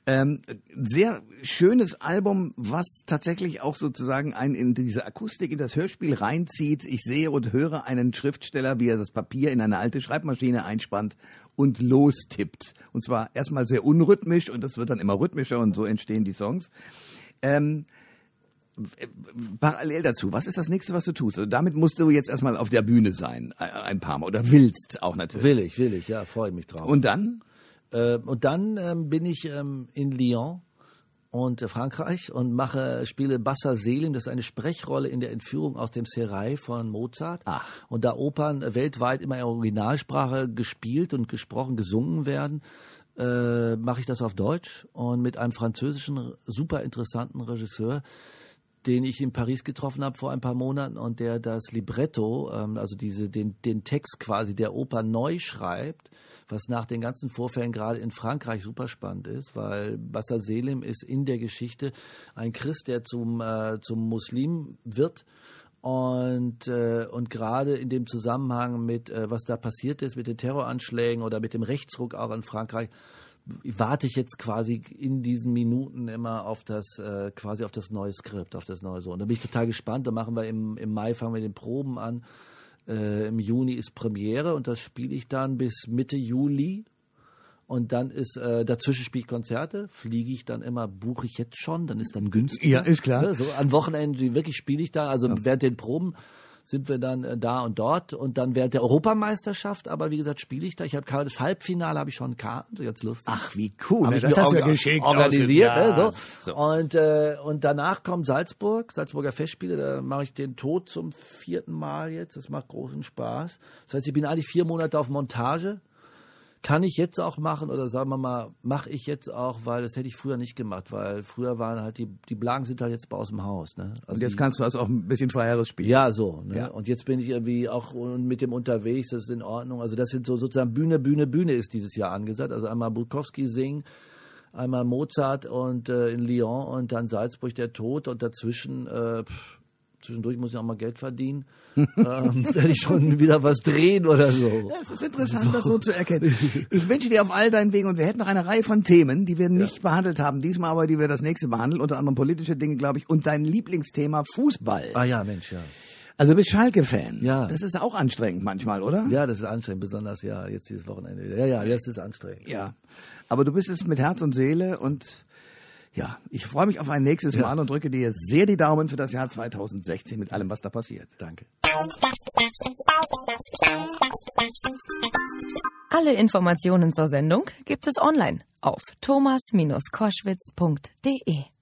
Ähm, 0.05 0.41
sehr 0.75 1.21
schönes 1.43 2.01
Album, 2.01 2.53
was 2.55 2.85
tatsächlich 3.05 3.61
auch 3.61 3.75
sozusagen 3.75 4.33
einen 4.33 4.55
in 4.55 4.73
diese 4.73 5.05
Akustik, 5.05 5.51
in 5.51 5.57
das 5.57 5.75
Hörspiel 5.75 6.13
reinzieht. 6.13 6.83
Ich 6.85 7.01
sehe 7.03 7.31
und 7.31 7.53
höre 7.53 7.85
einen 7.85 8.13
Schriftsteller, 8.13 8.79
wie 8.79 8.89
er 8.89 8.97
das 8.97 9.11
Papier 9.11 9.51
in 9.51 9.61
eine 9.61 9.77
alte 9.77 10.01
Schreibmaschine 10.01 10.65
einspannt 10.65 11.15
und 11.55 11.79
lostippt. 11.79 12.73
Und 12.91 13.03
zwar 13.03 13.29
erstmal 13.33 13.67
sehr 13.67 13.85
unrhythmisch 13.85 14.49
und 14.49 14.63
das 14.63 14.77
wird 14.77 14.89
dann 14.89 14.99
immer 14.99 15.19
rhythmischer 15.19 15.59
und 15.59 15.75
so 15.75 15.85
entstehen 15.85 16.23
die 16.23 16.33
Songs. 16.33 16.71
Ähm, 17.41 17.85
parallel 19.59 20.03
dazu, 20.03 20.31
was 20.31 20.47
ist 20.47 20.57
das 20.57 20.69
nächste, 20.69 20.93
was 20.93 21.05
du 21.05 21.11
tust? 21.11 21.37
Also 21.37 21.49
damit 21.49 21.75
musst 21.75 21.99
du 21.99 22.09
jetzt 22.09 22.29
erstmal 22.29 22.57
auf 22.57 22.69
der 22.69 22.81
Bühne 22.81 23.13
sein, 23.13 23.53
ein- 23.57 23.71
ein 23.71 23.99
paar 23.99 24.17
Mal. 24.19 24.27
Oder 24.27 24.51
willst 24.51 25.01
auch 25.01 25.15
natürlich. 25.15 25.43
Will 25.43 25.59
ich, 25.59 25.77
will 25.79 25.93
ich, 25.93 26.07
ja, 26.07 26.25
freue 26.25 26.51
mich 26.51 26.67
drauf. 26.67 26.85
Und 26.87 27.03
dann? 27.05 27.41
Äh, 27.91 28.17
und 28.17 28.43
dann 28.43 28.77
ähm, 28.77 29.09
bin 29.09 29.25
ich 29.25 29.45
ähm, 29.45 29.87
in 29.93 30.11
Lyon 30.11 30.61
und 31.31 31.61
äh, 31.61 31.67
Frankreich 31.67 32.31
und 32.31 32.53
mache 32.53 33.05
spiele 33.05 33.39
Bassa 33.39 33.75
Selim, 33.75 34.13
das 34.13 34.23
ist 34.23 34.31
eine 34.31 34.43
Sprechrolle 34.43 35.09
in 35.09 35.19
der 35.19 35.31
Entführung 35.31 35.75
aus 35.75 35.91
dem 35.91 36.05
Serail 36.05 36.57
von 36.57 36.89
Mozart. 36.89 37.41
Ach. 37.45 37.67
Und 37.87 38.03
da 38.03 38.13
Opern 38.15 38.61
äh, 38.61 38.75
weltweit 38.75 39.21
immer 39.21 39.37
in 39.37 39.43
Originalsprache 39.43 40.49
gespielt 40.49 41.13
und 41.13 41.27
gesprochen, 41.27 41.75
gesungen 41.75 42.25
werden, 42.25 42.61
äh, 43.17 43.75
mache 43.75 43.99
ich 43.99 44.05
das 44.05 44.21
auf 44.21 44.33
Deutsch 44.33 44.87
und 44.93 45.21
mit 45.21 45.37
einem 45.37 45.51
französischen 45.51 46.33
super 46.45 46.83
interessanten 46.83 47.41
Regisseur, 47.41 48.01
den 48.87 49.03
ich 49.03 49.21
in 49.21 49.31
Paris 49.31 49.63
getroffen 49.63 50.03
habe 50.03 50.17
vor 50.17 50.31
ein 50.31 50.41
paar 50.41 50.55
Monaten 50.55 50.97
und 50.97 51.19
der 51.19 51.39
das 51.39 51.71
Libretto, 51.71 52.51
ähm, 52.53 52.77
also 52.77 52.95
diese, 52.95 53.29
den, 53.29 53.55
den 53.65 53.83
Text 53.83 54.19
quasi 54.19 54.55
der 54.55 54.73
Oper 54.73 55.03
neu 55.03 55.37
schreibt, 55.39 56.09
was 56.47 56.67
nach 56.67 56.85
den 56.85 57.01
ganzen 57.01 57.29
Vorfällen 57.29 57.71
gerade 57.71 57.99
in 57.99 58.11
Frankreich 58.11 58.63
super 58.63 58.87
spannend 58.87 59.27
ist, 59.27 59.55
weil 59.55 59.97
Bassa 59.97 60.39
Selim 60.39 60.81
ist 60.81 61.03
in 61.03 61.25
der 61.25 61.37
Geschichte 61.37 61.91
ein 62.35 62.53
Christ, 62.53 62.87
der 62.87 63.03
zum, 63.03 63.41
äh, 63.41 63.79
zum 63.81 64.07
Muslim 64.07 64.77
wird. 64.83 65.25
Und, 65.81 66.67
äh, 66.67 67.05
und 67.09 67.29
gerade 67.29 67.75
in 67.75 67.87
dem 67.87 68.05
Zusammenhang 68.05 68.85
mit, 68.85 69.09
äh, 69.09 69.29
was 69.29 69.43
da 69.43 69.55
passiert 69.55 70.01
ist, 70.01 70.17
mit 70.17 70.27
den 70.27 70.35
Terroranschlägen 70.35 71.23
oder 71.23 71.39
mit 71.39 71.53
dem 71.53 71.63
Rechtsruck 71.63 72.15
auch 72.15 72.31
in 72.31 72.43
Frankreich, 72.43 72.89
warte 73.63 74.07
ich 74.07 74.15
jetzt 74.15 74.37
quasi 74.37 74.81
in 74.97 75.23
diesen 75.23 75.53
Minuten 75.53 76.07
immer 76.07 76.45
auf 76.45 76.63
das, 76.63 76.99
äh, 76.99 77.31
quasi 77.35 77.63
auf 77.63 77.71
das 77.71 77.89
neue 77.89 78.13
Skript, 78.13 78.55
auf 78.55 78.65
das 78.65 78.81
neue 78.81 79.01
so. 79.01 79.11
Und 79.11 79.19
da 79.19 79.25
bin 79.25 79.35
ich 79.35 79.41
total 79.41 79.67
gespannt. 79.67 80.07
Da 80.07 80.11
machen 80.11 80.35
wir 80.35 80.45
im, 80.45 80.77
im 80.77 80.93
Mai, 80.93 81.13
fangen 81.13 81.33
wir 81.33 81.41
den 81.41 81.53
Proben 81.53 81.97
an. 81.97 82.23
Äh, 82.87 83.27
Im 83.27 83.39
Juni 83.39 83.73
ist 83.73 83.93
Premiere 83.93 84.55
und 84.55 84.67
das 84.67 84.79
spiele 84.79 85.13
ich 85.13 85.27
dann 85.27 85.57
bis 85.57 85.87
Mitte 85.87 86.17
Juli. 86.17 86.85
Und 87.67 87.91
dann 87.91 88.09
ist 88.09 88.35
äh, 88.35 88.65
dazwischen 88.65 89.05
spiele 89.05 89.21
ich 89.21 89.27
Konzerte, 89.27 89.87
fliege 89.89 90.31
ich 90.31 90.43
dann 90.43 90.63
immer, 90.63 90.87
buche 90.87 91.27
ich 91.27 91.37
jetzt 91.37 91.61
schon, 91.61 91.85
dann 91.85 91.99
ist 91.99 92.15
dann 92.15 92.31
günstiger. 92.31 92.67
Ja, 92.67 92.79
ist 92.81 93.03
klar. 93.03 93.21
Ne, 93.21 93.35
so 93.35 93.45
an 93.59 93.71
Wochenenden 93.71 94.33
wirklich 94.33 94.55
spiele 94.55 94.81
ich 94.81 94.91
da, 94.91 95.07
also 95.07 95.27
ja. 95.27 95.35
während 95.43 95.61
den 95.61 95.77
Proben 95.77 96.15
sind 96.69 96.87
wir 96.87 96.99
dann 96.99 97.23
äh, 97.23 97.35
da 97.35 97.61
und 97.61 97.79
dort 97.79 98.13
und 98.13 98.37
dann 98.37 98.53
während 98.53 98.75
der 98.75 98.83
Europameisterschaft, 98.83 99.87
aber 99.87 100.11
wie 100.11 100.17
gesagt, 100.17 100.39
spiele 100.39 100.67
ich 100.67 100.75
da. 100.75 100.83
Ich 100.85 100.95
habe 100.95 101.03
gerade 101.03 101.23
das 101.23 101.39
Halbfinale 101.39 101.97
habe 101.97 102.11
ich 102.11 102.15
schon 102.15 102.37
Karten, 102.37 102.75
ganz 102.75 103.01
lustig. 103.01 103.25
Ach, 103.27 103.55
wie 103.55 103.73
cool. 103.89 104.05
Hab 104.05 104.11
ne? 104.11 104.17
ich 104.17 104.21
das 104.21 104.37
hast 104.37 104.51
du 104.51 104.57
ja 104.57 104.65
geschickt. 104.65 105.03
organisiert, 105.03 105.75
ne, 105.75 105.89
ja, 105.97 106.11
so. 106.43 106.55
Und 106.55 106.93
äh, 106.93 107.37
und 107.43 107.63
danach 107.63 108.03
kommt 108.03 108.27
Salzburg, 108.27 108.91
Salzburger 108.93 109.31
Festspiele, 109.31 109.77
da 109.77 110.01
mache 110.03 110.23
ich 110.23 110.33
den 110.33 110.55
Tod 110.55 110.87
zum 110.89 111.11
vierten 111.11 111.73
Mal 111.73 112.11
jetzt. 112.11 112.37
Das 112.37 112.49
macht 112.49 112.67
großen 112.67 113.01
Spaß. 113.01 113.59
Das 113.85 113.93
heißt, 113.95 114.07
ich 114.07 114.13
bin 114.13 114.25
eigentlich 114.25 114.47
vier 114.47 114.65
Monate 114.65 114.99
auf 114.99 115.09
Montage. 115.09 115.81
Kann 116.61 116.83
ich 116.83 116.97
jetzt 116.97 117.19
auch 117.19 117.37
machen 117.37 117.69
oder 117.69 117.87
sagen 117.87 118.09
wir 118.09 118.17
mal, 118.17 118.49
mache 118.63 118.89
ich 118.89 119.05
jetzt 119.05 119.31
auch, 119.31 119.59
weil 119.63 119.81
das 119.81 119.95
hätte 119.95 120.07
ich 120.09 120.17
früher 120.17 120.35
nicht 120.35 120.57
gemacht, 120.57 120.91
weil 120.91 121.23
früher 121.23 121.57
waren 121.57 121.81
halt 121.81 121.97
die 121.97 122.09
die 122.27 122.35
Blagen 122.35 122.65
sind 122.65 122.81
halt 122.81 122.91
jetzt 122.91 123.07
bei 123.07 123.15
aus 123.15 123.29
dem 123.29 123.43
Haus, 123.43 123.77
ne? 123.77 123.93
Also 124.01 124.15
Und 124.15 124.21
jetzt 124.21 124.33
die, 124.33 124.37
kannst 124.37 124.59
du 124.59 124.65
also 124.65 124.79
auch 124.79 124.89
ein 124.89 125.07
bisschen 125.07 125.29
freieres 125.29 125.69
spielen. 125.69 125.87
ja, 125.87 126.11
so. 126.11 126.41
Ne? 126.41 126.57
Ja. 126.57 126.67
Und 126.67 126.89
jetzt 126.89 127.05
bin 127.05 127.19
ich 127.19 127.29
irgendwie 127.29 127.69
auch 127.69 127.93
mit 127.93 128.41
dem 128.41 128.51
unterwegs, 128.51 129.11
das 129.11 129.23
ist 129.23 129.29
in 129.29 129.41
Ordnung. 129.41 129.81
Also 129.81 129.95
das 129.95 130.09
sind 130.09 130.25
so 130.25 130.35
sozusagen 130.35 130.73
Bühne, 130.73 130.99
Bühne, 130.99 131.27
Bühne 131.27 131.53
ist 131.53 131.73
dieses 131.73 131.95
Jahr 131.95 132.11
angesagt. 132.11 132.51
Also 132.51 132.67
einmal 132.67 132.91
Bukowski 132.91 133.47
singen, 133.47 133.85
einmal 134.51 134.83
Mozart 134.83 135.45
und 135.45 135.87
äh, 135.87 136.09
in 136.09 136.19
Lyon 136.19 136.67
und 136.67 136.91
dann 136.91 137.07
Salzburg 137.07 137.55
der 137.55 137.71
Tod 137.71 138.09
und 138.09 138.21
dazwischen 138.21 138.85
äh, 138.87 139.23
pff, 139.23 139.58
zwischendurch 140.01 140.37
muss 140.37 140.51
ich 140.51 140.57
auch 140.57 140.63
mal 140.63 140.77
Geld 140.77 140.99
verdienen. 140.99 141.45
ähm, 141.75 142.45
werde 142.53 142.69
ich 142.69 142.81
schon 142.81 143.19
wieder 143.19 143.43
was 143.43 143.57
drehen 143.57 144.05
oder 144.05 144.31
so. 144.31 144.47
Ja, 144.69 144.75
es 144.81 144.89
ist 144.89 145.03
interessant, 145.03 145.53
das 145.53 145.63
so 145.63 145.77
zu 145.77 145.91
erkennen. 145.91 146.35
Ich 146.71 146.89
wünsche 146.89 147.09
dir 147.09 147.21
auf 147.21 147.31
all 147.31 147.51
deinen 147.51 147.73
Wegen 147.73 147.87
und 147.87 147.97
wir 147.97 148.05
hätten 148.05 148.19
noch 148.19 148.27
eine 148.27 148.45
Reihe 148.45 148.63
von 148.63 148.83
Themen, 148.83 149.25
die 149.25 149.37
wir 149.37 149.49
nicht 149.49 149.81
behandelt 149.81 150.19
haben, 150.19 150.41
diesmal 150.41 150.71
aber, 150.71 150.87
die 150.87 150.99
wir 150.99 151.07
das 151.07 151.21
nächste 151.21 151.47
behandeln, 151.47 151.81
unter 151.81 151.97
anderem 151.97 152.15
politische 152.15 152.55
Dinge, 152.55 152.75
glaube 152.75 152.99
ich, 152.99 153.09
und 153.09 153.25
dein 153.25 153.45
Lieblingsthema 153.45 154.23
Fußball. 154.35 154.91
Ah 154.93 155.03
ja, 155.03 155.23
Mensch, 155.23 155.51
ja. 155.51 155.59
Also 156.19 156.33
du 156.33 156.35
bist 156.35 156.49
Schalke-Fan. 156.49 157.19
Ja. 157.21 157.45
Das 157.45 157.61
ist 157.61 157.79
auch 157.79 157.95
anstrengend 157.95 158.43
manchmal, 158.43 158.83
oder? 158.83 159.05
Ja, 159.09 159.25
das 159.25 159.37
ist 159.37 159.45
anstrengend, 159.45 159.79
besonders 159.79 160.21
ja, 160.21 160.49
jetzt 160.49 160.69
dieses 160.69 160.85
Wochenende. 160.85 161.23
wieder. 161.23 161.37
Ja, 161.37 161.45
ja, 161.45 161.63
jetzt 161.63 161.87
ist 161.87 161.97
es 161.97 162.03
anstrengend. 162.03 162.45
Ja. 162.45 162.73
Aber 163.29 163.45
du 163.45 163.53
bist 163.53 163.69
es 163.69 163.87
mit 163.87 163.99
Herz 163.99 164.21
und 164.21 164.35
Seele 164.35 164.79
und 164.79 165.23
ja, 165.93 166.17
ich 166.29 166.45
freue 166.45 166.67
mich 166.67 166.79
auf 166.79 166.89
ein 166.89 167.03
nächstes 167.03 167.37
Mal 167.37 167.59
und 167.59 167.69
drücke 167.69 167.89
dir 167.89 168.13
sehr 168.13 168.45
die 168.45 168.55
Daumen 168.57 168.89
für 168.89 168.95
das 168.95 169.11
Jahr 169.11 169.29
2016 169.29 170.19
mit 170.19 170.31
allem, 170.31 170.49
was 170.49 170.61
da 170.61 170.69
passiert. 170.69 171.09
Danke. 171.17 171.45
Alle 175.89 176.13
Informationen 176.13 176.91
zur 176.91 177.07
Sendung 177.07 177.45
gibt 177.65 177.87
es 177.87 177.97
online 177.97 178.41
auf 178.61 178.83
thomas-koschwitz.de. 179.01 181.58